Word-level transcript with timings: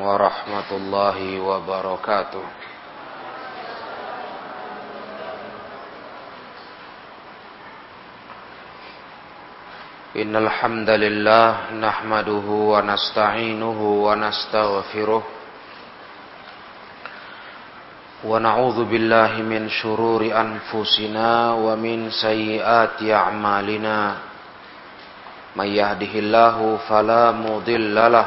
ورحمة 0.00 0.70
الله 0.72 1.40
وبركاته 1.40 2.44
إن 10.16 10.32
الحمد 10.36 10.90
لله 10.90 11.48
نحمده 11.86 12.46
ونستعينه 12.72 13.80
ونستغفره 14.06 15.22
ونعوذ 18.24 18.78
بالله 18.84 19.32
من 19.52 19.68
شرور 19.68 20.22
أنفسنا 20.24 21.52
ومن 21.52 22.10
سيئات 22.10 22.98
أعمالنا 23.02 23.98
من 25.56 25.66
يهده 25.68 26.12
الله 26.24 26.56
فلا 26.88 27.24
مضل 27.32 27.94
له 28.12 28.26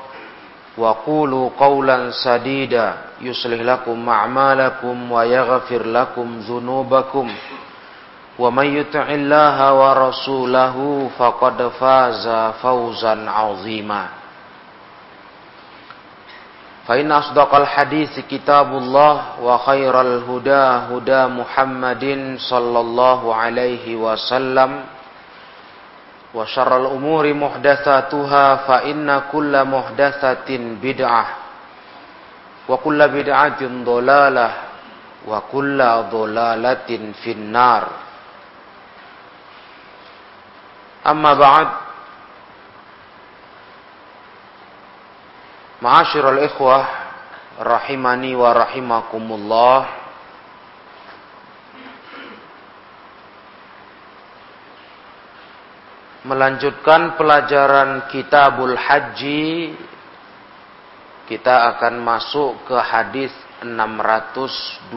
وقولوا 0.77 1.49
قولا 1.59 2.11
سديدا. 2.11 2.93
يصلح 3.21 3.61
لكم 3.61 4.09
أعمالكم 4.09 5.11
ويغفر 5.11 5.85
لكم 5.85 6.27
ذنوبكم. 6.39 7.27
ومن 8.39 8.67
يطع 8.77 9.05
الله 9.09 9.73
ورسوله 9.73 11.09
فقد 11.17 11.67
فاز 11.79 12.25
فوزا 12.61 13.29
عظيما. 13.29 14.05
فإن 16.87 17.11
أصدق 17.11 17.55
الحديث 17.55 18.19
كتاب 18.19 18.77
الله 18.77 19.21
وخير 19.41 20.01
الهدى 20.01 20.65
هدى 20.91 21.21
محمد 21.25 22.35
صلى 22.49 22.79
الله 22.79 23.35
عليه 23.35 23.95
وسلم. 23.95 25.00
وشر 26.33 26.77
الأمور 26.77 27.33
محدثاتها 27.33 28.55
فإن 28.55 29.21
كل 29.31 29.53
محدثة 29.65 30.49
بدعة 30.81 31.25
وكل 32.69 32.99
بدعة 33.07 33.61
ضلالة 33.61 34.49
وكل 35.27 35.79
ضلالة 36.11 36.89
في 37.23 37.31
النار. 37.31 37.83
أما 41.07 41.33
بعد 41.33 41.67
معاشر 45.81 46.29
الإخوة 46.29 46.85
رحمني 47.61 48.35
ورحمكم 48.35 49.25
الله 49.31 49.85
melanjutkan 56.21 57.17
pelajaran 57.17 58.05
Kitabul 58.13 58.77
Haji 58.77 59.73
kita 61.25 61.77
akan 61.77 62.03
masuk 62.03 62.67
ke 62.67 62.77
hadis 62.77 63.31
620 63.63 64.91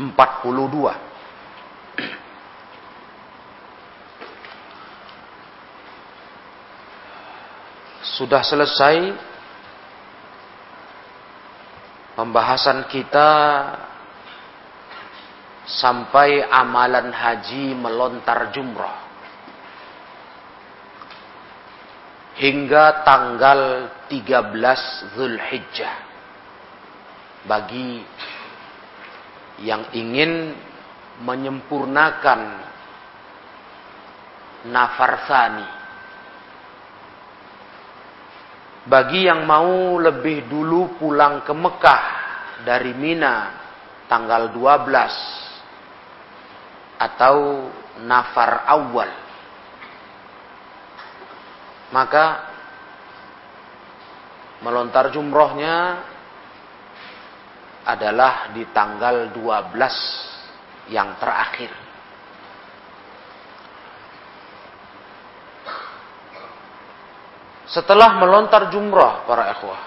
42 0.00 1.10
Sudah 8.20 8.40
selesai 8.40 9.16
pembahasan 12.16 12.84
kita 12.88 13.30
sampai 15.64 16.44
amalan 16.48 17.12
haji 17.12 17.72
melontar 17.76 18.52
jumrah. 18.52 19.09
Hingga 22.40 23.04
tanggal 23.04 23.92
13 24.08 25.12
Zulhijjah. 25.14 25.96
Bagi 27.44 28.00
yang 29.60 29.92
ingin 29.92 30.56
menyempurnakan 31.20 32.40
nafarsani. 34.72 35.68
Bagi 38.88 39.28
yang 39.28 39.44
mau 39.44 40.00
lebih 40.00 40.48
dulu 40.48 40.96
pulang 40.96 41.44
ke 41.44 41.52
Mekah 41.52 42.04
dari 42.64 42.96
Mina 42.96 43.52
tanggal 44.08 44.48
12 44.56 44.88
atau 47.00 47.68
nafar 48.00 48.64
awal 48.64 49.29
maka 51.90 52.46
melontar 54.62 55.10
jumrohnya 55.10 56.06
adalah 57.86 58.54
di 58.54 58.62
tanggal 58.70 59.34
12 59.34 60.94
yang 60.94 61.18
terakhir. 61.18 61.72
Setelah 67.70 68.18
melontar 68.18 68.66
jumroh 68.74 69.22
para 69.30 69.54
ikhwah, 69.54 69.82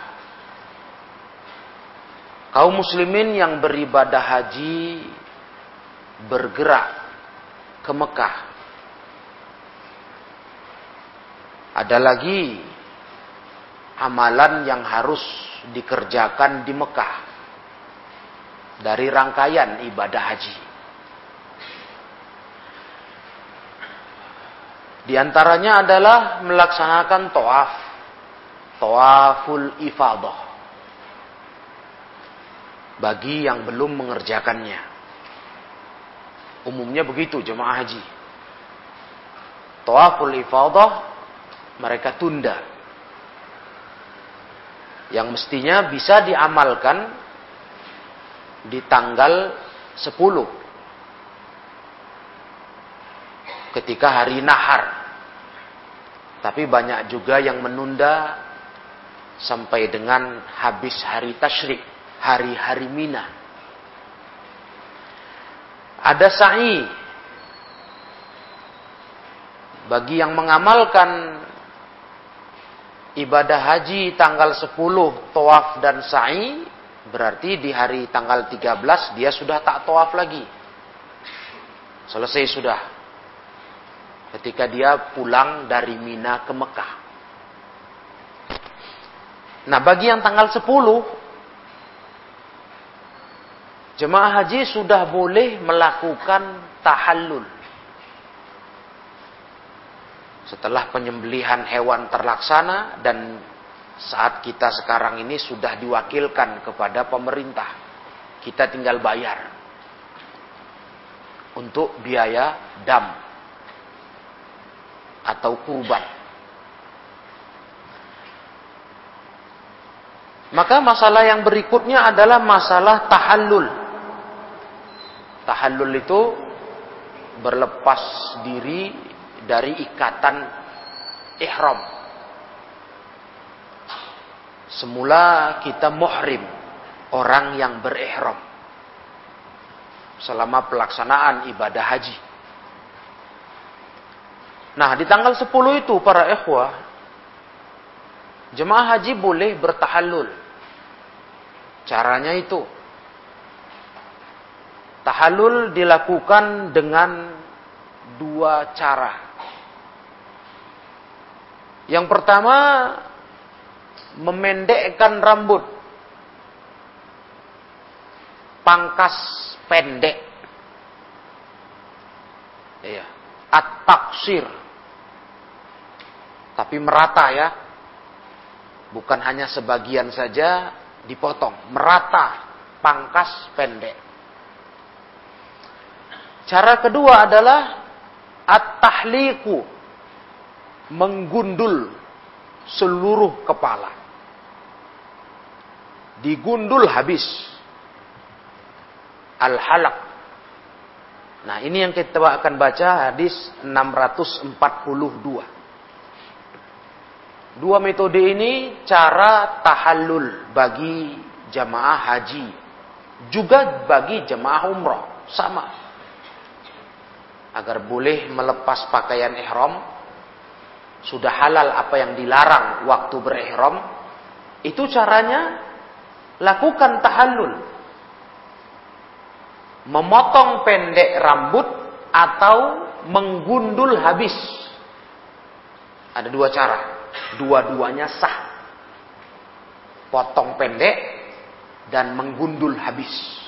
kaum 2.56 2.80
muslimin 2.80 3.36
yang 3.36 3.60
beribadah 3.60 4.24
haji 4.24 5.04
bergerak 6.32 7.04
ke 7.84 7.92
Mekah 7.92 8.53
Ada 11.74 11.98
lagi 11.98 12.62
amalan 13.98 14.66
yang 14.70 14.86
harus 14.86 15.22
dikerjakan 15.74 16.62
di 16.62 16.74
Mekah 16.74 17.16
dari 18.86 19.10
rangkaian 19.10 19.82
ibadah 19.90 20.24
haji. 20.34 20.56
Di 25.04 25.20
antaranya 25.20 25.84
adalah 25.84 26.46
melaksanakan 26.46 27.22
toaf, 27.36 27.72
toaful 28.80 29.68
ifadah. 29.84 30.40
Bagi 33.02 33.50
yang 33.50 33.68
belum 33.68 34.00
mengerjakannya. 34.00 34.80
Umumnya 36.70 37.04
begitu 37.04 37.44
jemaah 37.44 37.84
haji. 37.84 38.00
Toaful 39.84 40.32
ifadah 40.40 41.13
mereka 41.82 42.18
tunda. 42.18 42.58
Yang 45.14 45.28
mestinya 45.38 45.90
bisa 45.94 46.26
diamalkan 46.26 46.98
di 48.66 48.82
tanggal 48.90 49.54
10 49.98 50.64
ketika 53.78 54.24
hari 54.24 54.42
nahar. 54.42 55.02
Tapi 56.42 56.68
banyak 56.68 57.08
juga 57.08 57.40
yang 57.40 57.64
menunda 57.64 58.36
sampai 59.40 59.88
dengan 59.90 60.44
habis 60.60 60.98
hari 61.02 61.36
tasyrik, 61.40 61.82
hari-hari 62.20 62.88
Mina. 62.92 63.26
Ada 66.04 66.28
sa'i 66.28 66.84
bagi 69.88 70.20
yang 70.20 70.36
mengamalkan 70.36 71.43
ibadah 73.18 73.60
haji 73.62 74.18
tanggal 74.18 74.54
10 74.58 74.74
tawaf 75.34 75.82
dan 75.82 76.02
sa'i 76.02 76.74
Berarti 77.04 77.60
di 77.60 77.70
hari 77.76 78.08
tanggal 78.08 78.48
13 78.48 79.20
dia 79.20 79.28
sudah 79.28 79.60
tak 79.60 79.84
tawaf 79.84 80.16
lagi. 80.16 80.42
Selesai 82.08 82.48
sudah. 82.48 82.80
Ketika 84.40 84.66
dia 84.72 85.12
pulang 85.12 85.68
dari 85.68 86.00
Mina 86.00 86.48
ke 86.48 86.54
Mekah. 86.56 86.92
Nah 89.68 89.80
bagi 89.84 90.08
yang 90.08 90.24
tanggal 90.24 90.48
10 90.48 90.64
Jemaah 93.94 94.42
haji 94.42 94.66
sudah 94.74 95.06
boleh 95.06 95.62
melakukan 95.62 96.66
tahallul. 96.82 97.46
Setelah 100.54 100.94
penyembelihan 100.94 101.66
hewan 101.66 102.14
terlaksana 102.14 103.02
dan 103.02 103.42
saat 103.98 104.46
kita 104.46 104.70
sekarang 104.70 105.18
ini 105.26 105.42
sudah 105.42 105.82
diwakilkan 105.82 106.62
kepada 106.62 107.10
pemerintah. 107.10 107.74
Kita 108.38 108.70
tinggal 108.70 109.02
bayar 109.02 109.50
untuk 111.58 111.98
biaya 112.06 112.78
dam 112.86 113.18
atau 115.26 115.58
kurban. 115.66 116.06
Maka 120.54 120.78
masalah 120.86 121.26
yang 121.26 121.42
berikutnya 121.42 122.14
adalah 122.14 122.38
masalah 122.38 123.10
tahallul. 123.10 123.66
Tahallul 125.50 125.98
itu 125.98 126.22
berlepas 127.42 128.02
diri 128.46 129.13
dari 129.48 129.78
ikatan 129.84 130.36
ihram. 131.42 131.80
Semula 134.74 135.60
kita 135.62 135.94
muhrim, 135.94 136.42
orang 137.14 137.58
yang 137.60 137.80
berihram. 137.84 138.38
Selama 140.24 140.66
pelaksanaan 140.72 141.52
ibadah 141.52 141.84
haji. 141.84 142.18
Nah, 144.74 144.98
di 144.98 145.06
tanggal 145.06 145.38
10 145.38 145.84
itu 145.86 145.94
para 146.02 146.34
ikhwah, 146.34 146.72
jemaah 148.58 148.98
haji 148.98 149.14
boleh 149.14 149.54
bertahallul. 149.60 150.32
Caranya 151.86 152.34
itu 152.34 152.64
Tahalul 155.04 155.76
dilakukan 155.76 156.72
dengan 156.72 157.28
dua 158.16 158.72
cara. 158.72 159.12
Yang 161.88 162.06
pertama, 162.08 162.56
memendekkan 164.20 165.20
rambut. 165.20 165.64
Pangkas 168.64 169.16
pendek. 169.68 170.18
Iya. 172.84 173.06
At-taksir. 173.52 174.46
Tapi 176.56 176.76
merata 176.80 177.28
ya. 177.36 177.48
Bukan 178.96 179.20
hanya 179.20 179.52
sebagian 179.52 180.08
saja 180.16 180.72
dipotong. 181.04 181.76
Merata. 181.76 182.56
Pangkas 182.80 183.52
pendek. 183.56 183.96
Cara 186.48 186.80
kedua 186.80 187.24
adalah 187.24 187.88
at-tahliku 188.44 189.73
menggundul 190.94 191.90
seluruh 192.70 193.42
kepala. 193.44 193.90
Digundul 196.22 196.86
habis. 196.86 197.26
Al-halak. 199.42 199.98
Nah, 201.44 201.60
ini 201.60 201.84
yang 201.84 201.92
kita 201.92 202.16
akan 202.16 202.56
baca 202.56 203.12
hadis 203.12 203.36
642. 203.66 204.56
Dua 207.60 207.78
metode 207.78 208.18
ini 208.18 208.82
cara 208.88 209.60
tahallul 209.60 210.56
bagi 210.56 211.20
jamaah 211.52 212.00
haji. 212.16 212.48
Juga 213.28 213.84
bagi 213.84 214.24
jamaah 214.24 214.64
umrah. 214.72 215.04
Sama 215.28 215.84
agar 217.54 217.86
boleh 217.86 218.34
melepas 218.34 218.90
pakaian 218.90 219.38
ihram 219.38 219.78
sudah 221.04 221.32
halal 221.32 221.68
apa 221.76 221.96
yang 222.00 222.12
dilarang 222.16 222.88
waktu 222.88 223.16
berihram 223.20 223.76
itu 224.64 224.88
caranya 224.88 225.60
lakukan 226.40 227.04
tahallul. 227.04 227.54
Memotong 229.84 230.64
pendek 230.64 231.20
rambut 231.20 231.68
atau 232.16 232.58
menggundul 233.12 234.00
habis. 234.00 234.32
Ada 236.16 236.32
dua 236.32 236.48
cara. 236.56 236.80
Dua-duanya 237.36 238.08
sah. 238.08 238.38
Potong 240.08 240.56
pendek 240.56 240.96
dan 241.92 242.16
menggundul 242.16 242.80
habis 242.80 243.43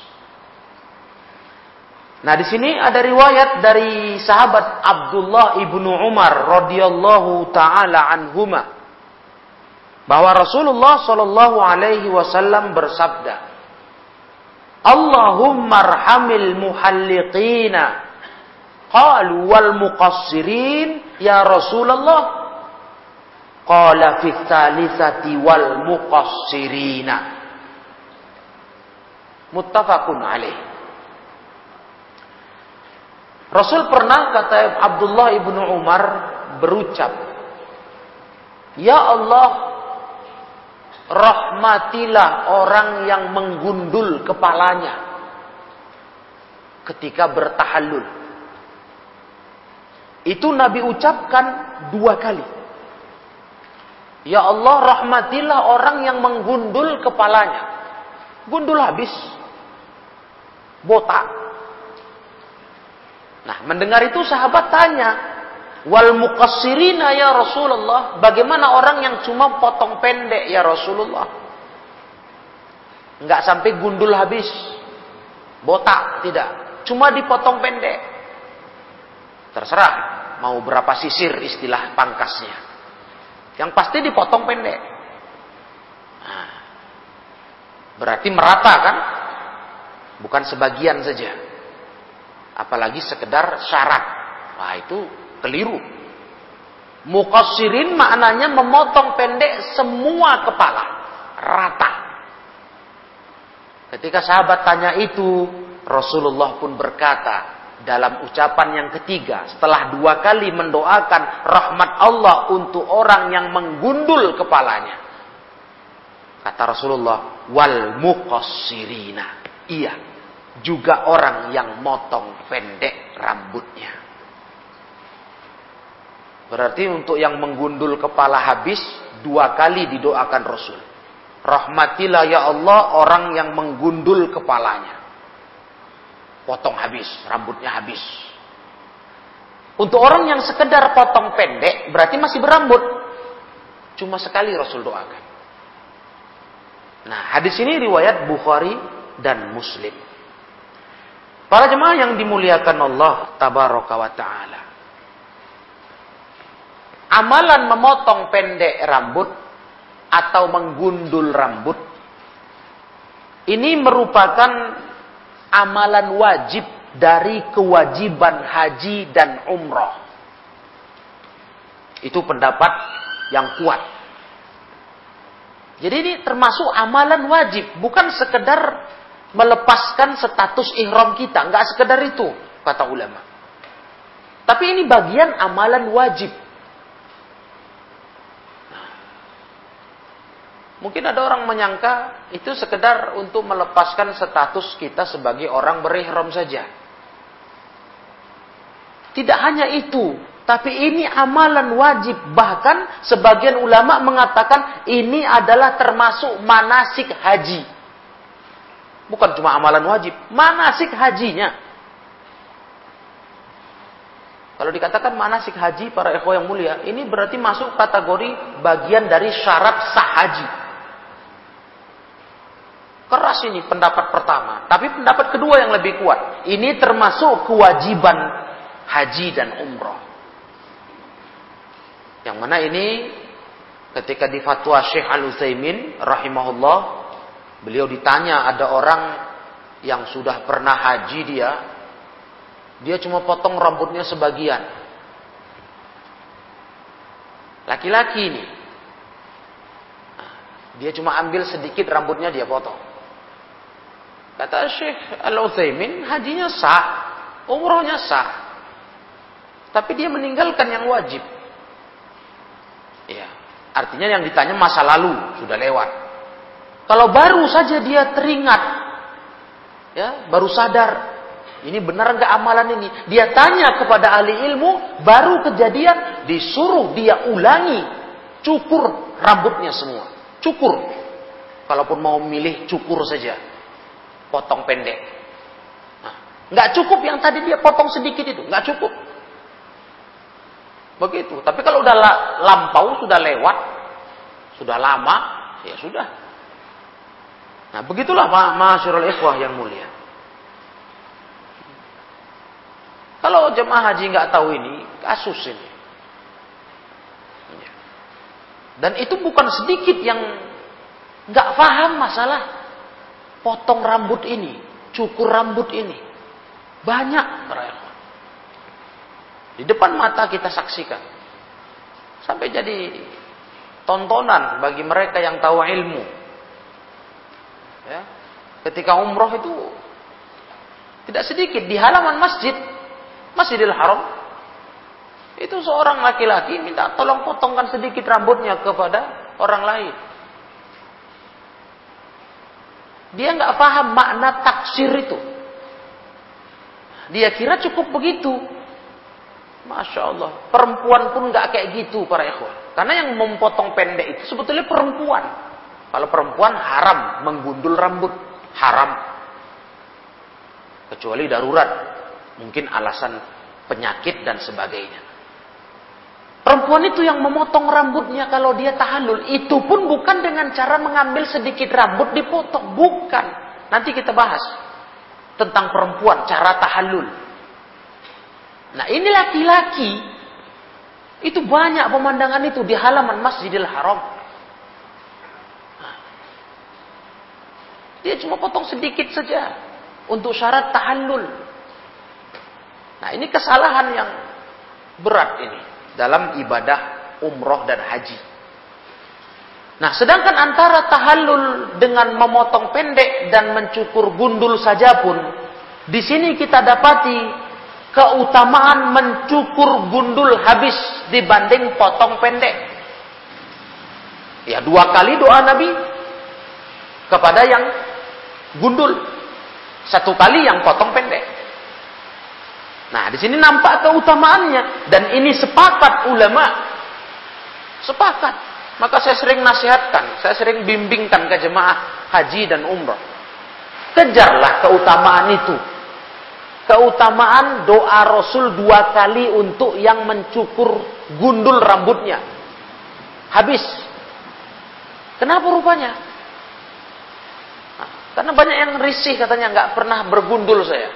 Nah 2.23 2.33
di 2.39 2.45
sini 2.47 2.71
ada 2.79 3.03
riwayat 3.03 3.59
dari 3.59 4.15
sahabat 4.23 4.81
Abdullah 4.81 5.59
ibnu 5.59 5.89
Umar 5.89 6.47
radhiyallahu 6.47 7.51
taala 7.51 8.07
anhuma 8.07 8.75
bahwa 10.05 10.37
Rasulullah 10.37 11.01
shallallahu 11.01 11.57
alaihi 11.59 12.07
wasallam 12.13 12.77
bersabda, 12.77 13.35
Allahumma 14.85 15.81
arhamil 15.81 16.53
muhalliqina. 16.61 18.05
Qalu 18.93 19.49
wal 19.49 19.73
muqassirin 19.81 21.17
ya 21.17 21.41
Rasulullah. 21.41 22.45
Qala 23.65 24.21
fi 24.21 24.29
thalithati 24.45 25.41
wal 25.41 25.89
muqassirina. 25.89 27.17
Muttafaqun 29.57 30.21
alaih 30.21 30.74
Rasul 33.55 33.87
pernah 33.87 34.35
kata 34.35 34.83
Abdullah 34.83 35.31
ibnu 35.39 35.61
Umar 35.79 36.03
berucap, 36.59 37.07
Ya 38.75 38.99
Allah, 38.99 39.49
rahmatilah 41.07 42.51
orang 42.51 42.89
yang 43.07 43.31
menggundul 43.31 44.27
kepalanya 44.27 44.99
ketika 46.83 47.31
bertahallul. 47.31 48.03
Itu 50.27 50.51
Nabi 50.51 50.83
ucapkan 50.83 51.45
dua 51.95 52.19
kali. 52.19 52.43
Ya 54.27 54.43
Allah, 54.43 54.75
rahmatilah 54.83 55.59
orang 55.63 55.97
yang 56.03 56.19
menggundul 56.19 56.99
kepalanya. 56.99 57.71
Gundul 58.51 58.83
habis. 58.83 59.13
Botak 60.83 61.45
Nah, 63.45 63.61
mendengar 63.69 64.01
itu 64.09 64.25
sahabat 64.25 64.73
tanya, 64.73 65.09
"Wal 65.85 66.17
muqassirina 66.17 67.13
ya 67.13 67.29
Rasulullah, 67.29 68.17
bagaimana 68.17 68.73
orang 68.73 68.97
yang 69.05 69.15
cuma 69.21 69.61
potong 69.61 70.01
pendek 70.01 70.49
ya 70.49 70.65
Rasulullah?" 70.65 71.45
Enggak 73.21 73.45
sampai 73.45 73.77
gundul 73.77 74.11
habis. 74.11 74.49
Botak, 75.61 76.25
tidak. 76.25 76.81
Cuma 76.83 77.13
dipotong 77.13 77.61
pendek. 77.63 77.99
Terserah 79.55 79.93
mau 80.43 80.59
berapa 80.59 80.93
sisir 80.99 81.31
istilah 81.41 81.95
pangkasnya. 81.95 82.57
Yang 83.55 83.71
pasti 83.71 84.03
dipotong 84.03 84.43
pendek. 84.43 84.79
Nah, 86.27 86.49
berarti 87.97 88.27
merata 88.33 88.73
kan? 88.83 88.97
Bukan 90.19 90.43
sebagian 90.43 91.01
saja 91.07 91.44
apalagi 92.55 93.03
sekedar 93.03 93.67
syarat. 93.67 94.03
Wah, 94.55 94.73
itu 94.79 94.97
keliru. 95.43 95.77
Muqassirin 97.05 97.93
maknanya 97.93 98.49
memotong 98.49 99.13
pendek 99.13 99.77
semua 99.77 100.41
kepala, 100.41 100.83
rata. 101.37 101.91
Ketika 103.93 104.25
sahabat 104.25 104.65
tanya 104.65 104.97
itu, 104.97 105.45
Rasulullah 105.85 106.57
pun 106.57 106.73
berkata 106.73 107.53
dalam 107.85 108.25
ucapan 108.25 108.67
yang 108.73 108.89
ketiga, 108.89 109.45
setelah 109.53 109.93
dua 109.93 110.17
kali 110.25 110.49
mendoakan 110.49 111.45
rahmat 111.45 111.91
Allah 112.01 112.49
untuk 112.49 112.89
orang 112.89 113.29
yang 113.29 113.53
menggundul 113.53 114.33
kepalanya. 114.33 115.05
Kata 116.41 116.61
Rasulullah, 116.73 117.45
wal 117.53 118.01
muqassirina. 118.01 119.45
Iya, 119.69 120.14
juga 120.63 121.09
orang 121.11 121.51
yang 121.51 121.83
motong 121.83 122.47
pendek 122.47 123.17
rambutnya. 123.19 123.91
Berarti 126.45 126.85
untuk 126.85 127.17
yang 127.17 127.41
menggundul 127.41 127.97
kepala 127.97 128.37
habis 128.37 128.77
dua 129.25 129.57
kali 129.57 129.89
didoakan 129.97 130.43
Rasul. 130.45 130.79
Rahmatilah 131.41 132.23
ya 132.29 132.45
Allah 132.49 132.95
orang 133.01 133.33
yang 133.33 133.49
menggundul 133.57 134.29
kepalanya. 134.29 135.01
Potong 136.45 136.77
habis, 136.77 137.09
rambutnya 137.25 137.73
habis. 137.73 138.01
Untuk 139.75 139.97
orang 139.99 140.29
yang 140.29 140.41
sekedar 140.45 140.93
potong 140.93 141.33
pendek, 141.33 141.89
berarti 141.89 142.15
masih 142.21 142.39
berambut. 142.39 142.81
Cuma 143.97 144.21
sekali 144.21 144.53
Rasul 144.53 144.85
doakan. 144.85 145.23
Nah, 147.05 147.37
hadis 147.37 147.57
ini 147.61 147.77
riwayat 147.81 148.29
Bukhari 148.29 148.73
dan 149.21 149.53
Muslim. 149.53 150.04
Para 151.55 151.71
jemaah 151.71 151.95
yang 151.95 152.11
dimuliakan 152.19 152.77
Allah 152.83 153.39
tabaraka 153.39 153.95
wa 153.95 154.11
taala. 154.11 154.61
Amalan 157.15 157.71
memotong 157.71 158.27
pendek 158.27 158.83
rambut 158.83 159.31
atau 160.11 160.51
menggundul 160.51 161.31
rambut 161.31 161.79
ini 163.47 163.79
merupakan 163.79 164.51
amalan 165.47 166.19
wajib 166.19 166.67
dari 166.99 167.39
kewajiban 167.55 168.43
haji 168.43 169.15
dan 169.15 169.47
umroh. 169.47 169.95
Itu 172.03 172.19
pendapat 172.27 172.73
yang 173.31 173.63
kuat. 173.63 173.81
Jadi 175.79 175.95
ini 176.03 176.13
termasuk 176.19 176.67
amalan 176.75 177.31
wajib, 177.31 177.79
bukan 177.79 178.11
sekedar 178.11 178.91
melepaskan 179.35 180.15
status 180.15 180.73
ihram 180.79 181.13
kita, 181.19 181.51
nggak 181.51 181.75
sekedar 181.75 181.99
itu, 182.07 182.31
kata 182.63 182.87
ulama. 182.87 183.19
Tapi 184.47 184.63
ini 184.71 184.83
bagian 184.87 185.35
amalan 185.35 185.91
wajib. 185.91 186.31
Mungkin 190.79 191.01
ada 191.01 191.17
orang 191.25 191.49
menyangka 191.49 192.27
itu 192.29 192.53
sekedar 192.53 193.17
untuk 193.17 193.41
melepaskan 193.41 194.13
status 194.13 194.77
kita 194.77 195.03
sebagai 195.09 195.49
orang 195.49 195.81
berihram 195.81 196.29
saja. 196.29 196.67
Tidak 199.15 199.39
hanya 199.39 199.71
itu, 199.71 200.19
tapi 200.45 200.69
ini 200.69 201.09
amalan 201.09 201.73
wajib. 201.73 202.13
Bahkan 202.37 203.01
sebagian 203.01 203.57
ulama 203.57 203.97
mengatakan 204.05 204.85
ini 204.85 205.25
adalah 205.25 205.73
termasuk 205.73 206.37
manasik 206.45 207.09
haji. 207.09 207.74
Bukan 209.05 209.37
cuma 209.37 209.53
amalan 209.53 209.85
wajib, 209.85 210.13
manasik 210.33 210.89
hajinya. 210.89 211.53
Kalau 214.55 214.71
dikatakan 214.71 215.13
manasik 215.19 215.53
haji 215.53 215.91
para 215.91 216.15
ekho 216.15 216.31
yang 216.31 216.47
mulia, 216.47 216.81
ini 216.87 217.03
berarti 217.05 217.35
masuk 217.35 217.75
kategori 217.75 218.59
bagian 218.63 219.11
dari 219.11 219.29
syarat 219.43 219.77
sah 219.91 220.09
haji. 220.15 220.47
Keras 223.05 223.45
ini 223.45 223.61
pendapat 223.69 224.09
pertama. 224.09 224.65
Tapi 224.65 224.89
pendapat 224.89 225.35
kedua 225.35 225.61
yang 225.61 225.71
lebih 225.75 226.01
kuat. 226.01 226.47
Ini 226.49 226.81
termasuk 226.81 227.45
kewajiban 227.45 228.17
haji 228.89 229.27
dan 229.35 229.61
umroh. 229.61 229.99
Yang 232.25 232.37
mana 232.41 232.57
ini 232.57 233.13
ketika 233.93 234.25
di 234.25 234.41
fatwa 234.41 234.81
Syekh 234.89 235.05
Al-Utsaimin 235.05 236.01
rahimahullah, 236.01 237.04
beliau 237.65 237.89
ditanya 237.89 238.45
ada 238.45 238.69
orang 238.69 239.01
yang 239.81 240.05
sudah 240.13 240.45
pernah 240.45 240.77
haji 240.77 241.19
dia, 241.25 241.51
dia 242.85 243.01
cuma 243.01 243.25
potong 243.25 243.57
rambutnya 243.57 244.05
sebagian. 244.05 244.61
Laki-laki 247.65 248.21
ini. 248.21 248.43
Dia 250.77 250.93
cuma 250.93 251.17
ambil 251.17 251.47
sedikit 251.49 251.89
rambutnya 251.89 252.29
dia 252.29 252.45
potong. 252.45 252.77
Kata 254.35 254.67
Syekh 254.67 255.23
Al-Utsaimin, 255.23 256.03
hajinya 256.05 256.51
sah, 256.51 256.83
umrohnya 257.47 257.95
sah. 258.03 258.29
Tapi 259.71 259.95
dia 259.95 260.11
meninggalkan 260.11 260.67
yang 260.67 260.85
wajib. 260.91 261.23
Ya, 263.07 263.27
artinya 263.71 264.07
yang 264.11 264.21
ditanya 264.27 264.53
masa 264.53 264.83
lalu 264.83 265.15
sudah 265.39 265.55
lewat. 265.55 266.04
Kalau 266.85 267.09
baru 267.09 267.49
saja 267.49 267.81
dia 267.81 268.13
teringat, 268.13 268.61
ya, 269.97 270.29
baru 270.29 270.45
sadar, 270.45 271.17
ini 271.65 271.81
benar 271.81 272.13
nggak 272.13 272.29
amalan 272.29 272.67
ini? 272.77 272.87
Dia 273.09 273.33
tanya 273.33 273.81
kepada 273.81 274.13
ahli 274.21 274.53
ilmu, 274.53 275.01
baru 275.01 275.41
kejadian, 275.49 276.29
disuruh 276.29 276.93
dia 276.93 277.25
ulangi, 277.33 277.81
cukur 278.45 279.17
rambutnya 279.17 279.73
semua, 279.73 280.05
cukur. 280.45 280.77
Kalaupun 281.65 281.97
mau 281.97 282.21
milih 282.21 282.69
cukur 282.69 283.01
saja, 283.09 283.33
potong 284.29 284.61
pendek. 284.69 285.01
Nah, 286.05 286.15
nggak 286.53 286.77
cukup 286.77 287.01
yang 287.01 287.17
tadi 287.17 287.41
dia 287.41 287.57
potong 287.57 287.89
sedikit 287.89 288.29
itu, 288.29 288.45
nggak 288.45 288.61
cukup. 288.69 288.93
Begitu. 291.01 291.41
Tapi 291.41 291.59
kalau 291.65 291.81
udah 291.81 291.95
lampau, 292.45 293.01
sudah 293.01 293.17
lewat, 293.17 293.57
sudah 294.61 294.77
lama, 294.77 295.15
ya 295.65 295.75
sudah. 295.81 296.24
Nah, 297.75 297.83
begitulah 297.83 298.31
masyarul 298.55 299.03
ikhwah 299.03 299.35
yang 299.35 299.59
mulia. 299.59 299.83
Kalau 303.19 303.51
jemaah 303.51 303.91
haji 303.91 304.15
nggak 304.15 304.31
tahu 304.31 304.47
ini, 304.55 304.75
kasus 305.03 305.35
ini. 305.51 305.67
Dan 308.79 308.95
itu 308.95 309.19
bukan 309.19 309.51
sedikit 309.51 309.99
yang 309.99 310.19
nggak 311.27 311.47
paham 311.59 311.99
masalah 311.99 312.63
potong 313.43 313.83
rambut 313.83 314.23
ini, 314.23 314.55
cukur 314.95 315.27
rambut 315.27 315.67
ini. 315.75 315.99
Banyak. 316.87 317.27
Di 319.59 319.67
depan 319.67 319.99
mata 319.99 320.31
kita 320.31 320.47
saksikan. 320.47 321.03
Sampai 322.23 322.55
jadi 322.55 323.03
tontonan 323.83 324.63
bagi 324.63 324.83
mereka 324.87 325.19
yang 325.19 325.43
tahu 325.43 325.59
ilmu. 325.59 326.24
Ya. 327.85 328.01
Ketika 328.65 328.97
umroh 328.97 329.29
itu 329.37 329.53
tidak 331.05 331.23
sedikit 331.29 331.63
di 331.69 331.77
halaman 331.77 332.17
masjid, 332.17 332.55
Masjidil 333.37 333.69
Haram, 333.69 334.01
itu 335.37 335.53
seorang 335.61 336.01
laki-laki 336.01 336.57
minta 336.63 336.95
tolong 336.97 337.21
potongkan 337.27 337.69
sedikit 337.69 338.07
rambutnya 338.07 338.57
kepada 338.63 339.33
orang 339.37 339.63
lain. 339.67 339.93
Dia 343.15 343.31
nggak 343.35 343.55
paham 343.55 343.87
makna 343.95 344.29
taksir 344.43 344.91
itu. 344.91 345.17
Dia 347.13 347.31
kira 347.37 347.61
cukup 347.63 347.93
begitu. 347.93 348.33
Masya 349.65 350.01
Allah. 350.13 350.31
Perempuan 350.49 351.13
pun 351.13 351.29
nggak 351.29 351.53
kayak 351.53 351.67
gitu 351.79 352.05
para 352.09 352.27
ikhwan. 352.27 352.75
Karena 352.75 352.93
yang 353.03 353.09
memotong 353.15 353.77
pendek 353.77 354.19
itu 354.19 354.35
sebetulnya 354.35 354.67
perempuan. 354.67 355.23
Kalau 355.95 356.11
perempuan 356.11 356.51
haram 356.59 357.23
menggundul 357.23 357.79
rambut. 357.79 358.11
Haram. 358.59 358.99
Kecuali 360.91 361.23
darurat. 361.31 361.71
Mungkin 362.35 362.67
alasan 362.67 363.15
penyakit 363.71 364.27
dan 364.27 364.43
sebagainya. 364.43 364.99
Perempuan 366.43 366.83
itu 366.91 366.99
yang 366.99 367.23
memotong 367.23 367.71
rambutnya 367.71 368.27
kalau 368.27 368.59
dia 368.59 368.75
tahallul. 368.75 369.23
Itu 369.39 369.63
pun 369.63 369.87
bukan 369.87 370.19
dengan 370.19 370.51
cara 370.51 370.75
mengambil 370.83 371.31
sedikit 371.31 371.71
rambut 371.71 372.11
dipotong. 372.11 372.75
Bukan. 372.75 373.25
Nanti 373.71 373.95
kita 373.95 374.11
bahas. 374.11 374.43
Tentang 375.39 375.71
perempuan, 375.71 376.27
cara 376.27 376.59
tahallul. 376.59 377.07
Nah 378.75 378.87
ini 378.91 379.07
laki-laki. 379.07 379.91
Itu 381.23 381.39
banyak 381.47 381.87
pemandangan 381.87 382.43
itu 382.51 382.67
di 382.67 382.75
halaman 382.75 383.23
Masjidil 383.23 383.63
Haram. 383.63 384.24
Dia 388.05 388.21
cuma 388.21 388.37
potong 388.37 388.69
sedikit 388.69 389.09
saja. 389.09 389.57
Untuk 390.05 390.37
syarat 390.37 390.69
tahallul. 390.69 391.25
Nah 393.01 393.09
ini 393.17 393.25
kesalahan 393.33 393.87
yang 393.97 394.09
berat 395.01 395.41
ini 395.41 395.59
dalam 395.97 396.37
ibadah 396.37 396.79
umroh 397.25 397.65
dan 397.65 397.81
haji. 397.81 398.17
Nah, 399.75 399.91
sedangkan 399.91 400.31
antara 400.31 400.87
tahallul 400.87 401.43
dengan 401.83 402.15
memotong 402.15 402.71
pendek 402.71 403.27
dan 403.27 403.51
mencukur 403.51 404.15
gundul 404.15 404.55
saja 404.55 405.03
pun, 405.03 405.19
di 405.91 405.99
sini 405.99 406.39
kita 406.39 406.63
dapati 406.63 407.19
keutamaan 407.91 408.95
mencukur 408.95 409.91
gundul 409.91 410.31
habis 410.47 410.75
dibanding 411.11 411.75
potong 411.75 412.23
pendek. 412.23 412.55
Ya, 414.47 414.63
dua 414.63 414.95
kali 414.95 415.19
doa 415.19 415.43
Nabi 415.43 415.67
kepada 417.11 417.41
yang 417.43 417.63
gundul. 418.59 418.91
Satu 419.85 420.17
kali 420.17 420.45
yang 420.45 420.65
potong 420.65 420.89
pendek. 420.91 421.23
Nah, 422.89 423.09
di 423.09 423.17
sini 423.17 423.37
nampak 423.37 423.85
keutamaannya 423.85 424.89
dan 424.89 425.13
ini 425.13 425.33
sepakat 425.33 426.09
ulama. 426.09 426.45
Sepakat. 427.85 428.35
Maka 428.75 428.99
saya 428.99 429.15
sering 429.15 429.39
nasihatkan, 429.39 430.19
saya 430.19 430.35
sering 430.35 430.67
bimbingkan 430.67 431.31
ke 431.31 431.39
jemaah 431.47 432.07
haji 432.11 432.43
dan 432.49 432.67
umrah. 432.67 432.99
Kejarlah 433.95 434.59
keutamaan 434.59 435.27
itu. 435.31 435.55
Keutamaan 436.65 437.63
doa 437.63 438.01
Rasul 438.03 438.57
dua 438.57 438.91
kali 438.91 439.31
untuk 439.31 439.79
yang 439.79 440.03
mencukur 440.03 440.81
gundul 441.15 441.61
rambutnya. 441.61 442.19
Habis. 443.31 443.63
Kenapa 445.15 445.45
rupanya? 445.47 446.14
Karena 448.15 448.31
banyak 448.31 448.57
yang 448.57 448.71
risih 448.79 449.19
katanya 449.19 449.51
nggak 449.51 449.69
pernah 449.75 450.07
bergundul 450.07 450.63
saya. 450.63 450.95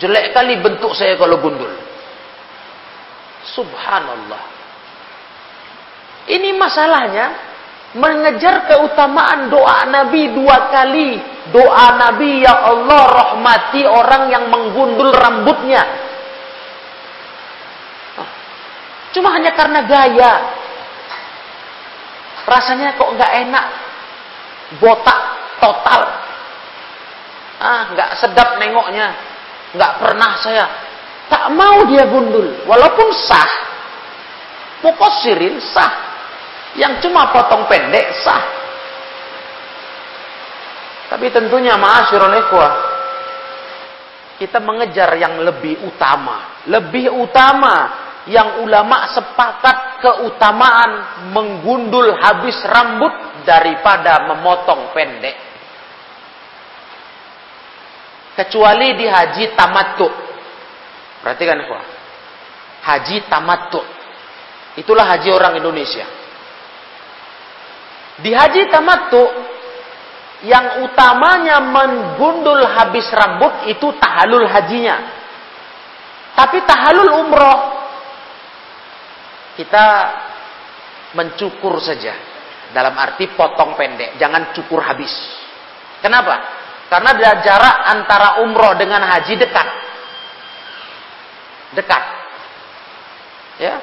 Jelek 0.00 0.32
kali 0.32 0.56
bentuk 0.64 0.96
saya 0.96 1.20
kalau 1.20 1.36
gundul. 1.36 1.68
Subhanallah. 3.52 4.42
Ini 6.28 6.56
masalahnya 6.56 7.26
mengejar 7.96 8.68
keutamaan 8.68 9.52
doa 9.52 9.84
Nabi 9.88 10.32
dua 10.32 10.72
kali. 10.72 11.20
Doa 11.52 11.86
Nabi 11.96 12.44
ya 12.44 12.52
Allah 12.68 13.02
rahmati 13.08 13.84
orang 13.84 14.32
yang 14.32 14.44
menggundul 14.48 15.12
rambutnya. 15.12 15.82
Cuma 19.12 19.32
hanya 19.32 19.52
karena 19.56 19.80
gaya. 19.88 20.32
Rasanya 22.48 22.96
kok 22.96 23.12
nggak 23.12 23.32
enak. 23.48 23.66
Botak 24.76 25.20
total. 25.56 26.02
Ah, 27.58 27.82
nggak 27.96 28.10
sedap 28.20 28.60
nengoknya. 28.60 29.08
Nggak 29.72 29.92
pernah 30.04 30.32
saya. 30.44 30.64
Tak 31.32 31.48
mau 31.56 31.88
dia 31.88 32.04
gundul. 32.04 32.68
Walaupun 32.68 33.08
sah. 33.16 33.52
Mukosirin 34.84 35.56
sah. 35.72 35.92
Yang 36.76 37.08
cuma 37.08 37.32
potong 37.32 37.64
pendek 37.64 38.12
sah. 38.20 38.44
Tapi 41.08 41.32
tentunya 41.32 41.72
ma'asyiral 41.80 42.36
ikhwah 42.36 42.72
kita 44.38 44.62
mengejar 44.62 45.18
yang 45.18 45.42
lebih 45.42 45.82
utama. 45.82 46.62
Lebih 46.70 47.10
utama 47.10 48.06
yang 48.30 48.62
ulama 48.62 49.10
sepakat 49.10 50.04
keutamaan 50.04 50.90
menggundul 51.34 52.14
habis 52.14 52.54
rambut 52.62 53.37
daripada 53.48 54.28
memotong 54.28 54.92
pendek. 54.92 55.36
Kecuali 58.36 58.92
di 59.00 59.08
haji 59.08 59.56
tamattu. 59.56 60.08
Perhatikan 61.24 61.64
ikhwah. 61.64 61.84
Haji 62.84 63.16
tamattu. 63.26 63.80
Itulah 64.76 65.08
haji 65.16 65.32
orang 65.32 65.56
Indonesia. 65.56 66.04
Di 68.20 68.30
haji 68.36 68.68
tamattu 68.68 69.24
yang 70.46 70.86
utamanya 70.86 71.58
menggundul 71.64 72.62
habis 72.62 73.08
rambut 73.10 73.66
itu 73.66 73.90
tahalul 73.98 74.46
hajinya. 74.46 74.96
Tapi 76.36 76.62
tahalul 76.62 77.26
umroh 77.26 77.58
kita 79.58 79.86
mencukur 81.18 81.82
saja. 81.82 82.27
Dalam 82.72 82.92
arti 83.00 83.32
potong 83.32 83.74
pendek, 83.74 84.20
jangan 84.20 84.52
cukur 84.52 84.84
habis. 84.84 85.10
Kenapa? 86.04 86.36
Karena 86.88 87.16
jarak 87.44 87.76
antara 87.84 88.28
umroh 88.44 88.76
dengan 88.76 89.04
haji 89.04 89.34
dekat. 89.36 89.68
Dekat. 91.76 92.02
Ya. 93.60 93.76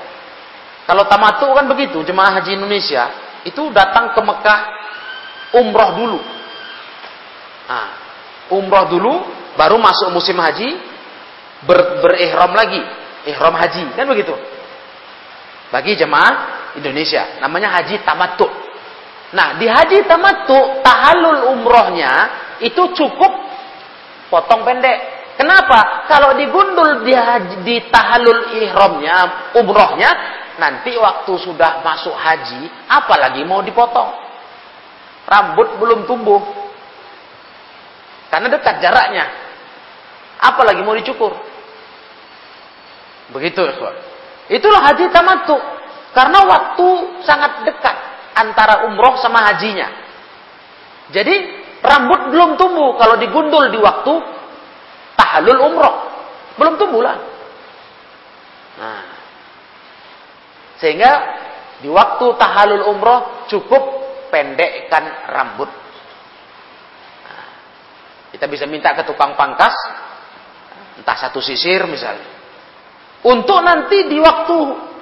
Kalau 0.85 1.05
tamatu 1.09 1.49
kan 1.53 1.65
begitu, 1.69 2.05
jemaah 2.05 2.41
haji 2.41 2.57
Indonesia 2.57 3.09
itu 3.45 3.69
datang 3.73 4.13
ke 4.13 4.21
Mekah 4.21 4.61
umroh 5.57 5.91
dulu. 5.97 6.19
Nah, 7.65 7.89
umroh 8.53 8.85
dulu, 8.89 9.13
baru 9.57 9.77
masuk 9.77 10.13
musim 10.13 10.37
haji, 10.37 10.77
ber, 11.65 12.01
berihram 12.05 12.53
lagi, 12.53 12.81
ihram 13.29 13.53
haji, 13.53 13.93
kan 13.97 14.05
begitu. 14.09 14.33
Bagi 15.73 15.97
jemaah 15.97 16.33
Indonesia, 16.77 17.41
namanya 17.41 17.81
haji 17.81 18.01
tamattu. 18.05 18.64
Nah, 19.33 19.57
di 19.57 19.65
haji 19.65 20.05
tamattu, 20.05 20.85
tahalul 20.85 21.57
umrohnya 21.57 22.13
itu 22.61 22.93
cukup 22.93 23.31
potong 24.29 24.61
pendek. 24.61 24.97
Kenapa? 25.35 26.07
Kalau 26.07 26.37
digundul 26.37 27.03
di, 27.03 27.11
haji, 27.11 27.55
di 27.65 27.75
tahalul 27.91 28.55
ihramnya, 28.55 29.51
umrohnya, 29.57 30.09
nanti 30.61 30.95
waktu 30.95 31.33
sudah 31.41 31.83
masuk 31.83 32.13
haji, 32.13 32.69
apalagi 32.87 33.43
mau 33.43 33.59
dipotong. 33.65 34.23
Rambut 35.25 35.81
belum 35.81 36.05
tumbuh. 36.05 36.39
Karena 38.29 38.47
dekat 38.53 38.77
jaraknya. 38.79 39.25
Apalagi 40.39 40.85
mau 40.85 40.93
dicukur. 40.93 41.33
Begitu, 43.33 43.57
ikhwan. 43.57 43.95
Itulah 44.53 44.81
haji 44.85 45.09
tamattu. 45.09 45.57
Karena 46.13 46.45
waktu 46.45 46.87
sangat 47.25 47.65
dekat 47.67 47.97
antara 48.35 48.85
umroh 48.85 49.15
sama 49.23 49.47
hajinya. 49.49 49.87
Jadi 51.09 51.35
rambut 51.79 52.35
belum 52.35 52.59
tumbuh 52.59 52.99
kalau 52.99 53.15
digundul 53.15 53.71
di 53.71 53.79
waktu 53.79 54.13
tahalul 55.15 55.61
umroh. 55.71 55.95
Belum 56.59 56.73
tumbuh 56.75 57.01
lah. 57.03 57.17
Nah, 58.75 59.03
sehingga 60.79 61.11
di 61.79 61.87
waktu 61.87 62.25
tahalul 62.35 62.91
umroh 62.91 63.47
cukup 63.47 63.83
pendekkan 64.27 65.31
rambut. 65.31 65.71
Nah, 67.23 67.47
kita 68.35 68.45
bisa 68.51 68.67
minta 68.67 68.91
ke 68.91 69.07
tukang 69.07 69.39
pangkas, 69.39 69.75
entah 70.99 71.17
satu 71.19 71.39
sisir 71.39 71.87
misalnya. 71.87 72.35
Untuk 73.25 73.57
nanti 73.63 74.05
di 74.11 74.19
waktu 74.19 74.57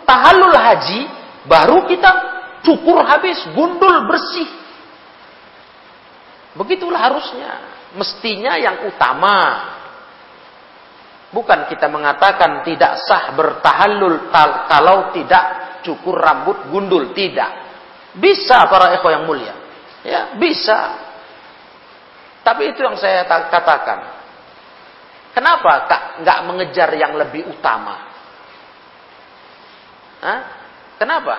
tahalul 0.05 0.55
haji, 0.55 1.01
baru 1.49 1.85
kita 1.89 2.32
cukur 2.63 3.03
habis, 3.03 3.37
gundul 3.53 4.07
bersih. 4.09 4.49
Begitulah 6.57 7.01
harusnya. 7.11 7.51
Mestinya 7.93 8.57
yang 8.57 8.89
utama. 8.89 9.69
Bukan 11.29 11.65
kita 11.69 11.89
mengatakan 11.89 12.65
tidak 12.65 13.03
sah 13.05 13.33
bertahallul 13.33 14.29
kalau 14.69 15.13
tidak 15.13 15.63
cukur 15.83 16.17
rambut 16.17 16.71
gundul 16.71 17.11
tidak 17.11 17.63
bisa 18.15 18.69
para 18.69 18.93
ekor 18.97 19.11
yang 19.11 19.25
mulia 19.25 19.53
ya 20.05 20.37
bisa 20.39 20.79
tapi 22.45 22.71
itu 22.75 22.79
yang 22.85 22.95
saya 22.95 23.25
katakan 23.27 23.99
kenapa 25.33 25.89
kak 25.89 26.03
nggak 26.21 26.39
mengejar 26.45 26.89
yang 26.93 27.17
lebih 27.17 27.49
utama 27.49 28.13
Hah? 30.23 30.39
kenapa 31.01 31.35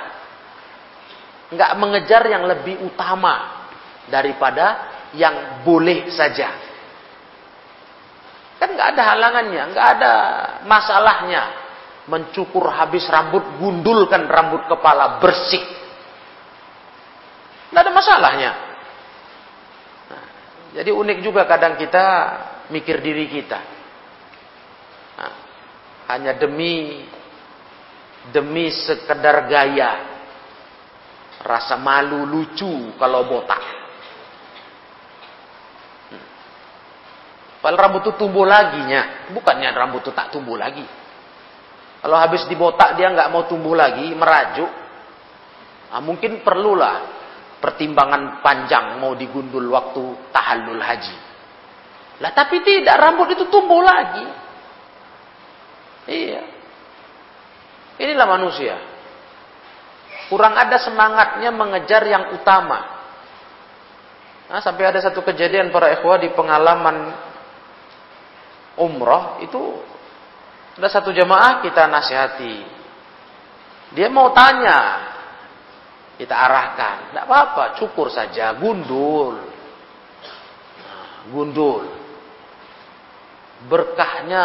nggak 1.54 1.72
mengejar 1.78 2.22
yang 2.28 2.44
lebih 2.46 2.82
utama 2.82 3.66
daripada 4.10 4.92
yang 5.14 5.62
boleh 5.62 6.10
saja 6.10 6.50
kan 8.58 8.68
nggak 8.68 8.88
ada 8.94 9.02
halangannya 9.14 9.62
nggak 9.72 9.86
ada 9.98 10.12
masalahnya 10.66 11.64
mencukur 12.04 12.68
habis 12.68 13.08
rambut, 13.08 13.44
gundulkan 13.56 14.28
rambut 14.28 14.68
kepala 14.68 15.20
bersih. 15.20 15.64
Tidak 17.68 17.80
ada 17.80 17.92
masalahnya. 17.92 18.52
Nah, 20.12 20.24
jadi 20.76 20.90
unik 20.92 21.18
juga 21.24 21.48
kadang 21.48 21.80
kita 21.80 22.04
mikir 22.68 23.00
diri 23.00 23.26
kita. 23.32 23.60
Nah, 25.16 25.34
hanya 26.12 26.36
demi 26.36 27.02
demi 28.30 28.68
sekedar 28.72 29.48
gaya, 29.48 30.13
rasa 31.44 31.76
malu 31.76 32.24
lucu 32.24 32.96
kalau 32.96 33.28
botak. 33.28 33.60
Padahal 37.60 37.80
rambut 37.88 38.04
itu 38.04 38.12
tumbuh 38.20 38.44
lagi 38.44 38.80
nya, 38.84 39.32
bukannya 39.32 39.72
rambut 39.72 40.04
itu 40.04 40.12
tak 40.12 40.32
tumbuh 40.32 40.56
lagi. 40.56 40.84
Kalau 42.04 42.20
habis 42.20 42.44
dibotak 42.44 43.00
dia 43.00 43.08
nggak 43.08 43.32
mau 43.32 43.48
tumbuh 43.48 43.72
lagi, 43.72 44.12
merajuk. 44.12 44.68
Nah, 45.88 46.02
mungkin 46.04 46.44
perlulah 46.44 47.24
pertimbangan 47.64 48.44
panjang 48.44 49.00
mau 49.00 49.16
digundul 49.16 49.72
waktu 49.72 50.28
tahallul 50.28 50.84
haji. 50.84 51.16
Lah 52.20 52.36
tapi 52.36 52.60
tidak, 52.60 53.00
rambut 53.00 53.32
itu 53.32 53.48
tumbuh 53.48 53.80
lagi. 53.80 54.28
Iya. 56.04 56.42
Inilah 58.04 58.26
manusia. 58.28 58.76
Kurang 60.32 60.56
ada 60.56 60.80
semangatnya 60.80 61.52
mengejar 61.52 62.02
yang 62.08 62.32
utama. 62.32 62.94
Nah, 64.48 64.60
sampai 64.60 64.88
ada 64.88 65.00
satu 65.00 65.24
kejadian 65.24 65.72
para 65.72 65.92
ikhwah 65.96 66.20
di 66.20 66.32
pengalaman 66.32 67.12
umroh 68.76 69.40
itu 69.44 69.62
ada 70.74 70.88
satu 70.90 71.14
jemaah 71.14 71.62
kita 71.62 71.86
nasihati. 71.86 72.56
Dia 73.94 74.10
mau 74.10 74.34
tanya 74.34 74.78
kita 76.18 76.34
arahkan. 76.34 77.10
Tidak 77.10 77.24
apa-apa, 77.24 77.64
cukur 77.78 78.10
saja, 78.10 78.54
gundul. 78.58 79.38
Nah, 80.82 81.30
gundul. 81.30 81.84
Berkahnya 83.70 84.44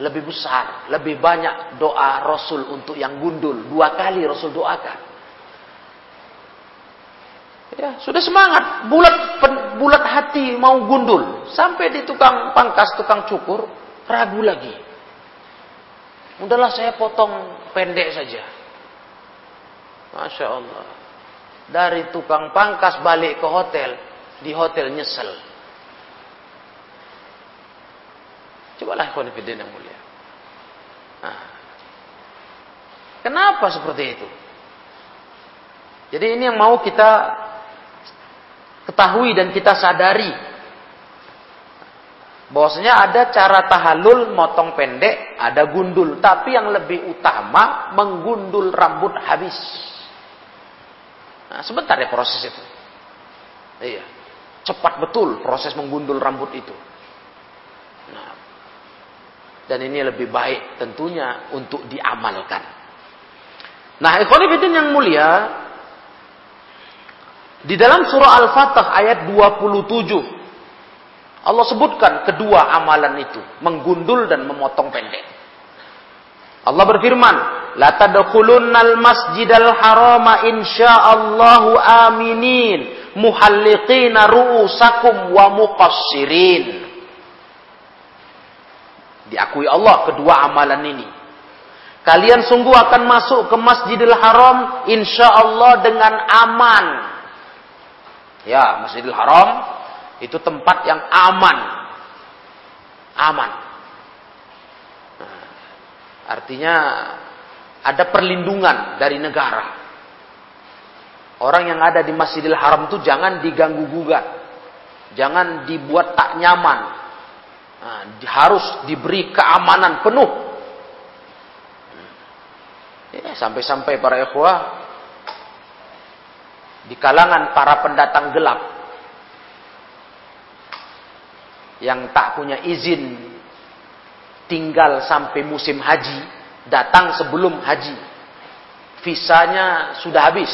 lebih 0.00 0.24
besar, 0.24 0.88
lebih 0.88 1.20
banyak 1.20 1.76
doa 1.76 2.24
Rasul 2.24 2.66
untuk 2.72 2.96
yang 2.96 3.20
gundul. 3.20 3.68
Dua 3.68 3.92
kali 3.94 4.24
Rasul 4.24 4.50
doakan. 4.50 4.98
Ya, 7.78 7.96
sudah 8.02 8.18
semangat, 8.18 8.90
bulat 8.90 9.38
bulat 9.78 10.02
hati 10.02 10.58
mau 10.58 10.82
gundul. 10.84 11.46
Sampai 11.54 11.94
di 11.94 12.02
tukang 12.02 12.50
pangkas, 12.56 12.98
tukang 12.98 13.24
cukur, 13.30 13.68
ragu 14.10 14.42
lagi. 14.42 14.74
Udahlah 16.40 16.72
saya 16.72 16.96
potong 16.96 17.30
pendek 17.76 18.16
saja. 18.16 18.42
Masya 20.16 20.46
Allah. 20.48 20.84
Dari 21.70 22.10
tukang 22.10 22.50
pangkas 22.50 22.98
balik 23.04 23.38
ke 23.38 23.46
hotel. 23.46 23.94
Di 24.40 24.50
hotel 24.56 24.90
nyesel. 24.90 25.30
Cobalah 28.80 29.12
konfiden 29.12 29.60
yang 29.60 29.68
mulia. 29.68 29.98
Nah. 31.20 31.40
Kenapa 33.20 33.68
seperti 33.68 34.04
itu? 34.16 34.28
Jadi 36.10 36.26
ini 36.34 36.50
yang 36.50 36.58
mau 36.58 36.80
kita 36.82 37.10
ketahui 38.90 39.36
dan 39.36 39.54
kita 39.54 39.76
sadari. 39.78 40.50
Bahwasanya 42.50 43.06
ada 43.06 43.30
cara 43.30 43.70
tahalul 43.70 44.34
motong 44.34 44.74
pendek, 44.74 45.38
ada 45.38 45.70
gundul. 45.70 46.18
Tapi 46.18 46.50
yang 46.50 46.74
lebih 46.74 47.06
utama 47.06 47.94
menggundul 47.94 48.74
rambut 48.74 49.14
habis. 49.22 49.54
Nah, 51.46 51.62
sebentar 51.62 51.94
ya 51.94 52.10
proses 52.10 52.42
itu. 52.42 52.62
Iya. 53.86 54.02
Cepat 54.66 54.98
betul 54.98 55.38
proses 55.46 55.78
menggundul 55.78 56.18
rambut 56.18 56.50
itu. 56.52 56.74
Nah, 58.10 58.34
dan 59.70 59.78
ini 59.86 60.02
lebih 60.02 60.26
baik 60.26 60.82
tentunya 60.82 61.54
untuk 61.54 61.86
diamalkan. 61.86 62.79
Nah, 64.00 64.16
ikhwanifidin 64.24 64.72
yang 64.72 64.88
mulia, 64.96 65.28
di 67.60 67.76
dalam 67.76 68.08
surah 68.08 68.40
Al-Fatah 68.40 68.86
ayat 68.96 69.28
27, 69.28 71.44
Allah 71.44 71.64
sebutkan 71.68 72.24
kedua 72.24 72.72
amalan 72.80 73.20
itu, 73.20 73.40
menggundul 73.60 74.28
dan 74.28 74.48
memotong 74.48 74.88
pendek. 74.88 75.24
Allah 76.64 76.84
berfirman, 76.84 77.36
la 77.76 77.96
tadkhulunnal 77.96 78.96
masjidal 79.00 79.68
harama 79.76 80.48
insyaallahu 80.48 81.76
aminin 81.76 82.80
muhalliqina 83.16 84.28
ru'usakum 84.28 85.34
wa 85.34 85.46
muqassirin 85.56 86.88
diakui 89.30 89.66
Allah 89.70 90.10
kedua 90.10 90.50
amalan 90.50 90.82
ini 90.90 91.06
kalian 92.10 92.42
sungguh 92.42 92.74
akan 92.74 93.02
masuk 93.06 93.40
ke 93.46 93.54
Masjidil 93.54 94.16
Haram 94.18 94.90
insyaallah 94.90 95.72
dengan 95.86 96.14
aman 96.26 96.84
ya 98.50 98.82
Masjidil 98.82 99.14
Haram 99.14 99.78
itu 100.18 100.34
tempat 100.42 100.90
yang 100.90 100.98
aman 101.06 101.58
aman 103.14 103.50
nah, 105.22 105.42
artinya 106.34 106.74
ada 107.80 108.12
perlindungan 108.12 109.00
dari 109.00 109.16
negara. 109.16 109.80
Orang 111.40 111.72
yang 111.72 111.80
ada 111.80 112.04
di 112.04 112.12
Masjidil 112.12 112.52
Haram 112.52 112.92
itu 112.92 113.00
jangan 113.00 113.40
diganggu 113.40 113.88
gugat. 113.88 114.24
Jangan 115.16 115.64
dibuat 115.64 116.12
tak 116.12 116.36
nyaman. 116.36 116.78
Nah, 117.80 118.00
harus 118.28 118.84
diberi 118.84 119.32
keamanan 119.32 120.04
penuh. 120.04 120.49
Ya, 123.10 123.34
sampai-sampai 123.34 123.98
para 123.98 124.22
ikhwah 124.22 124.86
di 126.86 126.94
kalangan 126.94 127.50
para 127.50 127.82
pendatang 127.82 128.30
gelap 128.30 128.60
yang 131.82 132.12
tak 132.14 132.38
punya 132.38 132.62
izin 132.62 133.18
tinggal 134.46 135.02
sampai 135.06 135.42
musim 135.42 135.82
haji 135.82 136.22
datang 136.70 137.16
sebelum 137.18 137.58
haji. 137.62 137.96
Visanya 139.00 139.96
sudah 140.04 140.28
habis. 140.28 140.52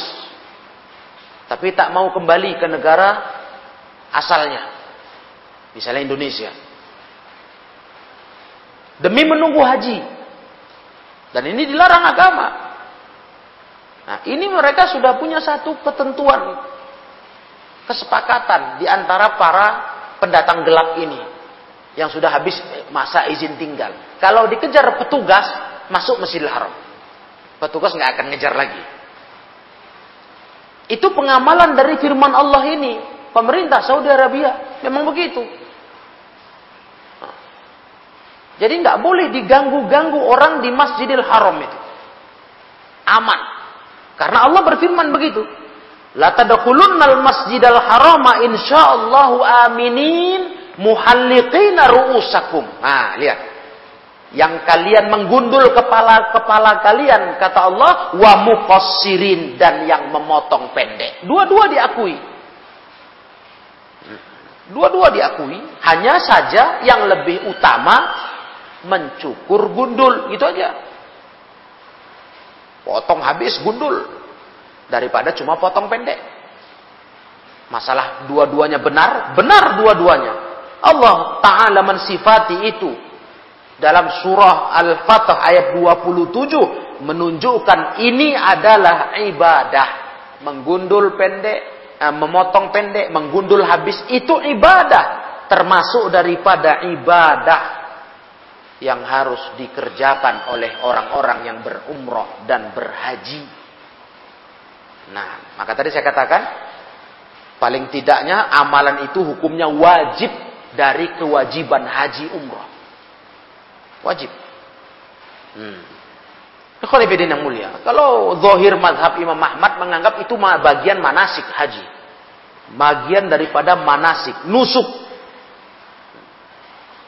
Tapi 1.50 1.74
tak 1.74 1.90
mau 1.90 2.10
kembali 2.14 2.58
ke 2.62 2.66
negara 2.70 3.22
asalnya. 4.14 4.70
Misalnya 5.74 6.06
Indonesia. 6.06 6.50
Demi 9.02 9.26
menunggu 9.26 9.60
haji. 9.60 10.15
Dan 11.36 11.52
ini 11.52 11.68
dilarang 11.68 12.04
agama. 12.08 12.46
Nah, 14.08 14.18
ini 14.24 14.48
mereka 14.48 14.88
sudah 14.88 15.20
punya 15.20 15.36
satu 15.36 15.76
ketentuan 15.84 16.64
kesepakatan 17.84 18.80
di 18.80 18.88
antara 18.88 19.36
para 19.36 19.66
pendatang 20.16 20.64
gelap 20.64 20.96
ini 20.96 21.20
yang 21.92 22.08
sudah 22.08 22.32
habis 22.32 22.56
masa 22.88 23.28
izin 23.28 23.60
tinggal. 23.60 23.92
Kalau 24.16 24.48
dikejar 24.48 24.96
petugas, 24.96 25.44
masuk 25.92 26.24
Masjidil 26.24 26.48
Haram. 26.48 26.72
Petugas 27.60 27.92
nggak 27.92 28.16
akan 28.16 28.26
ngejar 28.32 28.56
lagi. 28.56 28.82
Itu 30.88 31.12
pengamalan 31.12 31.76
dari 31.76 32.00
firman 32.00 32.32
Allah 32.32 32.64
ini. 32.64 32.96
Pemerintah 33.36 33.84
Saudi 33.84 34.08
Arabia 34.08 34.80
memang 34.80 35.04
begitu. 35.12 35.44
Jadi 38.56 38.74
nggak 38.80 38.98
boleh 39.04 39.28
diganggu-ganggu 39.32 40.16
orang 40.16 40.64
di 40.64 40.72
Masjidil 40.72 41.24
Haram 41.24 41.56
itu. 41.60 41.78
Aman. 43.06 43.40
Karena 44.16 44.48
Allah 44.48 44.62
berfirman 44.64 45.12
begitu. 45.12 45.44
La 46.16 46.32
tadkhulunnal 46.32 47.20
masjidal 47.20 47.76
harama 47.76 48.40
insyaallahu 48.48 49.44
aminin 49.68 50.40
muhalliqina 50.80 51.92
ru'usakum. 51.92 52.64
Nah, 52.80 53.20
lihat 53.20 53.38
yang 54.34 54.64
kalian 54.66 55.06
menggundul 55.12 55.70
kepala-kepala 55.70 56.82
kalian 56.82 57.38
kata 57.38 57.60
Allah 57.70 57.92
wa 58.16 58.32
muqassirin 58.42 59.54
dan 59.54 59.86
yang 59.86 60.10
memotong 60.10 60.74
pendek 60.74 61.22
dua-dua 61.30 61.70
diakui 61.70 62.18
dua-dua 64.74 65.14
diakui 65.14 65.62
hanya 65.78 66.18
saja 66.18 66.82
yang 66.82 67.06
lebih 67.06 67.46
utama 67.46 67.96
mencukur 68.86 69.70
gundul. 69.74 70.30
Gitu 70.32 70.44
aja. 70.46 70.68
Potong 72.86 73.20
habis 73.20 73.58
gundul. 73.66 74.06
Daripada 74.86 75.34
cuma 75.34 75.58
potong 75.58 75.90
pendek. 75.90 76.18
Masalah 77.66 78.30
dua-duanya 78.30 78.78
benar 78.78 79.34
benar 79.34 79.74
dua-duanya. 79.82 80.32
Allah 80.86 81.42
taala 81.42 81.82
mensifati 81.82 82.62
itu. 82.70 82.94
Dalam 83.76 84.08
surah 84.24 84.72
Al-Fatah 84.72 85.42
ayat 85.44 85.76
27 85.76 87.02
menunjukkan 87.02 88.00
ini 88.00 88.32
adalah 88.32 89.18
ibadah. 89.20 89.88
Menggundul 90.46 91.18
pendek, 91.18 91.60
eh, 91.98 92.14
memotong 92.14 92.72
pendek, 92.72 93.10
menggundul 93.10 93.66
habis. 93.66 93.98
Itu 94.08 94.40
ibadah. 94.40 95.26
Termasuk 95.50 96.08
daripada 96.08 96.86
ibadah 96.86 97.85
yang 98.80 99.00
harus 99.08 99.40
dikerjakan 99.56 100.52
oleh 100.52 100.84
orang-orang 100.84 101.38
yang 101.48 101.58
berumroh 101.64 102.44
dan 102.44 102.76
berhaji. 102.76 103.44
Nah, 105.16 105.56
maka 105.56 105.72
tadi 105.72 105.88
saya 105.94 106.04
katakan 106.04 106.42
paling 107.56 107.88
tidaknya 107.88 108.52
amalan 108.52 109.08
itu 109.08 109.22
hukumnya 109.22 109.70
wajib 109.70 110.28
dari 110.76 111.08
kewajiban 111.16 111.88
haji 111.88 112.36
umroh. 112.36 112.68
Wajib. 114.04 114.28
Hmm. 115.56 115.80
Khalifidin 116.84 117.32
yang 117.32 117.40
mulia. 117.40 117.80
Kalau 117.80 118.36
zohir 118.44 118.76
madhab 118.76 119.16
Imam 119.16 119.40
Ahmad 119.40 119.80
menganggap 119.80 120.20
itu 120.20 120.36
bagian 120.36 121.00
manasik 121.00 121.48
haji. 121.48 121.84
Bagian 122.76 123.32
daripada 123.32 123.74
manasik. 123.80 124.44
Nusuk. 124.44 125.05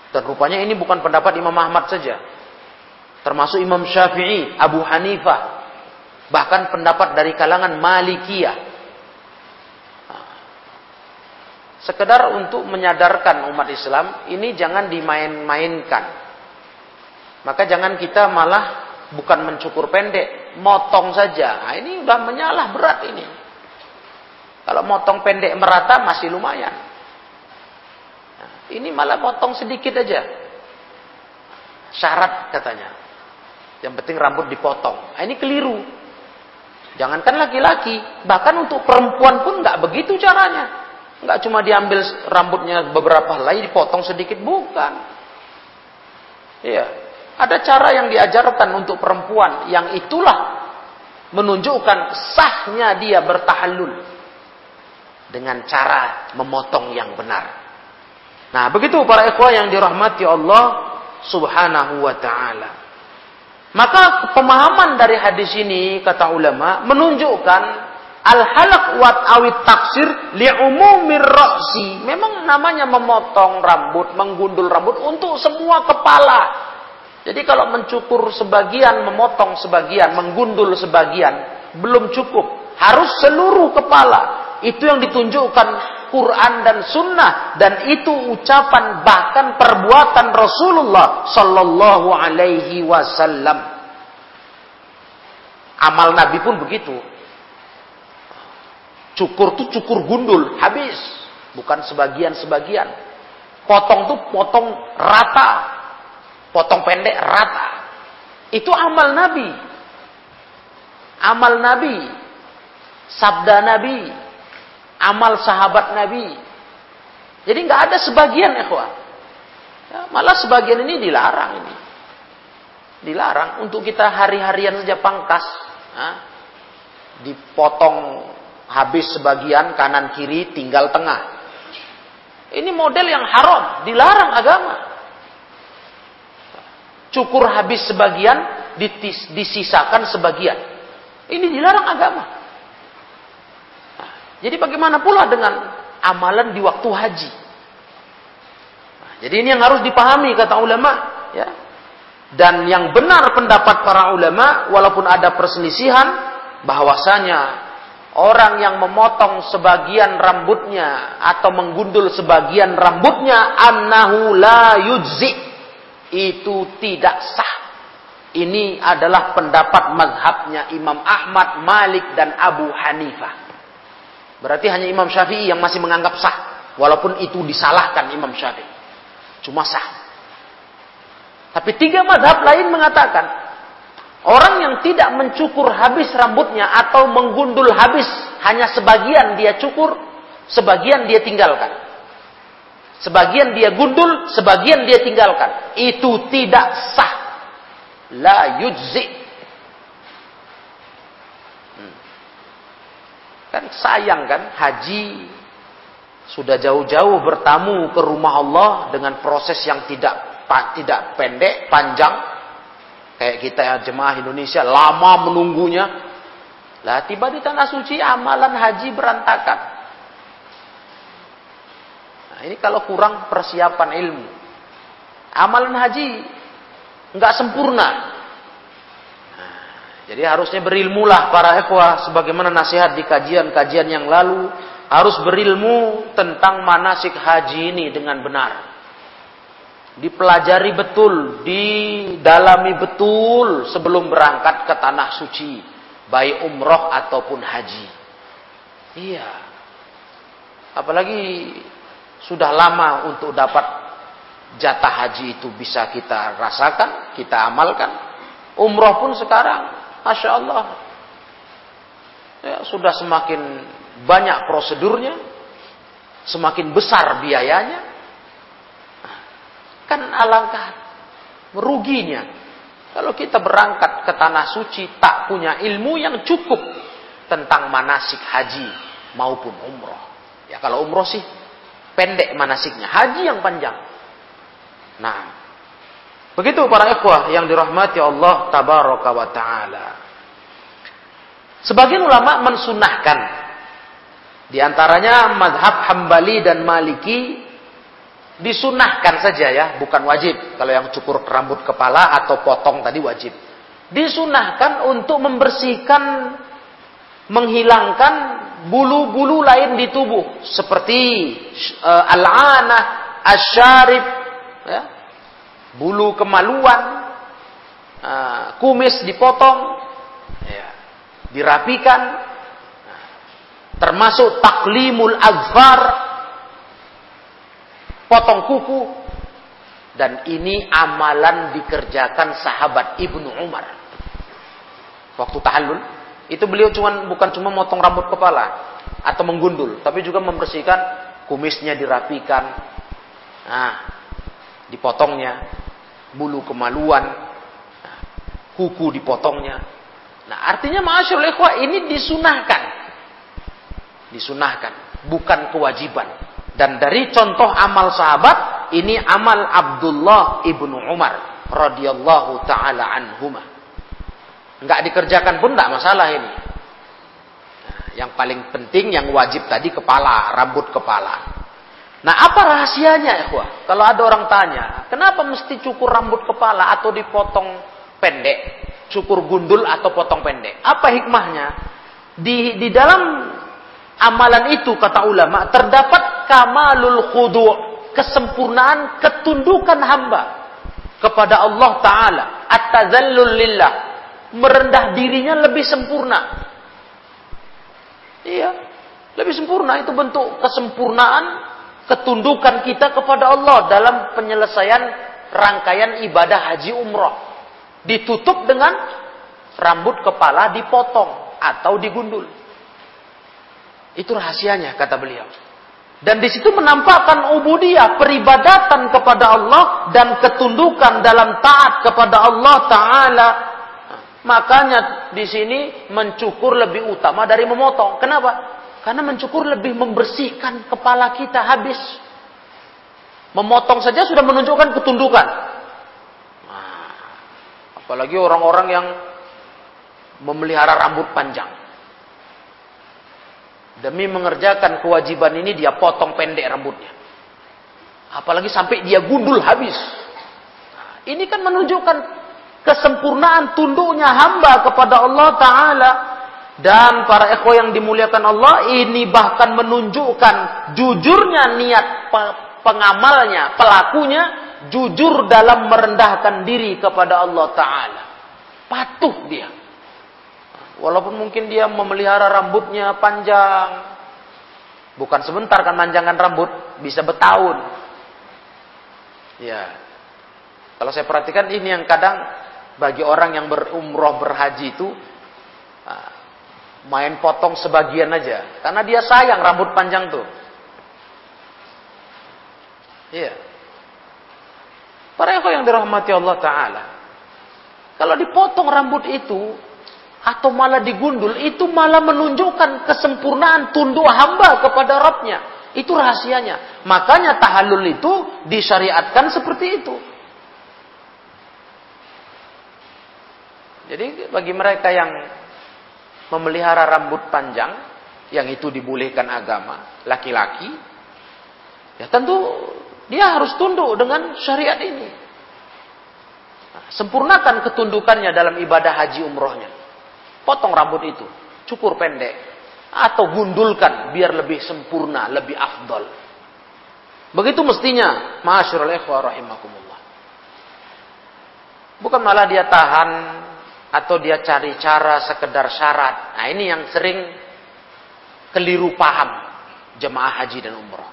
Dan 0.09 0.25
rupanya 0.25 0.61
ini 0.65 0.73
bukan 0.73 1.05
pendapat 1.05 1.37
Imam 1.37 1.53
Ahmad 1.53 1.93
saja. 1.93 2.17
Termasuk 3.21 3.61
Imam 3.61 3.85
Syafi'i, 3.85 4.57
Abu 4.57 4.81
Hanifah. 4.81 5.41
Bahkan 6.29 6.73
pendapat 6.73 7.13
dari 7.13 7.33
kalangan 7.37 7.77
Malikiyah. 7.77 8.57
Sekedar 11.85 12.37
untuk 12.37 12.69
menyadarkan 12.69 13.49
umat 13.53 13.69
Islam, 13.73 14.29
ini 14.29 14.53
jangan 14.53 14.93
dimain-mainkan. 14.93 16.05
Maka 17.49 17.65
jangan 17.65 17.97
kita 17.97 18.29
malah 18.29 18.65
bukan 19.15 19.41
mencukur 19.47 19.89
pendek, 19.89 20.59
motong 20.61 21.17
saja. 21.17 21.65
Nah, 21.65 21.73
ini 21.81 22.05
udah 22.05 22.19
menyalah 22.29 22.67
berat 22.77 22.99
ini. 23.09 23.25
Kalau 24.69 24.85
motong 24.85 25.25
pendek 25.25 25.57
merata 25.57 26.05
masih 26.05 26.29
lumayan. 26.29 26.88
Ini 28.69 28.89
malah 28.93 29.17
motong 29.17 29.57
sedikit 29.57 29.97
aja. 29.97 30.21
Syarat 31.97 32.53
katanya. 32.53 32.89
Yang 33.81 34.03
penting 34.03 34.17
rambut 34.21 34.47
dipotong. 34.53 35.17
Nah, 35.17 35.23
ini 35.25 35.41
keliru. 35.41 35.81
Jangankan 36.99 37.35
laki-laki, 37.39 37.95
bahkan 38.27 38.59
untuk 38.59 38.83
perempuan 38.83 39.47
pun 39.47 39.63
nggak 39.63 39.79
begitu 39.87 40.19
caranya. 40.19 40.85
Nggak 41.23 41.39
cuma 41.47 41.63
diambil 41.63 42.03
rambutnya 42.27 42.91
beberapa 42.91 43.39
helai 43.39 43.63
dipotong 43.71 44.03
sedikit, 44.03 44.39
bukan. 44.43 44.93
Iya, 46.67 46.87
ada 47.39 47.63
cara 47.63 47.95
yang 47.95 48.11
diajarkan 48.11 48.83
untuk 48.83 48.99
perempuan 48.99 49.71
yang 49.71 49.95
itulah 49.95 50.59
menunjukkan 51.31 51.99
sahnya 52.35 52.99
dia 52.99 53.23
bertahallul 53.23 53.95
dengan 55.31 55.63
cara 55.71 56.35
memotong 56.35 56.91
yang 56.99 57.15
benar. 57.15 57.58
Nah, 58.49 58.73
begitu 58.73 58.97
para 59.05 59.29
ikhwah 59.29 59.53
yang 59.53 59.69
dirahmati 59.69 60.25
Allah 60.25 60.65
Subhanahu 61.29 62.01
wa 62.05 62.15
taala. 62.17 62.71
Maka 63.77 64.33
pemahaman 64.33 64.97
dari 64.97 65.21
hadis 65.21 65.53
ini 65.61 66.01
kata 66.01 66.33
ulama 66.33 66.89
menunjukkan 66.89 67.89
Al 68.29 68.41
halak 68.45 68.85
wat 69.01 69.19
awit 69.41 69.59
taksir 69.65 70.09
li 70.37 70.45
umumir 70.45 71.25
ra'si. 71.25 72.05
Memang 72.05 72.45
namanya 72.45 72.85
memotong 72.85 73.65
rambut, 73.65 74.13
menggundul 74.13 74.69
rambut 74.69 75.01
untuk 75.01 75.41
semua 75.41 75.87
kepala. 75.89 76.41
Jadi 77.25 77.41
kalau 77.49 77.73
mencukur 77.73 78.29
sebagian, 78.37 79.05
memotong 79.09 79.57
sebagian, 79.57 80.13
menggundul 80.13 80.77
sebagian, 80.77 81.35
belum 81.81 82.13
cukup. 82.13 82.77
Harus 82.77 83.09
seluruh 83.25 83.73
kepala. 83.73 84.21
Itu 84.61 84.85
yang 84.85 85.01
ditunjukkan 85.01 85.69
Quran 86.09 86.53
dan 86.65 86.79
Sunnah 86.89 87.33
dan 87.61 87.89
itu 87.89 88.33
ucapan 88.33 89.05
bahkan 89.05 89.61
perbuatan 89.61 90.33
Rasulullah 90.33 91.29
Sallallahu 91.33 92.09
Alaihi 92.13 92.85
Wasallam. 92.85 93.59
Amal 95.79 96.17
Nabi 96.17 96.43
pun 96.43 96.59
begitu. 96.59 96.97
Cukur 99.15 99.59
tuh 99.59 99.67
cukur 99.71 100.07
gundul, 100.07 100.59
habis. 100.63 100.95
Bukan 101.55 101.83
sebagian-sebagian. 101.91 102.87
Potong 103.67 104.07
tuh 104.11 104.19
potong 104.31 104.69
rata. 104.95 105.51
Potong 106.55 106.83
pendek 106.87 107.19
rata. 107.19 107.69
Itu 108.55 108.71
amal 108.73 109.13
Nabi. 109.13 109.49
Amal 111.19 111.59
Nabi. 111.59 111.97
Sabda 113.11 113.61
Nabi. 113.61 114.28
Amal 114.99 115.39
sahabat 115.47 115.95
Nabi. 115.95 116.35
Jadi 117.47 117.59
nggak 117.65 117.81
ada 117.91 117.97
sebagian. 118.03 118.51
Ya, 118.59 120.01
malah 120.13 120.37
sebagian 120.37 120.85
ini 120.85 121.01
dilarang 121.01 121.65
ini. 121.65 121.75
Dilarang 123.09 123.63
untuk 123.63 123.87
kita 123.87 124.11
hari-harian 124.11 124.83
saja 124.83 124.99
pangkas. 124.99 125.47
Nah, 125.95 126.17
dipotong 127.23 128.27
habis 128.69 129.09
sebagian 129.17 129.73
kanan 129.79 130.13
kiri 130.13 130.53
tinggal 130.53 130.93
tengah. 130.93 131.39
Ini 132.49 132.71
model 132.73 133.07
yang 133.07 133.25
haram, 133.25 133.85
dilarang 133.85 134.31
agama. 134.35 134.75
Cukur 137.09 137.49
habis 137.49 137.89
sebagian, 137.89 138.37
ditis, 138.77 139.33
disisakan 139.33 140.09
sebagian. 140.09 140.57
Ini 141.29 141.47
dilarang 141.49 141.87
agama. 141.89 142.23
Jadi 144.39 144.55
bagaimana 144.55 145.03
pula 145.03 145.27
dengan 145.27 145.53
amalan 145.99 146.55
di 146.55 146.61
waktu 146.63 146.89
haji? 146.89 147.31
Nah, 149.03 149.13
jadi 149.27 149.35
ini 149.43 149.49
yang 149.51 149.63
harus 149.63 149.83
dipahami 149.83 150.35
kata 150.39 150.55
ulama, 150.63 150.93
ya. 151.35 151.49
Dan 152.29 152.69
yang 152.69 152.93
benar 152.93 153.33
pendapat 153.33 153.83
para 153.83 154.13
ulama, 154.15 154.69
walaupun 154.71 155.09
ada 155.09 155.35
perselisihan, 155.35 156.07
bahwasanya 156.63 157.41
orang 158.19 158.61
yang 158.63 158.77
memotong 158.83 159.49
sebagian 159.49 160.19
rambutnya 160.19 161.19
atau 161.23 161.55
menggundul 161.55 162.11
sebagian 162.13 162.75
rambutnya 162.75 163.57
annahu 163.59 164.35
la 164.37 164.77
yujzi 164.93 165.33
itu 166.13 166.79
tidak 166.83 167.17
sah. 167.35 167.55
Ini 168.29 168.77
adalah 168.77 169.33
pendapat 169.33 169.97
mazhabnya 169.97 170.69
Imam 170.77 171.01
Ahmad, 171.01 171.65
Malik 171.65 172.13
dan 172.13 172.37
Abu 172.37 172.69
Hanifah. 172.69 173.48
Berarti 174.39 174.71
hanya 174.71 174.87
Imam 174.87 175.11
Syafi'i 175.11 175.51
yang 175.51 175.59
masih 175.59 175.83
menganggap 175.83 176.15
sah 176.19 176.37
walaupun 176.79 177.19
itu 177.23 177.43
disalahkan 177.43 178.11
Imam 178.15 178.31
Syafi'i. 178.35 178.67
Cuma 179.43 179.67
sah. 179.67 180.07
Tapi 181.55 181.75
tiga 181.81 182.07
mazhab 182.07 182.45
lain 182.45 182.71
mengatakan 182.71 183.49
Orang 184.27 184.59
yang 184.59 184.75
tidak 184.83 185.15
mencukur 185.15 185.71
habis 185.71 186.11
rambutnya 186.11 186.67
atau 186.67 187.07
menggundul 187.07 187.71
habis 187.71 188.05
hanya 188.43 188.67
sebagian 188.75 189.39
dia 189.39 189.63
cukur, 189.63 189.95
sebagian 190.51 191.07
dia 191.07 191.23
tinggalkan. 191.23 191.87
Sebagian 192.99 193.55
dia 193.55 193.79
gundul, 193.79 194.27
sebagian 194.35 194.83
dia 194.83 195.07
tinggalkan. 195.07 195.79
Itu 195.79 196.27
tidak 196.35 196.67
sah. 196.99 197.15
La 198.19 198.59
yujzi. 198.59 199.07
Hmm. 201.79 201.95
Kan 203.49 203.73
sayang 203.73 204.29
kan 204.29 204.53
haji 204.53 205.25
sudah 206.29 206.61
jauh-jauh 206.61 207.25
bertamu 207.25 207.89
ke 207.97 208.01
rumah 208.05 208.41
Allah 208.41 208.71
dengan 208.93 209.21
proses 209.25 209.57
yang 209.65 209.89
tidak 209.89 210.45
tidak 210.77 211.17
pendek, 211.21 211.69
panjang, 211.69 212.39
Kayak 213.19 213.37
kita 213.43 213.61
ya, 213.67 213.75
jemaah 213.83 214.15
Indonesia 214.23 214.63
lama 214.63 215.27
menunggunya. 215.27 215.85
Lah 216.87 217.03
tiba 217.11 217.27
di 217.35 217.43
tanah 217.43 217.67
suci 217.67 217.99
amalan 217.99 218.55
haji 218.55 218.95
berantakan. 218.95 219.59
Nah, 222.31 222.41
ini 222.47 222.55
kalau 222.63 222.87
kurang 222.87 223.27
persiapan 223.27 223.91
ilmu. 223.99 224.27
Amalan 225.35 225.75
haji 225.75 226.09
nggak 227.19 227.33
sempurna. 227.35 227.89
Jadi 230.09 230.25
harusnya 230.25 230.65
berilmulah 230.65 231.29
para 231.29 231.61
ikhwah 231.61 232.09
sebagaimana 232.09 232.49
nasihat 232.49 232.97
di 232.97 233.05
kajian-kajian 233.05 233.93
yang 233.93 234.09
lalu 234.09 234.49
harus 234.89 235.21
berilmu 235.21 236.09
tentang 236.17 236.65
manasik 236.65 237.13
haji 237.13 237.77
ini 237.77 237.93
dengan 237.93 238.25
benar 238.25 238.79
dipelajari 239.99 240.73
betul, 240.79 241.43
didalami 241.43 242.79
betul 242.79 243.67
sebelum 243.75 244.07
berangkat 244.07 244.67
ke 244.71 244.75
tanah 244.79 245.09
suci, 245.19 245.59
baik 246.07 246.47
umroh 246.47 246.91
ataupun 246.95 247.43
haji. 247.43 247.87
Iya. 248.99 249.31
Apalagi 250.79 251.55
sudah 252.27 252.55
lama 252.55 253.11
untuk 253.15 253.35
dapat 253.35 253.67
jatah 254.63 254.95
haji 255.07 255.39
itu 255.39 255.51
bisa 255.59 255.91
kita 255.91 256.39
rasakan, 256.39 257.15
kita 257.19 257.51
amalkan. 257.51 257.91
Umroh 258.59 259.03
pun 259.03 259.13
sekarang, 259.19 259.78
masya 260.03 260.31
Allah, 260.35 260.65
ya, 262.45 262.57
sudah 262.67 262.93
semakin 262.97 263.41
banyak 264.07 264.39
prosedurnya, 264.47 265.15
semakin 266.27 266.71
besar 266.75 267.23
biayanya, 267.23 267.89
Kan 269.89 270.05
alangkah 270.13 270.69
meruginya. 271.57 272.29
Kalau 272.93 273.17
kita 273.17 273.41
berangkat 273.41 274.05
ke 274.05 274.13
tanah 274.13 274.53
suci 274.53 275.01
tak 275.01 275.33
punya 275.33 275.65
ilmu 275.65 275.97
yang 275.97 276.21
cukup 276.29 276.61
tentang 277.25 277.73
manasik 277.73 278.21
haji 278.21 278.69
maupun 279.17 279.57
umroh. 279.65 280.03
Ya 280.53 280.61
kalau 280.61 280.85
umroh 280.85 281.09
sih 281.09 281.25
pendek 281.97 282.37
manasiknya, 282.37 282.85
haji 282.85 283.23
yang 283.25 283.41
panjang. 283.41 283.77
Nah, 285.01 285.38
begitu 286.39 286.63
para 286.71 286.95
ikhwah 286.95 287.35
yang 287.35 287.51
dirahmati 287.51 287.99
Allah 287.99 288.47
tabaraka 288.55 289.11
wa 289.11 289.27
taala. 289.35 289.87
Sebagian 291.67 292.07
ulama 292.07 292.47
mensunahkan 292.47 293.19
di 294.49 294.63
antaranya 294.63 295.35
madhab 295.35 295.91
Hambali 295.91 296.41
dan 296.41 296.63
Maliki 296.63 297.49
Disunahkan 298.39 299.19
saja 299.19 299.51
ya, 299.51 299.67
bukan 299.83 300.07
wajib. 300.07 300.55
Kalau 300.55 300.71
yang 300.71 300.95
cukur 300.95 301.27
rambut 301.27 301.67
kepala 301.67 302.15
atau 302.23 302.39
potong 302.47 302.87
tadi 302.87 303.03
wajib. 303.03 303.35
Disunahkan 303.91 304.87
untuk 304.87 305.19
membersihkan, 305.19 306.03
menghilangkan 307.27 308.15
bulu-bulu 308.71 309.43
lain 309.43 309.75
di 309.75 309.91
tubuh. 309.91 310.39
Seperti 310.47 311.01
uh, 311.83 312.15
al-anah, 312.15 312.83
asyarib, 313.27 314.05
ya, 314.71 314.83
bulu 315.79 316.19
kemaluan, 316.19 316.83
uh, 318.03 318.45
kumis 318.59 319.07
dipotong. 319.07 319.87
Ya. 320.45 320.69
dirapikan, 321.29 322.01
termasuk 323.77 324.41
taklimul 324.41 325.13
azfar, 325.13 325.81
potong 328.09 328.49
kuku, 328.49 328.81
dan 329.95 330.25
ini 330.27 330.67
amalan 330.73 331.53
dikerjakan 331.59 332.39
sahabat 332.41 332.97
Ibnu 333.03 333.29
Umar. 333.45 333.67
Waktu 335.19 335.39
tahallul, 335.43 335.81
itu 336.31 336.45
beliau 336.47 336.71
cuman 336.71 337.11
bukan 337.11 337.29
cuma 337.35 337.51
motong 337.51 337.83
rambut 337.83 338.09
kepala 338.09 338.77
atau 339.05 339.23
menggundul, 339.27 339.85
tapi 339.85 340.01
juga 340.01 340.23
membersihkan 340.23 340.81
kumisnya 341.29 341.77
dirapikan, 341.77 342.45
nah, 343.45 343.75
dipotongnya, 344.73 345.45
bulu 346.19 346.43
kemaluan, 346.43 347.31
kuku 348.59 348.99
dipotongnya. 348.99 349.63
Nah, 350.27 350.39
artinya 350.51 350.83
masyaallah 350.83 351.33
ikhwah 351.33 351.53
ini 351.63 351.87
disunahkan. 351.87 352.63
Disunahkan, 354.11 355.07
bukan 355.07 355.55
kewajiban. 355.55 356.11
Dan 356.59 356.83
dari 356.83 357.15
contoh 357.15 357.47
amal 357.47 357.95
sahabat, 357.95 358.69
ini 358.75 358.99
amal 358.99 359.47
Abdullah 359.47 360.43
ibnu 360.43 360.75
Umar 360.91 361.47
radhiyallahu 361.49 362.45
taala 362.45 362.93
anhuma. 362.99 363.41
Enggak 364.59 364.91
dikerjakan 364.91 365.39
pun 365.39 365.55
enggak 365.55 365.71
masalah 365.71 366.11
ini. 366.11 366.31
Nah, 367.63 367.83
yang 367.95 368.11
paling 368.19 368.51
penting 368.51 368.91
yang 368.91 369.07
wajib 369.15 369.47
tadi 369.47 369.71
kepala, 369.71 370.35
rambut 370.35 370.67
kepala. 370.75 371.38
Nah, 371.99 372.15
apa 372.15 372.41
rahasianya, 372.47 373.27
ikhwah? 373.27 373.67
Kalau 373.67 373.83
ada 373.83 374.03
orang 374.07 374.25
tanya, 374.31 374.65
kenapa 374.87 375.27
mesti 375.27 375.59
cukur 375.59 375.91
rambut 375.91 376.23
kepala 376.31 376.71
atau 376.79 376.95
dipotong 376.95 377.59
pendek? 377.99 378.39
Cukur 378.89 379.27
gundul 379.27 379.67
atau 379.67 379.91
potong 379.91 380.23
pendek? 380.23 380.63
Apa 380.63 380.95
hikmahnya? 380.95 381.47
Di 382.15 382.55
di 382.57 382.71
dalam 382.71 383.35
amalan 383.99 384.55
itu 384.55 384.79
kata 384.79 385.11
ulama 385.11 385.51
terdapat 385.51 386.31
kamalul 386.31 387.11
khudu' 387.11 387.55
kesempurnaan 387.99 389.03
ketundukan 389.03 389.79
hamba 389.83 390.23
kepada 391.03 391.43
Allah 391.43 391.71
taala 391.83 392.25
at-tazallul 392.47 393.35
lillah 393.35 393.73
merendah 394.39 394.95
dirinya 394.95 395.35
lebih 395.51 395.67
sempurna 395.67 396.19
iya 398.23 398.51
lebih 399.19 399.35
sempurna 399.35 399.83
itu 399.83 399.91
bentuk 399.91 400.39
kesempurnaan 400.39 401.25
ketundukan 401.89 402.69
kita 402.69 402.93
kepada 402.93 403.33
Allah 403.33 403.67
dalam 403.67 403.95
penyelesaian 404.13 404.83
rangkaian 405.33 406.05
ibadah 406.05 406.53
haji 406.53 406.77
umroh. 406.77 407.17
Ditutup 407.89 408.45
dengan 408.45 408.77
rambut 409.57 410.05
kepala 410.05 410.53
dipotong 410.53 411.41
atau 411.41 411.81
digundul. 411.81 412.29
Itu 413.97 414.13
rahasianya 414.13 414.77
kata 414.77 415.01
beliau. 415.01 415.27
Dan 415.99 416.23
di 416.23 416.31
situ 416.31 416.55
menampakkan 416.55 417.35
ubudiyah, 417.41 417.99
peribadatan 417.99 418.95
kepada 418.95 419.35
Allah 419.35 419.91
dan 419.91 420.23
ketundukan 420.23 421.03
dalam 421.03 421.43
taat 421.43 421.83
kepada 421.83 422.23
Allah 422.23 422.57
Taala. 422.71 423.29
Makanya 424.23 425.11
di 425.11 425.27
sini 425.27 425.91
mencukur 425.91 426.55
lebih 426.55 426.87
utama 426.87 427.27
dari 427.27 427.43
memotong. 427.49 427.99
Kenapa? 427.99 428.58
Karena 428.83 429.03
mencukur 429.03 429.45
lebih 429.45 429.75
membersihkan 429.75 430.71
kepala 430.71 431.15
kita 431.19 431.41
habis. 431.43 431.79
Memotong 433.35 433.85
saja 433.85 434.07
sudah 434.09 434.25
menunjukkan 434.25 434.73
ketundukan. 434.81 435.27
Nah, 436.49 436.91
apalagi 437.85 438.17
orang-orang 438.17 438.67
yang 438.73 438.87
memelihara 440.25 440.79
rambut 440.79 441.13
panjang. 441.13 441.47
Demi 443.79 444.11
mengerjakan 444.11 444.83
kewajiban 444.83 445.39
ini 445.39 445.55
dia 445.55 445.79
potong 445.79 446.19
pendek 446.19 446.49
rambutnya. 446.51 446.91
Apalagi 448.09 448.49
sampai 448.49 448.83
dia 448.83 449.05
gundul 449.05 449.39
habis. 449.39 449.77
Nah, 450.75 451.07
ini 451.07 451.29
kan 451.29 451.45
menunjukkan 451.45 451.97
kesempurnaan 452.67 453.55
tunduknya 453.55 454.09
hamba 454.09 454.67
kepada 454.67 455.05
Allah 455.05 455.29
Ta'ala 455.39 455.91
dan 456.59 457.07
para 457.07 457.39
ekho 457.39 457.55
yang 457.55 457.71
dimuliakan 457.71 458.25
Allah 458.35 458.67
ini 458.75 459.07
bahkan 459.07 459.55
menunjukkan 459.55 460.37
jujurnya 460.75 461.55
niat 461.55 461.87
pengamalnya, 462.67 463.55
pelakunya 463.55 464.23
jujur 464.67 465.31
dalam 465.31 465.71
merendahkan 465.71 466.43
diri 466.43 466.83
kepada 466.83 467.23
Allah 467.23 467.47
Ta'ala. 467.55 468.03
Patuh 468.67 469.17
dia. 469.31 469.47
Walaupun 470.83 471.15
mungkin 471.15 471.47
dia 471.47 471.71
memelihara 471.71 472.27
rambutnya 472.27 472.99
panjang. 472.99 473.95
Bukan 474.99 475.23
sebentar 475.23 475.63
kan 475.63 475.79
manjangan 475.79 476.19
rambut, 476.19 476.51
bisa 476.83 477.07
bertahun. 477.07 477.55
Ya. 479.39 479.79
Kalau 480.75 480.91
saya 480.91 481.07
perhatikan 481.07 481.47
ini 481.55 481.71
yang 481.71 481.87
kadang 481.87 482.19
bagi 482.83 483.07
orang 483.07 483.39
yang 483.39 483.47
berumroh 483.47 484.19
berhaji 484.19 484.75
itu 484.75 484.91
main 486.89 487.21
potong 487.21 487.55
sebagian 487.55 488.09
aja. 488.11 488.61
Karena 488.65 488.81
dia 488.83 489.01
sayang 489.05 489.41
rambut 489.45 489.77
panjang 489.77 490.09
tuh. 490.09 490.25
Iya. 493.13 493.33
Para 495.17 495.41
yang 495.41 495.65
dirahmati 495.65 496.13
Allah 496.13 496.37
taala 496.39 496.83
kalau 497.99 498.15
dipotong 498.15 498.71
rambut 498.71 499.11
itu 499.11 499.59
atau 500.23 500.55
malah 500.55 500.79
digundul 500.79 501.35
itu 501.35 501.67
malah 501.67 501.99
menunjukkan 501.99 502.87
kesempurnaan 502.87 503.75
tunduk 503.75 504.07
hamba 504.07 504.63
kepada 504.63 505.03
Rabbnya. 505.03 505.39
Itu 505.75 505.99
rahasianya. 505.99 506.87
Makanya 506.87 507.43
tahallul 507.43 507.83
itu 507.91 508.13
disyariatkan 508.47 509.35
seperti 509.35 509.67
itu. 509.83 509.95
Jadi 513.91 514.31
bagi 514.31 514.53
mereka 514.55 514.95
yang 514.95 515.11
memelihara 516.29 516.85
rambut 516.85 517.33
panjang 517.33 517.73
yang 518.29 518.47
itu 518.53 518.69
dibolehkan 518.69 519.25
agama 519.29 520.05
laki-laki 520.05 520.69
ya 521.97 522.07
tentu 522.13 522.37
dia 523.09 523.41
harus 523.41 523.57
tunduk 523.57 523.97
dengan 523.97 524.37
syariat 524.37 524.77
ini. 524.85 525.09
Nah, 526.77 526.85
sempurnakan 526.93 527.65
ketundukannya 527.65 528.31
dalam 528.37 528.61
ibadah 528.61 528.93
haji 529.01 529.25
umrohnya. 529.25 529.73
Potong 530.45 530.77
rambut 530.77 531.03
itu 531.09 531.27
cukur 531.69 531.97
pendek 531.97 532.37
atau 532.89 533.33
gundulkan 533.33 534.13
biar 534.13 534.33
lebih 534.33 534.61
sempurna 534.61 535.29
lebih 535.33 535.57
afdol. 535.57 536.05
Begitu 537.33 537.61
mestinya 537.61 538.41
masyarul 538.45 538.93
ikhwah 538.93 539.33
rahimakumullah. 539.33 540.01
Bukan 542.01 542.21
malah 542.21 542.49
dia 542.49 542.65
tahan 542.69 543.09
atau 543.89 544.21
dia 544.21 544.45
cari 544.45 544.77
cara 544.77 545.25
sekedar 545.25 545.67
syarat. 545.73 546.37
Nah, 546.37 546.47
ini 546.53 546.65
yang 546.69 546.83
sering 546.93 547.19
keliru 548.53 548.93
paham 548.97 549.49
jemaah 549.97 550.45
haji 550.45 550.59
dan 550.61 550.77
umroh. 550.77 551.09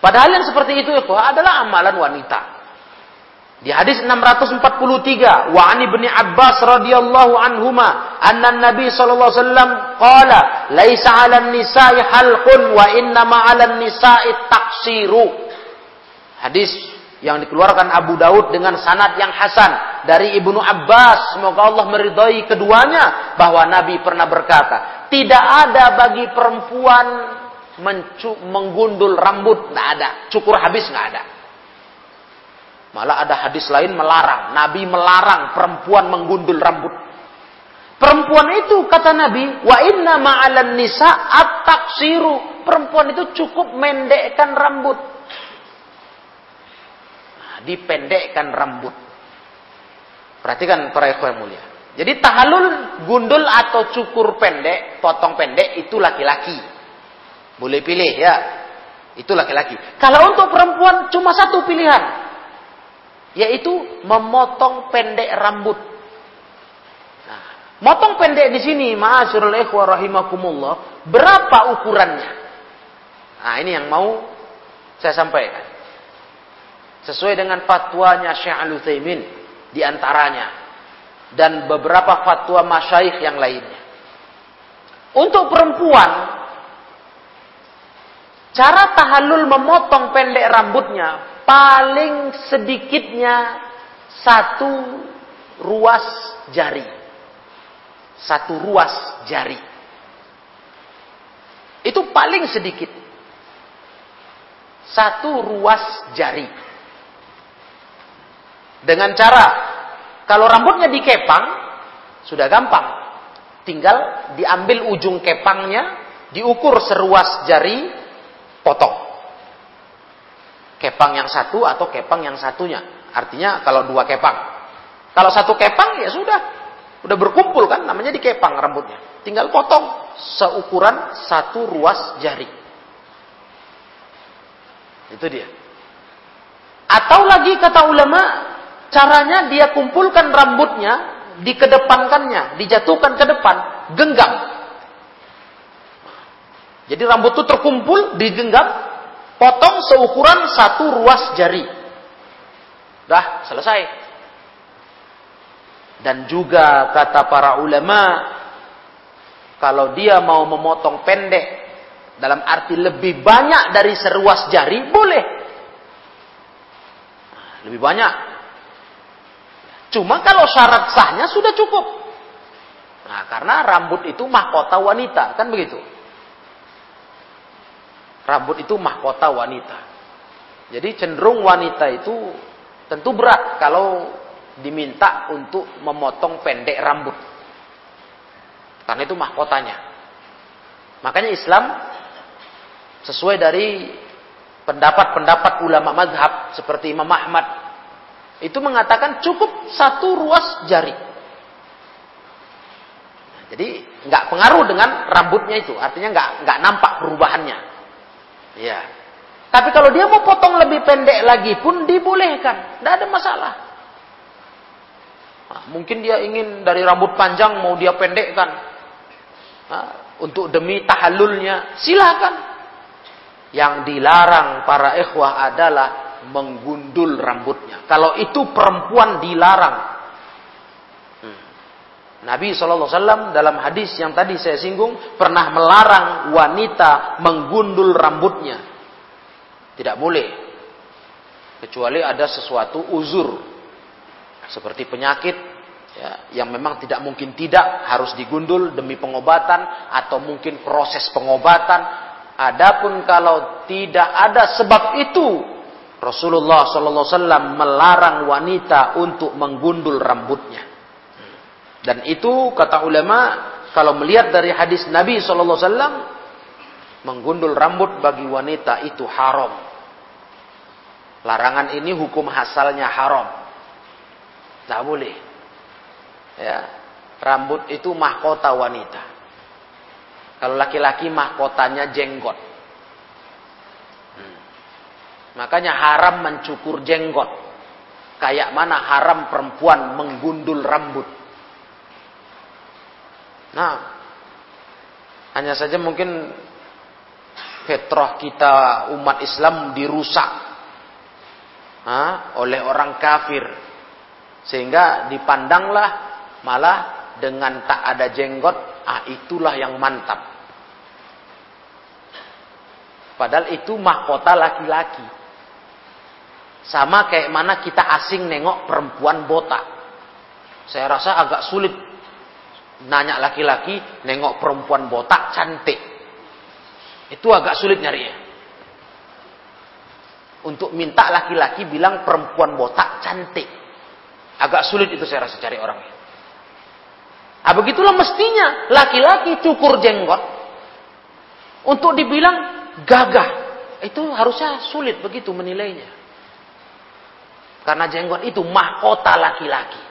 Padahal 0.00 0.32
yang 0.32 0.44
seperti 0.48 0.80
itu 0.80 0.90
itu 0.96 1.12
adalah 1.12 1.64
amalan 1.64 1.96
wanita. 2.00 2.60
Di 3.60 3.68
hadis 3.68 4.00
643, 4.00 5.52
wa 5.52 5.62
ani 5.68 5.84
bin 5.92 6.08
Abbas 6.08 6.64
radhiyallahu 6.64 7.36
anhuma, 7.36 8.16
anna 8.24 8.56
Nabi 8.56 8.88
sallallahu 8.88 9.28
alaihi 9.28 9.44
wasallam 9.44 9.70
qala, 10.00 10.40
"Laisa 10.72 11.12
'alan 11.12 11.52
nisa'i 11.52 12.00
halqun 12.00 12.72
wa 12.72 12.84
inna 12.96 13.20
ma 13.28 13.44
'alan 13.44 13.76
nisa'i 13.76 14.48
taksiru." 14.48 15.28
Hadis 16.40 16.72
yang 17.20 17.36
dikeluarkan 17.44 17.92
Abu 17.92 18.16
Daud 18.16 18.48
dengan 18.48 18.80
sanad 18.80 19.20
yang 19.20 19.28
hasan 19.28 19.89
dari 20.06 20.36
Ibnu 20.38 20.60
Abbas. 20.60 21.36
Semoga 21.36 21.60
Allah 21.66 21.86
meridhai 21.90 22.44
keduanya 22.46 23.34
bahwa 23.36 23.66
Nabi 23.66 24.00
pernah 24.00 24.26
berkata 24.30 25.08
tidak 25.10 25.44
ada 25.44 25.84
bagi 25.98 26.24
perempuan 26.30 27.06
menggundul 28.46 29.16
rambut 29.16 29.72
tidak 29.72 29.86
ada. 29.98 30.08
Cukur 30.30 30.54
habis 30.56 30.86
nggak 30.86 31.06
ada. 31.14 31.22
Malah 32.90 33.22
ada 33.22 33.34
hadis 33.46 33.70
lain 33.70 33.94
melarang. 33.94 34.54
Nabi 34.54 34.82
melarang 34.86 35.54
perempuan 35.54 36.10
menggundul 36.10 36.58
rambut. 36.58 36.94
Perempuan 38.00 38.48
itu 38.64 38.88
kata 38.88 39.12
Nabi 39.12 39.60
wa 39.60 39.76
inna 39.84 40.16
ma'alan 40.16 40.72
nisa 40.72 41.10
at-taksiru 41.36 42.64
perempuan 42.64 43.12
itu 43.12 43.44
cukup 43.44 43.76
mendekkan 43.76 44.56
rambut. 44.56 44.98
Dipendekkan 47.68 48.56
rambut. 48.56 49.09
Perhatikan 50.40 50.92
para 50.92 51.12
ikhwan 51.12 51.36
mulia. 51.36 51.60
Jadi 52.00 52.22
tahalul 52.22 52.66
gundul 53.04 53.44
atau 53.44 53.92
cukur 53.92 54.40
pendek, 54.40 55.04
potong 55.04 55.36
pendek 55.36 55.84
itu 55.84 56.00
laki-laki. 56.00 56.56
Boleh 57.60 57.84
pilih 57.84 58.12
ya. 58.16 58.34
Itu 59.20 59.36
laki-laki. 59.36 59.76
Kalau 60.00 60.32
untuk 60.32 60.48
perempuan 60.48 61.12
cuma 61.12 61.36
satu 61.36 61.68
pilihan. 61.68 62.30
Yaitu 63.36 64.00
memotong 64.06 64.88
pendek 64.88 65.28
rambut. 65.36 65.76
Nah, 67.28 67.42
Motong 67.84 68.16
pendek 68.16 68.48
di 68.54 68.60
sini, 68.64 68.88
ma'asyiral 68.96 69.54
ikhwah 69.68 69.98
rahimakumullah, 69.98 71.04
berapa 71.04 71.58
ukurannya? 71.78 72.30
Nah, 73.44 73.54
ini 73.60 73.70
yang 73.76 73.92
mau 73.92 74.24
saya 75.00 75.16
sampaikan. 75.16 75.64
Sesuai 77.08 77.36
dengan 77.36 77.64
fatwanya 77.64 78.36
Syekh 78.36 78.52
Al-Utsaimin 78.52 79.39
di 79.70 79.80
antaranya 79.82 80.60
dan 81.34 81.70
beberapa 81.70 82.26
fatwa 82.26 82.62
masyaikh 82.66 83.22
yang 83.22 83.38
lainnya. 83.38 83.80
Untuk 85.10 85.50
perempuan 85.50 86.10
cara 88.54 88.94
tahallul 88.94 89.46
memotong 89.46 90.14
pendek 90.14 90.46
rambutnya 90.50 91.42
paling 91.46 92.34
sedikitnya 92.50 93.58
satu 94.22 95.02
ruas 95.62 96.06
jari. 96.54 96.86
Satu 98.20 98.54
ruas 98.60 98.92
jari. 99.26 99.56
Itu 101.80 102.12
paling 102.12 102.44
sedikit. 102.52 102.92
Satu 104.92 105.40
ruas 105.40 106.12
jari. 106.12 106.44
Dengan 108.80 109.12
cara, 109.12 109.46
kalau 110.24 110.48
rambutnya 110.48 110.88
dikepang, 110.88 111.44
sudah 112.24 112.46
gampang. 112.48 112.86
Tinggal 113.68 114.32
diambil 114.40 114.88
ujung 114.94 115.20
kepangnya, 115.20 116.00
diukur 116.32 116.80
seruas 116.80 117.44
jari, 117.44 117.92
potong. 118.64 119.10
Kepang 120.80 121.12
yang 121.12 121.28
satu 121.28 121.68
atau 121.68 121.92
kepang 121.92 122.24
yang 122.24 122.40
satunya. 122.40 122.80
Artinya 123.12 123.60
kalau 123.60 123.84
dua 123.84 124.08
kepang. 124.08 124.32
Kalau 125.12 125.28
satu 125.28 125.52
kepang 125.58 126.00
ya 126.00 126.08
sudah. 126.08 126.40
Udah 127.04 127.16
berkumpul 127.16 127.68
kan 127.68 127.84
namanya 127.84 128.12
dikepang 128.12 128.56
rambutnya. 128.56 128.96
Tinggal 129.20 129.52
potong 129.52 130.14
seukuran 130.16 131.16
satu 131.28 131.68
ruas 131.68 132.16
jari. 132.24 132.48
Itu 135.12 135.26
dia. 135.28 135.48
Atau 136.90 137.26
lagi 137.28 137.56
kata 137.60 137.86
ulama, 137.86 138.20
caranya 138.90 139.48
dia 139.48 139.72
kumpulkan 139.72 140.28
rambutnya, 140.34 140.94
dikedepankannya, 141.40 142.58
dijatuhkan 142.60 143.16
ke 143.16 143.24
depan, 143.24 143.56
genggam. 143.96 144.32
Jadi 146.90 147.02
rambut 147.06 147.38
itu 147.38 147.44
terkumpul, 147.46 148.18
digenggam, 148.18 148.66
potong 149.38 149.78
seukuran 149.86 150.50
satu 150.52 150.84
ruas 151.00 151.38
jari. 151.38 151.62
Dah, 153.06 153.46
selesai. 153.46 153.80
Dan 156.02 156.26
juga 156.26 156.90
kata 156.90 157.30
para 157.30 157.62
ulama, 157.62 158.00
kalau 159.62 159.94
dia 159.94 160.18
mau 160.18 160.42
memotong 160.50 161.06
pendek 161.06 161.46
dalam 162.18 162.42
arti 162.42 162.74
lebih 162.74 163.22
banyak 163.22 163.70
dari 163.70 163.94
seruas 163.94 164.50
jari, 164.50 164.90
boleh. 164.90 165.24
Lebih 167.70 167.80
banyak. 167.80 168.29
Cuma 169.90 170.22
kalau 170.22 170.46
syarat 170.46 170.94
sahnya 170.94 171.26
sudah 171.26 171.52
cukup. 171.54 171.86
Nah, 173.10 173.26
karena 173.26 173.66
rambut 173.66 174.06
itu 174.06 174.22
mahkota 174.22 174.78
wanita, 174.78 175.34
kan 175.34 175.50
begitu. 175.50 175.78
Rambut 178.22 178.62
itu 178.62 178.74
mahkota 178.78 179.26
wanita. 179.34 179.78
Jadi 180.70 180.88
cenderung 180.94 181.42
wanita 181.42 181.90
itu 181.90 182.14
tentu 182.86 183.10
berat 183.10 183.58
kalau 183.58 184.14
diminta 184.62 185.34
untuk 185.34 185.66
memotong 185.82 186.38
pendek 186.46 186.78
rambut. 186.78 187.16
Karena 188.86 189.02
itu 189.02 189.18
mahkotanya. 189.18 189.76
Makanya 191.02 191.30
Islam 191.34 191.64
Sesuai 193.00 193.40
dari 193.40 193.88
pendapat-pendapat 194.68 195.64
ulama 195.64 195.96
mazhab 195.96 196.52
seperti 196.52 196.92
Imam 196.92 197.08
Ahmad 197.08 197.59
itu 198.40 198.56
mengatakan 198.58 199.20
cukup 199.20 199.68
satu 199.72 200.16
ruas 200.16 200.64
jari. 200.64 200.96
Jadi 203.50 203.68
nggak 204.08 204.32
pengaruh 204.32 204.64
dengan 204.64 205.10
rambutnya 205.10 205.60
itu, 205.60 205.76
artinya 205.76 206.08
nggak 206.14 206.28
nggak 206.46 206.58
nampak 206.62 206.92
perubahannya. 207.04 207.58
Ya. 208.56 208.80
Tapi 209.50 209.74
kalau 209.74 209.90
dia 209.90 210.06
mau 210.06 210.22
potong 210.22 210.62
lebih 210.62 210.86
pendek 210.86 211.26
lagi 211.26 211.58
pun 211.58 211.84
dibolehkan, 211.84 212.80
tidak 212.80 212.92
ada 213.02 213.06
masalah. 213.10 213.52
Nah, 215.50 215.62
mungkin 215.74 215.98
dia 215.98 216.22
ingin 216.22 216.62
dari 216.62 216.86
rambut 216.86 217.18
panjang 217.18 217.58
mau 217.58 217.74
dia 217.74 217.90
pendekkan 217.98 218.46
nah, 219.66 220.14
untuk 220.22 220.46
demi 220.54 220.86
tahallulnya, 220.86 221.74
silakan. 221.82 222.34
Yang 223.50 223.90
dilarang 223.90 224.62
para 224.62 224.94
ikhwah 225.02 225.50
adalah 225.50 226.09
menggundul 226.28 227.16
rambutnya. 227.16 227.88
Kalau 227.88 228.20
itu 228.20 228.52
perempuan 228.52 229.22
dilarang. 229.24 229.76
Hmm. 231.24 231.38
Nabi 232.28 232.52
SAW 232.52 233.32
dalam 233.32 233.56
hadis 233.64 233.96
yang 233.96 234.12
tadi 234.12 234.36
saya 234.36 234.60
singgung 234.60 235.16
pernah 235.16 235.48
melarang 235.48 236.06
wanita 236.36 237.22
menggundul 237.24 237.96
rambutnya. 237.96 238.58
Tidak 239.74 239.96
boleh. 239.96 240.28
Kecuali 241.64 242.04
ada 242.04 242.28
sesuatu 242.28 242.92
uzur. 242.92 243.48
Seperti 244.50 244.84
penyakit 244.84 245.36
ya, 245.94 246.10
yang 246.42 246.50
memang 246.50 246.82
tidak 246.82 247.00
mungkin 247.06 247.38
tidak 247.38 247.86
harus 247.86 248.12
digundul 248.18 248.74
demi 248.74 248.98
pengobatan 248.98 249.92
atau 249.94 250.18
mungkin 250.18 250.58
proses 250.66 251.06
pengobatan 251.14 252.10
Adapun 252.40 253.04
kalau 253.04 253.68
tidak 253.68 254.08
ada 254.08 254.56
sebab 254.56 254.96
itu, 254.96 255.28
Rasulullah 256.00 256.64
sallallahu 256.72 257.06
wasallam 257.06 257.44
melarang 257.60 258.24
wanita 258.24 258.96
untuk 258.96 259.36
menggundul 259.36 260.00
rambutnya. 260.00 260.64
Dan 261.84 262.08
itu 262.08 262.56
kata 262.56 262.88
ulama 262.88 263.18
kalau 263.76 263.96
melihat 264.00 264.32
dari 264.32 264.48
hadis 264.52 264.88
Nabi 264.88 265.20
sallallahu 265.20 265.60
wasallam 265.60 265.94
menggundul 267.04 267.52
rambut 267.52 268.00
bagi 268.00 268.24
wanita 268.24 268.84
itu 268.88 269.04
haram. 269.04 269.52
Larangan 271.20 271.76
ini 271.76 271.92
hukum 271.92 272.32
asalnya 272.32 272.88
haram. 272.88 273.28
Tidak 274.64 274.80
boleh. 274.80 275.14
Ya, 276.40 276.58
rambut 277.20 277.68
itu 277.68 277.92
mahkota 277.92 278.56
wanita. 278.56 279.02
Kalau 280.40 280.56
laki-laki 280.56 281.12
mahkotanya 281.12 281.92
jenggot. 281.92 282.49
Makanya 285.38 285.72
haram 285.74 286.26
mencukur 286.26 286.82
jenggot. 286.82 287.28
Kayak 288.20 288.52
mana 288.52 288.76
haram 288.84 289.32
perempuan 289.32 289.96
menggundul 289.96 290.60
rambut. 290.60 291.08
Nah, 293.50 293.74
hanya 295.34 295.54
saja 295.56 295.80
mungkin 295.80 296.30
fitrah 297.64 298.18
kita 298.18 298.52
umat 298.98 299.22
Islam 299.22 299.72
dirusak 299.72 300.30
ha, 301.86 302.34
oleh 302.38 302.60
orang 302.60 302.98
kafir. 303.00 303.44
Sehingga 304.44 305.08
dipandanglah 305.12 305.88
malah 306.42 306.78
dengan 307.20 307.64
tak 307.68 307.80
ada 307.84 308.08
jenggot, 308.10 308.56
ah 308.88 309.04
itulah 309.08 309.52
yang 309.54 309.76
mantap. 309.76 310.18
Padahal 313.20 313.52
itu 313.52 313.76
mahkota 313.76 314.32
laki-laki. 314.32 315.19
Sama 316.66 317.08
kayak 317.08 317.32
mana 317.32 317.64
kita 317.64 317.80
asing 318.00 318.28
nengok 318.28 318.68
perempuan 318.68 319.24
botak. 319.24 319.64
Saya 320.68 320.86
rasa 320.86 321.16
agak 321.18 321.50
sulit 321.50 321.72
nanya 322.86 323.20
laki-laki 323.20 323.76
nengok 324.06 324.40
perempuan 324.40 324.88
botak 324.88 325.34
cantik. 325.36 325.76
Itu 327.10 327.28
agak 327.34 327.58
sulit 327.58 327.82
nyari 327.82 328.00
ya. 328.00 328.16
Untuk 330.40 330.72
minta 330.72 331.10
laki-laki 331.12 331.68
bilang 331.68 332.06
perempuan 332.06 332.56
botak 332.56 333.04
cantik. 333.04 333.48
Agak 334.40 334.64
sulit 334.72 334.88
itu 334.88 335.04
saya 335.04 335.28
rasa 335.28 335.36
cari 335.36 335.60
orangnya. 335.60 336.00
Nah, 337.40 337.52
begitulah 337.58 337.92
mestinya 337.92 338.70
laki-laki 338.70 339.42
cukur 339.42 339.82
jenggot 339.82 340.22
untuk 341.66 341.92
dibilang 341.98 342.36
gagah. 342.86 343.50
Itu 343.84 344.12
harusnya 344.12 344.70
sulit 344.70 345.02
begitu 345.02 345.34
menilainya. 345.34 345.99
Karena 347.64 347.84
jenggot 347.92 348.24
itu 348.24 348.40
mahkota 348.40 349.16
laki-laki. 349.20 349.82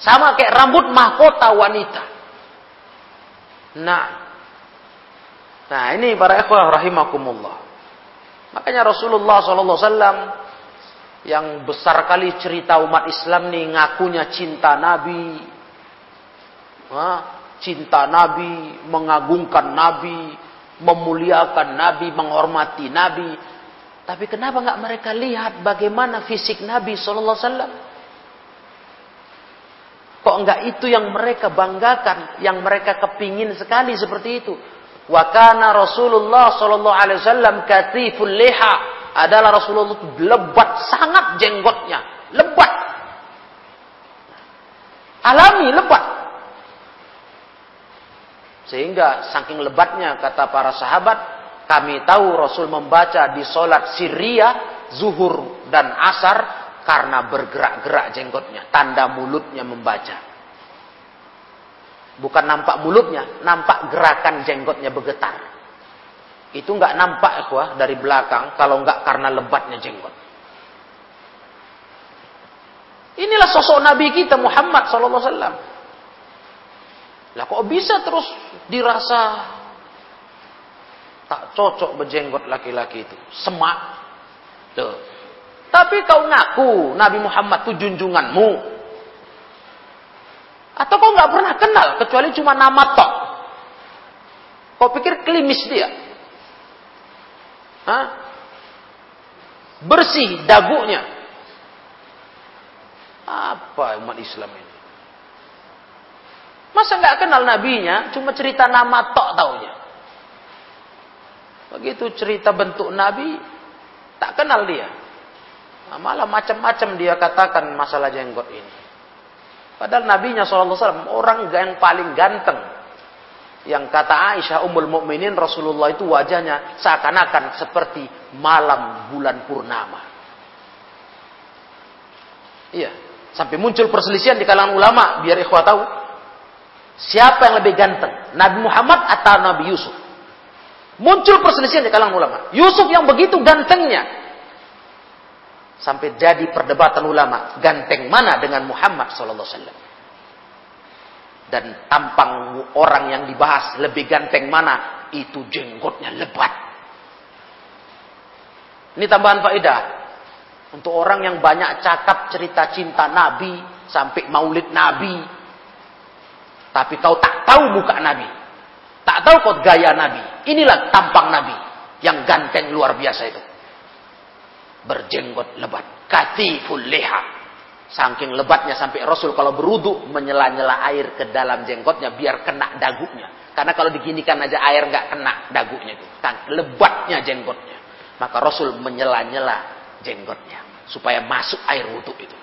Sama 0.00 0.34
kayak 0.34 0.52
rambut 0.52 0.86
mahkota 0.90 1.48
wanita. 1.52 2.04
Nah. 3.80 4.06
Nah 5.64 5.84
ini 5.96 6.16
para 6.16 6.40
ikhwah 6.44 6.80
rahimakumullah. 6.80 7.56
Makanya 8.54 8.86
Rasulullah 8.86 9.42
SAW 9.42 10.44
yang 11.24 11.64
besar 11.64 12.04
kali 12.04 12.36
cerita 12.38 12.78
umat 12.84 13.08
Islam 13.08 13.48
nih 13.50 13.64
ngakunya 13.74 14.24
cinta 14.30 14.76
Nabi. 14.76 15.40
Cinta 17.58 18.06
Nabi, 18.06 18.84
mengagungkan 18.86 19.72
Nabi, 19.72 20.36
memuliakan 20.84 21.74
Nabi, 21.74 22.06
menghormati 22.12 22.86
Nabi. 22.92 23.53
Tapi 24.04 24.24
kenapa 24.28 24.60
nggak 24.60 24.80
mereka 24.84 25.10
lihat 25.16 25.64
bagaimana 25.64 26.28
fisik 26.28 26.60
Nabi 26.60 26.92
Sallallahu 26.96 27.36
Alaihi 27.36 27.48
Wasallam? 27.48 27.72
Kok 30.24 30.36
enggak 30.40 30.60
itu 30.72 30.88
yang 30.88 31.12
mereka 31.12 31.52
banggakan, 31.52 32.40
yang 32.40 32.64
mereka 32.64 32.96
kepingin 32.96 33.52
sekali 33.60 33.92
seperti 33.92 34.40
itu? 34.40 34.56
Wa 35.04 35.28
kana 35.28 35.76
Rasulullah 35.76 36.56
sallallahu 36.56 36.96
alaihi 36.96 37.20
wasallam 37.20 37.68
katiful 37.68 38.32
liha. 38.32 38.74
Adalah 39.14 39.60
Rasulullah 39.60 40.16
lebat 40.16 40.70
sangat 40.90 41.38
jenggotnya, 41.38 42.32
lebat. 42.34 42.72
Alami 45.28 45.70
lebat. 45.70 46.04
Sehingga 48.66 49.28
saking 49.30 49.60
lebatnya 49.60 50.18
kata 50.18 50.48
para 50.50 50.72
sahabat, 50.74 51.18
kami 51.64 52.04
tahu 52.04 52.26
Rasul 52.36 52.68
membaca 52.68 53.32
di 53.32 53.42
solat 53.44 53.96
Syria, 53.96 54.48
zuhur 54.92 55.64
dan 55.72 55.96
asar 55.96 56.38
karena 56.84 57.24
bergerak-gerak 57.32 58.12
jenggotnya, 58.12 58.68
tanda 58.68 59.08
mulutnya 59.08 59.64
membaca. 59.64 60.16
Bukan 62.20 62.44
nampak 62.46 62.84
mulutnya, 62.84 63.42
nampak 63.42 63.90
gerakan 63.90 64.44
jenggotnya 64.44 64.92
bergetar. 64.92 65.34
Itu 66.54 66.70
nggak 66.70 66.94
nampak 66.94 67.50
ya 67.50 67.64
dari 67.74 67.98
belakang 67.98 68.54
kalau 68.54 68.78
nggak 68.86 69.02
karena 69.02 69.32
lebatnya 69.34 69.82
jenggot. 69.82 70.14
Inilah 73.18 73.48
sosok 73.50 73.82
Nabi 73.82 74.10
kita 74.14 74.38
Muhammad 74.38 74.86
sallallahu 74.90 75.22
alaihi 75.22 75.30
wasallam. 75.34 75.54
Lah 77.34 77.44
kok 77.50 77.64
bisa 77.66 77.98
terus 78.06 78.26
dirasa 78.70 79.22
tak 81.28 81.56
cocok 81.56 81.96
berjenggot 81.96 82.44
laki-laki 82.46 83.04
itu? 83.04 83.16
Semak. 83.44 83.76
Tuh. 84.76 84.94
Tapi 85.74 86.06
kau 86.06 86.30
ngaku 86.30 86.94
Nabi 86.94 87.18
Muhammad 87.18 87.66
itu 87.66 87.72
junjunganmu. 87.80 88.50
Atau 90.74 90.96
kau 90.98 91.10
nggak 91.14 91.30
pernah 91.30 91.54
kenal 91.58 91.88
kecuali 92.02 92.28
cuma 92.34 92.52
nama 92.54 92.82
tok. 92.94 93.12
Kau 94.78 94.90
pikir 94.94 95.22
klimis 95.22 95.62
dia? 95.70 95.88
Hah? 97.86 98.06
Bersih 99.86 100.46
dagunya. 100.46 101.02
Apa 103.24 103.98
umat 104.04 104.18
Islam 104.20 104.50
ini? 104.52 104.74
Masa 106.74 106.98
nggak 106.98 107.22
kenal 107.22 107.46
nabinya, 107.46 108.10
cuma 108.10 108.34
cerita 108.34 108.66
nama 108.66 109.14
tok 109.14 109.30
taunya. 109.38 109.83
Begitu 111.74 112.14
cerita 112.14 112.54
bentuk 112.54 112.88
nabi, 112.94 113.34
tak 114.22 114.38
kenal 114.38 114.62
dia. 114.64 114.86
Nah, 115.90 115.98
malah 115.98 116.24
macam-macam 116.24 116.96
dia 116.96 117.18
katakan 117.18 117.74
masalah 117.74 118.08
jenggot 118.14 118.46
ini. 118.48 118.74
Padahal 119.74 120.06
nabinya 120.06 120.46
SAW 120.46 121.10
orang 121.10 121.50
yang 121.50 121.76
paling 121.82 122.14
ganteng. 122.14 122.56
Yang 123.64 123.90
kata 123.90 124.14
Aisyah 124.36 124.58
Ummul 124.68 124.86
Mukminin 124.86 125.34
Rasulullah 125.34 125.90
itu 125.90 126.04
wajahnya 126.04 126.78
seakan-akan 126.78 127.58
seperti 127.58 128.04
malam 128.38 129.10
bulan 129.10 129.48
purnama. 129.48 130.00
Iya, 132.70 132.90
sampai 133.32 133.56
muncul 133.56 133.88
perselisihan 133.88 134.36
di 134.36 134.44
kalangan 134.44 134.76
ulama 134.76 135.24
biar 135.24 135.40
ikhwah 135.40 135.64
tahu 135.64 135.80
Siapa 136.94 137.50
yang 137.50 137.54
lebih 137.58 137.74
ganteng? 137.74 138.38
Nabi 138.38 138.62
Muhammad 138.62 139.00
atau 139.10 139.34
Nabi 139.42 139.74
Yusuf? 139.74 139.94
Muncul 141.02 141.42
perselisihan 141.42 141.82
di 141.82 141.90
kalangan 141.90 142.14
ulama. 142.14 142.36
Yusuf 142.54 142.86
yang 142.86 143.06
begitu 143.08 143.38
gantengnya. 143.42 144.22
Sampai 145.82 146.14
jadi 146.14 146.48
perdebatan 146.54 147.02
ulama. 147.04 147.58
Ganteng 147.58 148.06
mana 148.06 148.38
dengan 148.38 148.64
Muhammad 148.68 149.10
Wasallam? 149.14 149.76
Dan 151.50 151.86
tampang 151.90 152.30
orang 152.78 153.04
yang 153.10 153.22
dibahas 153.26 153.78
lebih 153.82 154.06
ganteng 154.06 154.46
mana? 154.46 155.06
Itu 155.10 155.46
jenggotnya 155.50 156.14
lebat. 156.14 156.52
Ini 158.94 159.06
tambahan 159.10 159.42
faedah. 159.42 159.80
Untuk 160.74 160.94
orang 160.94 161.22
yang 161.22 161.36
banyak 161.42 161.82
cakap 161.82 162.30
cerita 162.30 162.70
cinta 162.70 163.10
Nabi. 163.10 163.74
Sampai 163.90 164.26
maulid 164.30 164.72
Nabi 164.72 165.44
tapi 166.74 166.98
kau 166.98 167.14
tak 167.22 167.46
tahu 167.46 167.78
muka 167.78 168.02
Nabi. 168.02 168.26
Tak 169.04 169.18
tahu 169.20 169.36
kau 169.44 169.54
gaya 169.60 169.92
Nabi. 169.92 170.48
Inilah 170.48 170.88
tampang 170.88 171.28
Nabi. 171.28 171.56
Yang 172.00 172.18
ganteng 172.24 172.72
luar 172.72 172.96
biasa 172.96 173.22
itu. 173.28 173.42
Berjenggot 174.88 175.60
lebat. 175.60 176.08
Katiful 176.08 176.80
leha. 176.80 177.44
Saking 177.92 178.34
lebatnya 178.34 178.74
sampai 178.74 179.04
Rasul 179.06 179.36
kalau 179.36 179.54
berudu 179.54 180.08
menyela-nyela 180.10 180.82
air 180.88 181.14
ke 181.14 181.30
dalam 181.30 181.62
jenggotnya 181.68 182.16
biar 182.16 182.42
kena 182.42 182.80
dagunya. 182.80 183.54
Karena 183.54 183.70
kalau 183.76 183.94
diginikan 183.94 184.40
aja 184.42 184.58
air 184.66 184.88
nggak 184.90 185.14
kena 185.14 185.32
dagunya 185.54 185.94
itu. 185.94 186.06
Kan 186.18 186.50
lebatnya 186.50 187.22
jenggotnya. 187.22 187.78
Maka 188.18 188.40
Rasul 188.40 188.80
menyela-nyela 188.82 189.56
jenggotnya 190.02 190.88
supaya 190.88 191.22
masuk 191.24 191.60
air 191.70 191.86
wudhu 191.92 192.12
itu. 192.18 192.36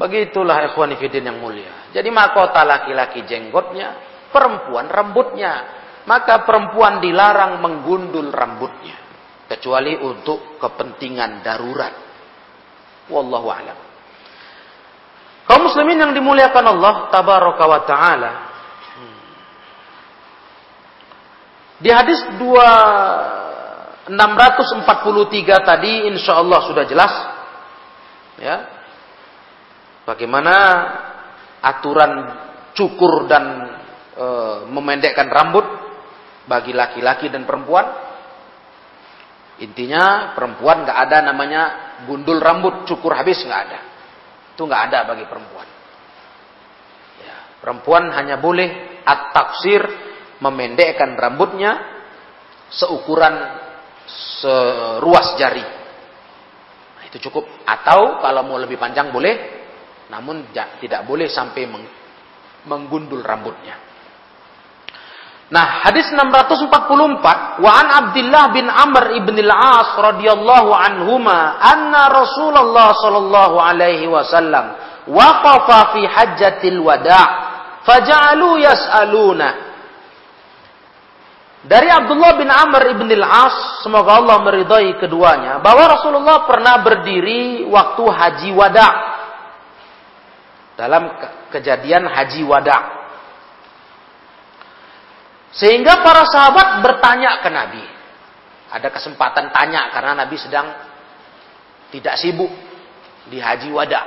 Begitulah 0.00 0.72
ikhwan 0.72 0.96
fillah 0.96 1.20
yang 1.20 1.38
mulia. 1.44 1.92
Jadi 1.92 2.08
mahkota 2.08 2.64
laki-laki 2.64 3.20
jenggotnya, 3.28 4.09
perempuan 4.30 4.86
rambutnya. 4.88 5.78
Maka 6.08 6.48
perempuan 6.48 6.98
dilarang 6.98 7.60
menggundul 7.60 8.32
rambutnya 8.32 8.96
kecuali 9.46 9.94
untuk 10.00 10.56
kepentingan 10.56 11.44
darurat. 11.44 11.92
Wallahu 13.12 13.48
a'lam. 13.52 13.78
Kaum 15.44 15.66
muslimin 15.66 15.98
yang 15.98 16.12
dimuliakan 16.16 16.64
Allah 16.66 16.94
tabaraka 17.12 17.64
wa 17.66 17.80
taala. 17.84 18.32
Di 21.80 21.90
hadis 21.92 22.22
2643 22.38 24.08
tadi 25.68 25.92
insyaallah 26.12 26.60
sudah 26.64 26.84
jelas. 26.88 27.12
Ya, 28.40 28.80
Bagaimana 30.10 30.56
aturan 31.62 32.34
cukur 32.74 33.30
dan 33.30 33.69
e, 34.20 34.26
memendekkan 34.68 35.32
rambut 35.32 35.64
bagi 36.44 36.76
laki-laki 36.76 37.32
dan 37.32 37.48
perempuan? 37.48 37.88
Intinya 39.60 40.32
perempuan 40.36 40.84
nggak 40.84 40.98
ada 41.08 41.18
namanya 41.24 41.62
gundul 42.04 42.40
rambut 42.40 42.84
cukur 42.84 43.16
habis 43.16 43.40
nggak 43.40 43.60
ada. 43.68 43.80
Itu 44.56 44.68
nggak 44.68 44.82
ada 44.92 44.98
bagi 45.08 45.24
perempuan. 45.24 45.68
Ya, 47.20 47.36
perempuan 47.60 48.12
hanya 48.12 48.40
boleh 48.40 49.00
at-taksir 49.04 49.82
memendekkan 50.40 51.16
rambutnya 51.16 51.76
seukuran 52.72 53.36
seruas 54.40 55.36
jari. 55.36 55.64
Nah, 56.96 57.04
itu 57.04 57.20
cukup. 57.28 57.44
Atau 57.68 58.24
kalau 58.24 58.48
mau 58.48 58.56
lebih 58.56 58.80
panjang 58.80 59.12
boleh 59.12 59.60
namun 60.10 60.50
tidak 60.82 61.06
boleh 61.06 61.30
sampai 61.30 61.70
menggundul 62.66 63.22
rambutnya. 63.22 63.89
Nah, 65.50 65.82
hadis 65.82 66.06
644 66.14 67.58
wa 67.58 67.70
an 67.74 67.86
Abdullah 67.90 68.54
bin 68.54 68.70
Amr 68.70 69.18
ibn 69.18 69.34
al-As 69.34 69.98
radhiyallahu 69.98 70.70
anhuma 70.70 71.58
anna 71.58 72.06
Rasulullah 72.06 72.94
sallallahu 72.94 73.58
alaihi 73.58 74.06
wasallam 74.06 74.78
waqafa 75.10 75.98
fi 75.98 76.06
hajjatil 76.06 76.78
wada' 76.78 77.26
faja'alu 77.82 78.62
yas'aluna 78.62 79.70
dari 81.60 81.92
Abdullah 81.92 82.40
bin 82.40 82.48
Amr 82.48 82.96
ibn 82.96 83.10
al-As, 83.20 83.84
semoga 83.84 84.16
Allah 84.16 84.40
meridai 84.40 84.96
keduanya, 84.96 85.60
bahwa 85.60 85.92
Rasulullah 85.92 86.48
pernah 86.48 86.80
berdiri 86.80 87.68
waktu 87.68 88.00
haji 88.00 88.50
wada 88.56 88.88
dalam 90.80 91.12
kejadian 91.52 92.08
haji 92.08 92.48
wada. 92.48 92.99
Sehingga 95.50 96.02
para 96.02 96.22
sahabat 96.30 96.82
bertanya 96.82 97.42
ke 97.42 97.50
Nabi. 97.50 97.84
Ada 98.70 98.88
kesempatan 98.94 99.50
tanya 99.50 99.90
karena 99.90 100.22
Nabi 100.22 100.36
sedang 100.38 100.70
tidak 101.90 102.14
sibuk 102.22 102.50
di 103.26 103.42
haji 103.42 103.70
wada. 103.74 104.02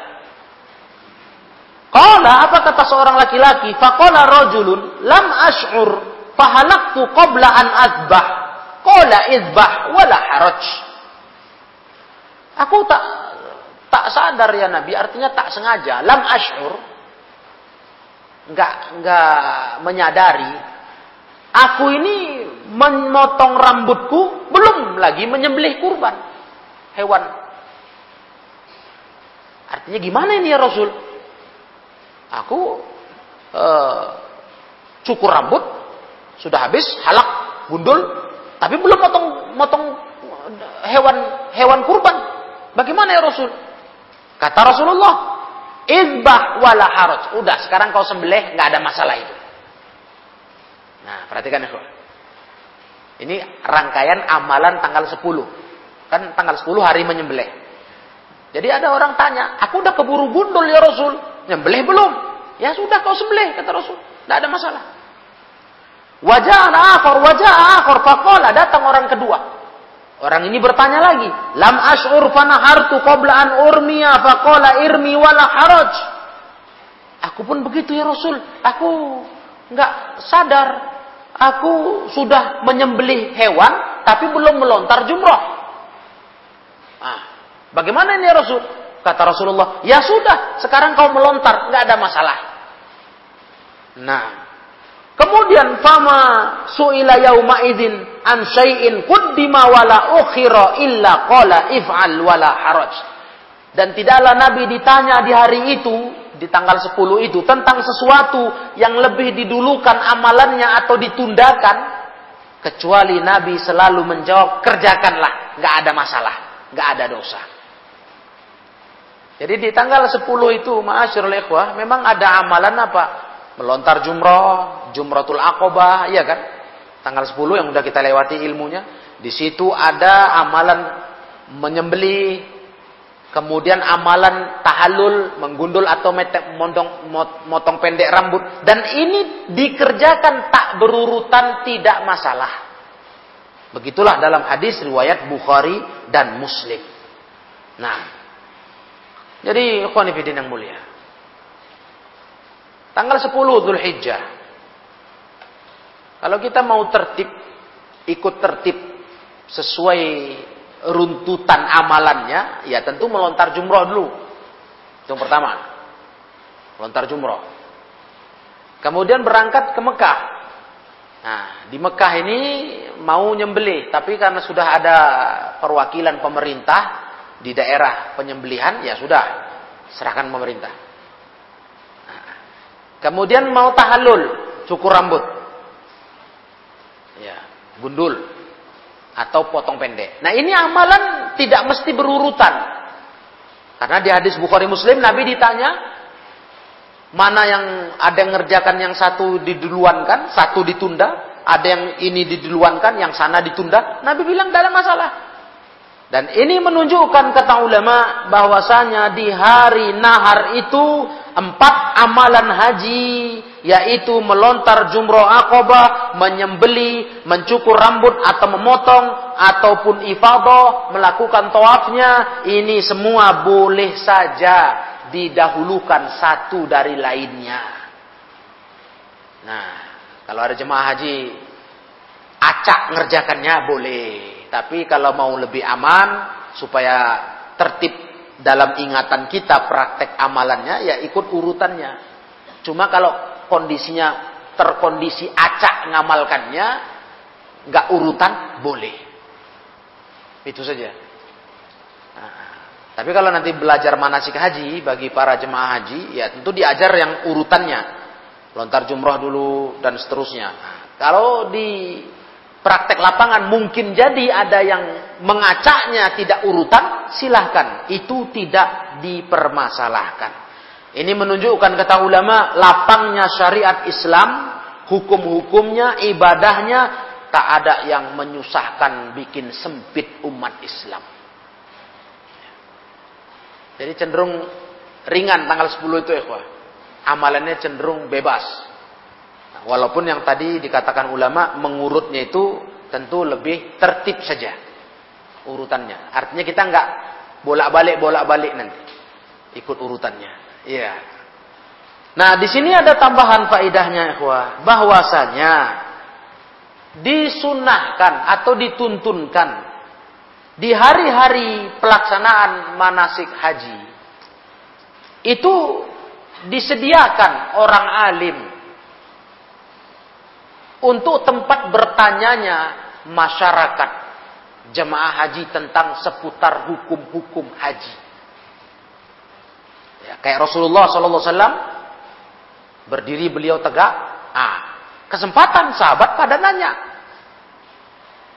Qala 1.91 2.48
apa 2.48 2.58
kata 2.64 2.84
seorang 2.88 3.16
laki-laki? 3.20 3.76
Faqala 3.76 4.24
rajulun 4.26 5.04
lam 5.04 5.26
ash'ur 5.52 5.89
fahalaktu 6.34 7.02
qabla 7.12 7.50
an 7.52 7.68
azbah. 7.70 8.26
Qala 8.82 9.20
izbah 9.36 9.72
wala 9.91 10.18
haraj. 10.18 10.64
Aku 12.64 12.88
tak 12.88 13.04
Tak 13.94 14.10
sadar 14.10 14.50
ya 14.58 14.66
Nabi, 14.74 14.98
artinya 14.98 15.30
tak 15.38 15.54
sengaja. 15.54 16.02
Lam 16.02 16.22
ashur. 16.26 16.74
nggak 18.44 19.00
nggak 19.00 19.80
menyadari 19.88 20.52
aku 21.54 21.86
ini 21.93 22.16
memotong 22.74 23.54
rambutku 23.54 24.49
belum 24.49 24.97
lagi 24.97 25.30
menyembelih 25.30 25.78
kurban 25.78 26.18
hewan. 26.97 27.22
Artinya 29.70 29.99
gimana 30.01 30.32
ini 30.38 30.54
ya 30.54 30.58
Rasul? 30.58 30.89
Aku 32.34 32.82
uh, 33.54 34.06
cukur 35.06 35.30
rambut 35.30 35.62
sudah 36.41 36.66
habis 36.66 36.86
halak 37.06 37.28
gundul 37.70 37.99
tapi 38.58 38.80
belum 38.82 38.99
motong 38.99 39.26
motong 39.54 39.84
hewan 40.89 41.18
hewan 41.54 41.82
kurban. 41.86 42.16
Bagaimana 42.74 43.14
ya 43.14 43.22
Rasul? 43.22 43.49
Kata 44.41 44.60
Rasulullah, 44.66 45.14
"Idbah 45.86 46.58
wala 46.58 46.88
haraj." 46.89 47.24
Udah, 47.38 47.62
sekarang 47.70 47.93
kau 47.93 48.01
sembelih, 48.01 48.58
nggak 48.58 48.68
ada 48.74 48.80
masalah 48.82 49.16
itu. 49.20 49.43
Nah, 51.04 51.28
perhatikan 51.28 51.64
ya, 51.64 51.70
Ini 53.24 53.36
rangkaian 53.62 54.26
amalan 54.26 54.80
tanggal 54.80 55.06
10. 55.08 55.20
Kan 56.10 56.34
tanggal 56.34 56.56
10 56.60 56.82
hari 56.84 57.04
menyembelih. 57.06 57.64
Jadi 58.54 58.70
ada 58.70 58.93
orang 58.93 59.18
tanya, 59.18 59.58
"Aku 59.66 59.82
udah 59.82 59.97
keburu 59.97 60.30
gundul 60.30 60.66
ya 60.70 60.78
Rasul, 60.78 61.18
nyembelih 61.49 61.82
belum?" 61.89 62.12
Ya 62.62 62.78
sudah 62.78 63.01
kau 63.01 63.18
sembelih 63.18 63.58
kata 63.58 63.74
Rasul, 63.74 63.97
tidak 63.97 64.45
ada 64.45 64.47
masalah. 64.47 64.84
Wajah 66.22 66.70
akhir, 66.70 67.16
wajah 67.20 67.54
akhir, 67.82 67.97
fakola 68.06 68.49
datang 68.54 68.86
orang 68.86 69.10
kedua. 69.10 69.38
Orang 70.24 70.47
ini 70.47 70.56
bertanya 70.62 71.04
lagi, 71.04 71.28
lam 71.60 71.76
ashur 71.84 72.24
fanahartu 72.32 72.95
qabla 73.04 73.34
an 73.34 73.49
urmiya 73.68 74.22
faqala 74.24 74.86
irmi 74.86 75.18
wala 75.18 75.43
haraj. 75.49 75.93
Aku 77.34 77.43
pun 77.43 77.66
begitu 77.66 77.97
ya 77.97 78.08
Rasul. 78.08 78.39
Aku 78.64 78.89
nggak 79.74 79.91
sadar. 80.30 80.93
Aku 81.34 82.07
sudah 82.13 82.61
menyembelih 82.61 83.34
hewan 83.34 84.05
tapi 84.05 84.29
belum 84.29 84.61
melontar 84.61 85.09
jumroh. 85.09 85.41
Ah, 87.03 87.21
bagaimana 87.73 88.21
ini 88.21 88.29
ya 88.29 88.36
Rasul? 88.38 88.61
Kata 89.03 89.21
Rasulullah, 89.27 89.84
ya 89.84 89.99
sudah, 89.99 90.63
sekarang 90.63 90.95
kau 90.95 91.11
melontar, 91.11 91.67
nggak 91.67 91.84
ada 91.84 91.95
masalah. 91.99 92.38
Nah, 93.99 94.43
Kemudian 95.13 95.77
fama 95.86 96.21
suila 96.73 97.21
yauma 97.21 97.61
idzin 97.69 97.93
an 98.25 98.49
syai'in 98.49 99.05
quddima 99.05 99.69
wala 99.69 100.17
ukhira 100.25 100.81
illa 100.81 101.29
qala 101.29 101.69
if'al 101.69 102.17
wala 102.17 102.49
haraj. 102.49 102.93
Dan 103.77 103.93
tidaklah 103.93 104.34
Nabi 104.34 104.65
ditanya 104.73 105.21
di 105.21 105.31
hari 105.34 105.59
itu, 105.77 105.97
di 106.44 106.52
tanggal 106.52 106.76
10 106.76 107.00
itu 107.24 107.39
tentang 107.48 107.80
sesuatu 107.80 108.76
yang 108.76 109.00
lebih 109.00 109.32
didulukan 109.32 109.96
amalannya 109.96 110.68
atau 110.84 111.00
ditundakan 111.00 111.78
kecuali 112.60 113.24
Nabi 113.24 113.56
selalu 113.64 114.04
menjawab 114.04 114.60
kerjakanlah, 114.60 115.56
nggak 115.56 115.74
ada 115.80 115.91
masalah, 115.96 116.36
nggak 116.76 116.88
ada 117.00 117.06
dosa. 117.08 117.41
Jadi 119.39 119.56
di 119.56 119.70
tanggal 119.72 120.04
10 120.12 120.28
itu, 120.60 120.74
ma'asyiral 120.84 121.48
ikhwah, 121.48 121.80
memang 121.80 122.04
ada 122.04 122.44
amalan 122.44 122.76
apa? 122.76 123.06
melontar 123.54 124.02
jumroh, 124.02 124.89
jumratul 124.98 125.38
akobah, 125.38 126.10
iya 126.10 126.26
kan? 126.26 126.39
Tanggal 127.06 127.24
10 127.30 127.60
yang 127.62 127.68
udah 127.70 127.84
kita 127.86 128.02
lewati 128.02 128.41
ilmunya. 128.41 128.82
Di 129.22 129.30
situ 129.30 129.70
ada 129.70 130.41
amalan 130.41 130.80
menyembeli, 131.62 132.41
kemudian 133.34 133.81
amalan 133.81 134.61
tahallul, 134.61 135.41
menggundul 135.41 135.84
atau 135.89 136.13
motong, 136.13 137.09
motong 137.49 137.77
pendek 137.81 138.13
rambut. 138.13 138.61
Dan 138.61 138.86
ini 138.93 139.49
dikerjakan 139.51 140.53
tak 140.53 140.77
berurutan, 140.77 141.65
tidak 141.65 142.05
masalah. 142.05 142.71
Begitulah 143.73 144.21
dalam 144.21 144.45
hadis 144.45 144.77
riwayat 144.86 145.25
Bukhari 145.25 145.81
dan 146.13 146.38
Muslim. 146.38 146.77
Nah, 147.81 147.99
jadi 149.41 149.89
ikhwanifidin 149.89 150.38
yang 150.38 150.47
mulia. 150.47 150.77
Tanggal 152.93 153.17
10 153.17 153.34
Dhul 153.34 153.81
Hijjah. 153.81 154.21
Kalau 156.21 156.38
kita 156.38 156.61
mau 156.61 156.86
tertib, 156.93 157.25
ikut 158.05 158.36
tertib 158.38 158.77
sesuai 159.49 160.01
runtutan 160.91 161.63
amalannya, 161.63 162.67
ya 162.67 162.84
tentu 162.84 163.07
melontar 163.07 163.55
jumroh 163.55 163.84
dulu. 163.88 164.05
Itu 165.05 165.15
yang 165.15 165.21
pertama. 165.21 165.51
Melontar 166.79 167.07
jumroh. 167.07 167.39
Kemudian 168.84 169.23
berangkat 169.23 169.71
ke 169.71 169.79
Mekah. 169.79 170.19
Nah, 171.23 171.43
di 171.71 171.79
Mekah 171.79 172.11
ini 172.19 172.39
mau 172.99 173.31
nyembelih, 173.31 173.88
tapi 173.88 174.19
karena 174.19 174.43
sudah 174.43 174.75
ada 174.75 174.97
perwakilan 175.63 176.19
pemerintah 176.19 176.81
di 177.39 177.55
daerah 177.55 178.11
penyembelihan, 178.19 178.84
ya 178.84 178.99
sudah, 178.99 179.23
serahkan 179.95 180.27
pemerintah. 180.27 180.73
Kemudian 182.99 183.51
mau 183.51 183.71
tahallul, 183.71 184.21
cukur 184.67 184.91
rambut. 184.91 185.23
Ya, 187.23 187.39
gundul 187.79 188.32
atau 189.14 189.53
potong 189.53 189.78
pendek. 189.78 190.22
Nah, 190.26 190.34
ini 190.34 190.49
amalan 190.49 191.36
tidak 191.38 191.70
mesti 191.70 191.91
berurutan. 191.93 192.53
Karena 193.78 193.99
di 194.01 194.09
hadis 194.09 194.39
Bukhari 194.39 194.66
Muslim 194.66 194.97
Nabi 194.97 195.28
ditanya 195.28 195.70
mana 197.14 197.41
yang 197.45 197.64
ada 198.01 198.18
yang 198.18 198.32
ngerjakan 198.34 198.76
yang 198.82 198.93
satu 198.97 199.38
diduluankan, 199.45 200.34
satu 200.34 200.66
ditunda, 200.66 201.41
ada 201.45 201.66
yang 201.66 201.84
ini 202.01 202.26
diduluankan, 202.26 202.97
yang 202.97 203.14
sana 203.14 203.43
ditunda. 203.43 204.01
Nabi 204.01 204.26
bilang 204.26 204.49
ada 204.49 204.72
masalah. 204.74 205.09
Dan 206.09 206.30
ini 206.38 206.61
menunjukkan 206.61 207.34
kata 207.34 207.66
ulama 207.66 208.30
bahwasanya 208.30 209.18
di 209.18 209.34
hari 209.34 209.97
nahar 209.97 210.53
itu 210.61 210.86
empat 211.34 211.76
amalan 212.05 212.53
haji 212.53 213.41
yaitu 213.64 214.11
melontar 214.20 214.91
jumroh 214.91 215.24
akobah, 215.24 216.20
menyembeli, 216.20 217.24
mencukur 217.24 217.80
rambut 217.80 218.20
atau 218.20 218.47
memotong 218.59 219.05
ataupun 219.39 219.95
ifadah, 220.11 220.91
melakukan 220.91 221.47
tawafnya, 221.49 222.43
ini 222.43 222.84
semua 222.84 223.47
boleh 223.47 223.95
saja 223.95 224.57
didahulukan 225.09 226.20
satu 226.20 226.68
dari 226.68 226.99
lainnya. 226.99 227.61
Nah, 229.47 229.70
kalau 230.28 230.43
ada 230.43 230.55
jemaah 230.59 230.86
haji 230.91 231.16
acak 232.43 232.82
ngerjakannya 232.99 233.55
boleh. 233.64 234.07
Tapi 234.51 234.86
kalau 234.86 235.16
mau 235.16 235.34
lebih 235.39 235.64
aman 235.64 236.09
supaya 236.59 236.95
tertib 237.55 237.95
dalam 238.43 238.76
ingatan 238.76 239.32
kita 239.32 239.66
praktek 239.72 240.20
amalannya 240.20 240.84
ya 240.84 240.95
ikut 241.07 241.26
urutannya. 241.32 241.91
Cuma 242.64 242.88
kalau 242.91 243.32
kondisinya 243.48 244.08
terkondisi 244.54 245.30
acak 245.32 245.89
ngamalkannya 245.89 246.68
nggak 247.68 247.86
urutan 247.96 248.62
boleh. 248.62 248.96
Itu 250.44 250.62
saja. 250.62 250.91
Nah, 252.14 252.32
tapi 252.94 253.10
kalau 253.16 253.32
nanti 253.32 253.56
belajar 253.56 253.96
manasik 253.96 254.36
haji 254.36 254.84
bagi 254.84 255.10
para 255.10 255.39
jemaah 255.39 255.80
haji 255.80 256.20
ya 256.20 256.36
tentu 256.36 256.52
diajar 256.52 256.91
yang 256.94 257.12
urutannya. 257.32 258.04
Lontar 258.54 258.86
jumroh 258.86 259.18
dulu 259.18 259.52
dan 259.82 259.98
seterusnya. 259.98 260.54
Kalau 261.02 261.50
di 261.50 261.98
praktek 262.62 263.02
lapangan 263.02 263.50
mungkin 263.50 263.98
jadi 263.98 264.30
ada 264.30 264.60
yang 264.62 264.84
mengacaknya 265.26 266.14
tidak 266.14 266.46
urutan, 266.46 267.10
silahkan. 267.18 267.89
Itu 267.89 268.30
tidak 268.30 269.02
dipermasalahkan. 269.02 270.43
Ini 270.94 271.10
menunjukkan 271.18 271.74
kata 271.74 272.06
ulama 272.06 272.54
lapangnya 272.54 273.26
syariat 273.34 273.89
Islam, 273.89 274.30
hukum-hukumnya, 274.94 275.98
ibadahnya 276.06 276.82
tak 277.34 277.46
ada 277.50 277.74
yang 277.89 278.14
menyusahkan 278.14 279.18
bikin 279.18 279.50
sempit 279.50 280.22
umat 280.22 280.62
Islam. 280.62 281.02
Jadi 283.74 283.91
cenderung 283.98 284.38
ringan 285.10 285.50
tanggal 285.50 285.66
10 285.82 286.06
itu 286.06 286.12
ya, 286.14 286.24
Amalannya 287.10 287.58
cenderung 287.58 288.06
bebas. 288.06 288.46
Walaupun 289.66 290.06
yang 290.06 290.22
tadi 290.22 290.62
dikatakan 290.62 291.10
ulama 291.10 291.58
mengurutnya 291.58 292.30
itu 292.30 292.62
tentu 292.94 293.26
lebih 293.26 293.82
tertib 293.82 294.22
saja 294.22 294.54
urutannya. 295.50 296.14
Artinya 296.14 296.44
kita 296.46 296.62
nggak 296.70 296.88
bolak-balik 297.41 297.98
bolak-balik 297.98 298.54
nanti 298.54 298.78
ikut 299.58 299.78
urutannya. 299.80 300.43
Iya. 300.64 300.93
Nah, 302.14 302.38
di 302.38 302.45
sini 302.45 302.70
ada 302.70 302.93
tambahan 302.95 303.49
faidahnya 303.49 304.16
ikhwah, 304.16 304.61
bahwasanya 304.61 305.55
disunahkan 307.01 308.14
atau 308.38 308.53
dituntunkan 308.53 309.49
di 310.61 310.70
hari-hari 310.70 311.74
pelaksanaan 311.82 312.78
manasik 312.78 313.26
haji 313.26 313.80
itu 315.26 315.55
disediakan 316.53 317.57
orang 317.57 317.88
alim 318.14 318.38
untuk 320.86 321.26
tempat 321.26 321.74
bertanyanya 321.74 322.57
masyarakat 323.09 323.89
jemaah 324.76 325.26
haji 325.26 325.49
tentang 325.49 325.97
seputar 326.03 326.70
hukum-hukum 326.70 327.49
haji. 327.57 328.03
Ya, 330.04 330.20
kayak 330.20 330.49
Rasulullah 330.49 330.91
SAW 330.91 331.51
berdiri 332.88 333.32
beliau 333.32 333.64
tegak, 333.64 333.93
ah, 334.36 334.58
kesempatan 335.08 335.76
sahabat 335.80 336.20
pada 336.20 336.36
nanya. 336.39 336.72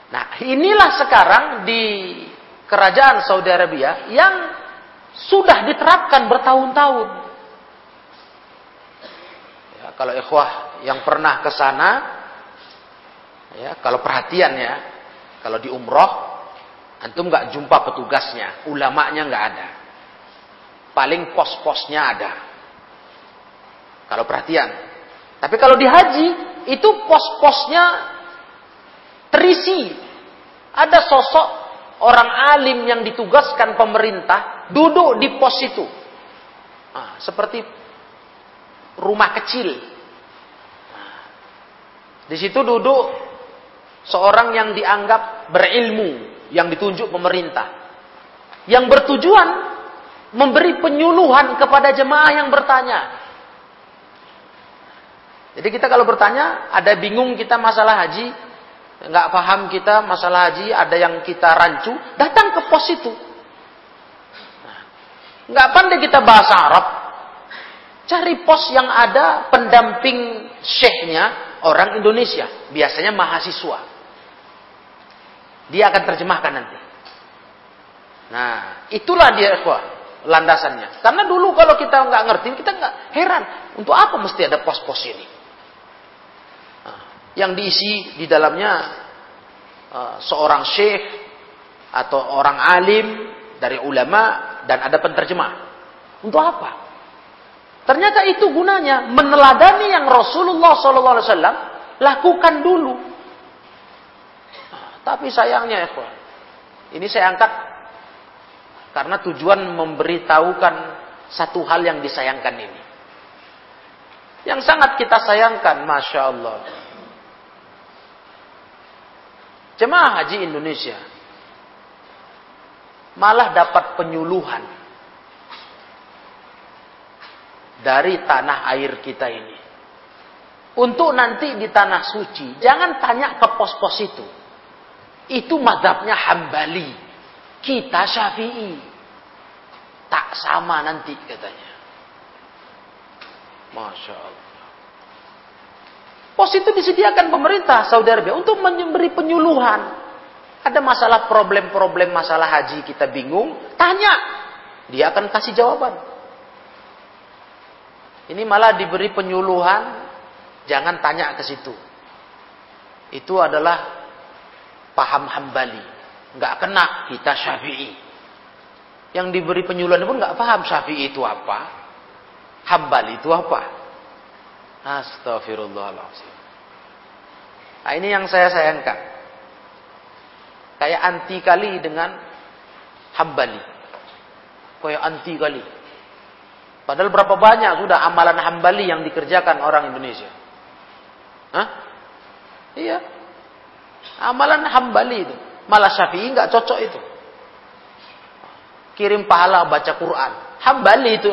Nah, 0.07 0.39
inilah 0.39 0.91
sekarang 1.03 1.45
di 1.67 1.83
kerajaan 2.71 3.27
Saudi 3.27 3.51
Arabia 3.51 4.07
yang 4.15 4.35
sudah 5.27 5.67
diterapkan 5.67 6.31
bertahun-tahun. 6.31 7.09
Ya, 9.83 9.87
kalau 9.99 10.13
ikhwah 10.15 10.51
yang 10.87 11.03
pernah 11.03 11.43
ke 11.43 11.51
sana 11.51 12.17
Ya, 13.57 13.73
kalau 13.81 14.05
perhatian 14.05 14.53
ya, 14.53 14.75
kalau 15.41 15.57
di 15.57 15.73
umroh, 15.73 16.13
antum 17.01 17.33
nggak 17.33 17.57
jumpa 17.57 17.77
petugasnya, 17.89 18.69
ulamanya 18.69 19.23
nggak 19.25 19.45
ada. 19.55 19.69
Paling 20.97 21.37
pos-posnya 21.37 22.01
ada. 22.01 22.33
Kalau 24.09 24.25
perhatian. 24.25 24.71
Tapi 25.37 25.57
kalau 25.61 25.77
di 25.77 25.85
haji, 25.85 26.27
itu 26.73 26.89
pos-posnya 27.05 27.85
terisi. 29.29 29.93
Ada 30.73 31.05
sosok 31.05 31.49
orang 32.01 32.57
alim 32.57 32.89
yang 32.89 33.01
ditugaskan 33.05 33.77
pemerintah 33.77 34.73
duduk 34.73 35.21
di 35.21 35.37
pos 35.37 35.57
itu. 35.61 35.85
Nah, 36.97 37.21
seperti 37.21 37.61
rumah 38.97 39.37
kecil. 39.37 39.69
Nah, 40.97 41.21
di 42.29 42.37
situ 42.41 42.61
duduk 42.65 43.13
seorang 44.09 44.57
yang 44.57 44.73
dianggap 44.73 45.53
berilmu 45.53 46.11
yang 46.55 46.71
ditunjuk 46.71 47.11
pemerintah 47.11 47.67
yang 48.71 48.87
bertujuan 48.87 49.76
memberi 50.37 50.79
penyuluhan 50.85 51.57
kepada 51.57 51.97
jemaah 51.97 52.31
yang 52.37 52.49
bertanya. 52.53 53.25
Jadi 55.57 55.69
kita 55.73 55.89
kalau 55.89 56.05
bertanya, 56.05 56.69
ada 56.69 56.93
bingung 57.01 57.33
kita 57.33 57.57
masalah 57.57 58.05
haji, 58.05 58.29
nggak 59.09 59.27
paham 59.33 59.73
kita 59.73 60.05
masalah 60.05 60.53
haji, 60.53 60.69
ada 60.69 60.97
yang 61.01 61.25
kita 61.25 61.49
rancu, 61.57 61.97
datang 62.21 62.53
ke 62.53 62.61
pos 62.69 62.87
itu. 62.93 63.13
Nggak 65.49 65.69
pandai 65.73 65.99
kita 66.05 66.21
bahasa 66.21 66.55
Arab, 66.61 66.87
cari 68.05 68.45
pos 68.45 68.69
yang 68.77 68.85
ada 68.85 69.49
pendamping 69.49 70.53
syekhnya 70.61 71.57
orang 71.65 71.97
Indonesia, 71.97 72.69
biasanya 72.69 73.17
mahasiswa. 73.17 73.97
Dia 75.73 75.89
akan 75.89 76.03
terjemahkan 76.05 76.53
nanti. 76.53 76.79
Nah, 78.27 78.55
itulah 78.93 79.33
dia 79.33 79.57
ikhwah 79.57 79.96
landasannya. 80.27 81.01
Karena 81.01 81.23
dulu 81.25 81.55
kalau 81.55 81.79
kita 81.79 81.97
nggak 82.11 82.23
ngerti, 82.27 82.47
kita 82.59 82.71
nggak 82.75 82.95
heran 83.15 83.43
untuk 83.79 83.95
apa 83.95 84.19
mesti 84.19 84.43
ada 84.45 84.61
pos-pos 84.67 85.01
ini. 85.07 85.27
Nah, 86.83 87.01
yang 87.39 87.55
diisi 87.55 88.19
di 88.19 88.27
dalamnya 88.27 88.73
uh, 89.95 90.15
seorang 90.21 90.67
syekh 90.67 91.05
atau 91.95 92.19
orang 92.37 92.59
alim 92.59 93.07
dari 93.63 93.79
ulama 93.81 94.63
dan 94.67 94.83
ada 94.83 94.99
penterjemah. 94.99 95.53
Untuk 96.27 96.43
apa? 96.43 96.85
Ternyata 97.87 98.27
itu 98.27 98.51
gunanya 98.51 99.07
meneladani 99.15 99.95
yang 99.95 100.11
Rasulullah 100.11 100.75
SAW 100.75 101.23
lakukan 102.03 102.55
dulu. 102.67 102.95
Tapi 105.07 105.31
sayangnya 105.31 105.87
ya, 105.87 105.89
ini 106.99 107.07
saya 107.07 107.31
angkat 107.31 107.76
karena 108.97 109.21
tujuan 109.21 109.77
memberitahukan 109.77 110.75
satu 111.29 111.61
hal 111.69 111.85
yang 111.85 112.01
disayangkan 112.01 112.57
ini. 112.57 112.81
Yang 114.49 114.65
sangat 114.65 114.97
kita 114.97 115.21
sayangkan, 115.21 115.85
Masya 115.85 116.21
Allah. 116.25 116.59
Jemaah 119.77 120.25
haji 120.25 120.49
Indonesia 120.49 120.97
malah 123.21 123.53
dapat 123.53 124.01
penyuluhan 124.01 124.65
dari 127.85 128.25
tanah 128.25 128.65
air 128.73 129.05
kita 129.05 129.29
ini. 129.29 129.57
Untuk 130.81 131.13
nanti 131.13 131.53
di 131.61 131.69
tanah 131.69 132.01
suci, 132.01 132.57
jangan 132.65 132.97
tanya 132.97 133.37
ke 133.37 133.49
pos-pos 133.61 133.97
itu. 134.01 134.27
Itu 135.29 135.61
madhabnya 135.61 136.17
hambali. 136.17 137.06
Kita 137.67 138.07
syafi'i. 138.07 138.79
Tak 140.07 140.39
sama 140.39 140.87
nanti 140.87 141.19
katanya. 141.27 141.71
Masya 143.75 144.15
Allah. 144.15 144.47
Pos 146.39 146.53
itu 146.55 146.71
disediakan 146.71 147.33
pemerintah 147.33 147.89
Saudi 147.91 148.13
Arabia 148.13 148.39
untuk 148.39 148.61
memberi 148.63 149.11
penyuluhan. 149.11 150.05
Ada 150.63 150.79
masalah 150.79 151.27
problem-problem 151.27 152.13
masalah 152.15 152.47
haji 152.47 152.87
kita 152.87 153.11
bingung, 153.11 153.57
tanya. 153.75 154.15
Dia 154.93 155.11
akan 155.11 155.33
kasih 155.33 155.57
jawaban. 155.57 155.95
Ini 158.27 158.43
malah 158.43 158.75
diberi 158.75 159.15
penyuluhan, 159.15 159.83
jangan 160.67 160.99
tanya 160.99 161.35
ke 161.39 161.43
situ. 161.47 161.75
Itu 163.15 163.39
adalah 163.39 164.07
paham 164.93 165.31
hambali. 165.31 165.96
Nggak 166.37 166.55
kena 166.61 166.85
kita 167.09 167.33
syafi'i. 167.33 167.91
Yang 169.17 169.41
diberi 169.41 169.65
penyuluhan 169.65 170.05
pun 170.05 170.21
nggak 170.21 170.37
paham 170.37 170.61
syafi'i 170.69 171.11
itu 171.11 171.25
apa. 171.25 171.89
Hambali 172.69 173.17
itu 173.17 173.33
apa. 173.33 173.61
Astagfirullahaladzim. 174.87 176.35
Nah 177.87 177.93
ini 177.97 178.09
yang 178.13 178.29
saya 178.29 178.53
sayangkan. 178.53 178.99
Kayak 180.77 181.01
anti 181.01 181.37
kali 181.41 181.81
dengan 181.81 182.13
hambali. 183.17 183.63
Kayak 184.85 185.03
anti 185.03 185.35
kali. 185.41 185.63
Padahal 186.87 187.11
berapa 187.11 187.35
banyak 187.35 187.83
sudah 187.83 187.99
amalan 188.07 188.39
hambali 188.39 188.87
yang 188.87 189.03
dikerjakan 189.03 189.59
orang 189.59 189.91
Indonesia. 189.91 190.31
Hah? 191.51 191.67
Iya. 192.79 192.99
Amalan 194.23 194.63
hambali 194.71 195.27
itu. 195.27 195.37
Malah 195.67 195.91
syafi'i 195.91 196.31
nggak 196.31 196.51
cocok 196.51 196.79
itu. 196.83 197.01
Kirim 198.97 199.27
pahala 199.27 199.67
baca 199.67 199.93
Quran. 199.99 200.33
Hambali 200.63 201.19
itu. 201.19 201.29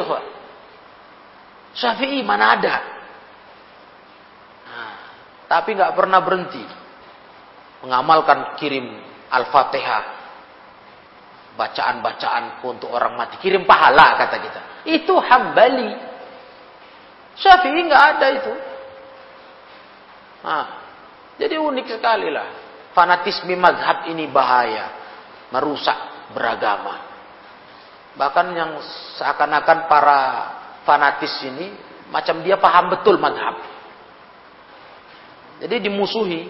Syafi'i 1.77 2.19
mana 2.25 2.57
ada. 2.57 2.75
Nah, 4.67 4.93
tapi 5.47 5.77
nggak 5.77 5.93
pernah 5.93 6.19
berhenti. 6.19 6.63
Mengamalkan 7.85 8.57
kirim 8.57 8.89
Al-Fatihah. 9.29 10.03
Bacaan-bacaan 11.53 12.65
untuk 12.65 12.89
orang 12.89 13.13
mati. 13.13 13.37
Kirim 13.37 13.69
pahala 13.69 14.17
kata 14.17 14.37
kita. 14.41 14.61
Itu 14.89 15.13
hambali. 15.21 15.93
Syafi'i 17.37 17.79
nggak 17.85 18.03
ada 18.17 18.27
itu. 18.33 18.53
Nah, 20.43 20.65
jadi 21.37 21.55
unik 21.61 21.87
sekali 22.01 22.27
lah. 22.33 22.62
Fanatisme 22.93 23.53
mazhab 23.57 24.09
ini 24.09 24.29
bahaya. 24.29 24.89
Merusak 25.49 26.29
beragama. 26.33 27.13
Bahkan 28.13 28.47
yang 28.53 28.71
seakan-akan 29.17 29.89
para 29.89 30.19
fanatis 30.85 31.33
ini, 31.45 31.73
macam 32.13 32.45
dia 32.45 32.61
paham 32.61 32.93
betul 32.93 33.17
mazhab. 33.17 33.57
Jadi 35.61 35.89
dimusuhi. 35.89 36.49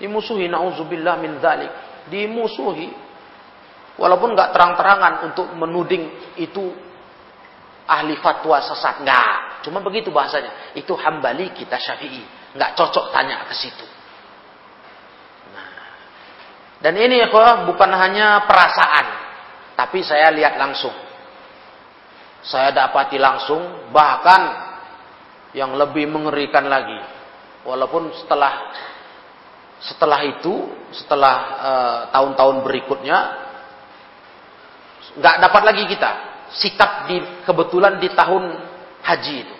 Dimusuhi, 0.00 0.48
na'udzubillah 0.48 1.16
min 1.20 1.40
zalik. 1.40 1.72
Dimusuhi. 2.08 2.88
Walaupun 4.00 4.32
nggak 4.32 4.56
terang-terangan 4.56 5.14
untuk 5.28 5.52
menuding 5.56 6.36
itu 6.40 6.72
ahli 7.84 8.16
fatwa 8.20 8.60
sesat. 8.64 9.04
Nggak. 9.04 9.64
Cuma 9.68 9.84
begitu 9.84 10.08
bahasanya. 10.08 10.72
Itu 10.76 10.96
hambali 10.96 11.52
kita 11.52 11.76
syafi'i. 11.76 12.56
Nggak 12.56 12.76
cocok 12.76 13.12
tanya 13.12 13.44
ke 13.44 13.54
situ. 13.56 13.99
Dan 16.80 16.96
ini 16.96 17.20
kok 17.28 17.68
bukan 17.68 17.90
hanya 17.92 18.48
perasaan, 18.48 19.06
tapi 19.76 20.00
saya 20.00 20.32
lihat 20.32 20.56
langsung. 20.56 20.96
Saya 22.40 22.72
dapati 22.72 23.20
langsung, 23.20 23.92
bahkan 23.92 24.72
yang 25.52 25.76
lebih 25.76 26.08
mengerikan 26.08 26.64
lagi. 26.64 26.96
Walaupun 27.68 28.16
setelah 28.16 28.72
setelah 29.80 30.20
itu, 30.24 30.72
setelah 30.92 31.36
eh, 31.60 32.00
tahun-tahun 32.16 32.56
uh, 32.60 32.64
berikutnya, 32.64 33.18
nggak 35.20 35.36
dapat 35.40 35.62
lagi 35.68 35.84
kita 35.88 36.10
sikap 36.56 37.06
di 37.06 37.20
kebetulan 37.44 38.00
di 38.00 38.08
tahun 38.10 38.44
haji 39.04 39.34
itu. 39.46 39.56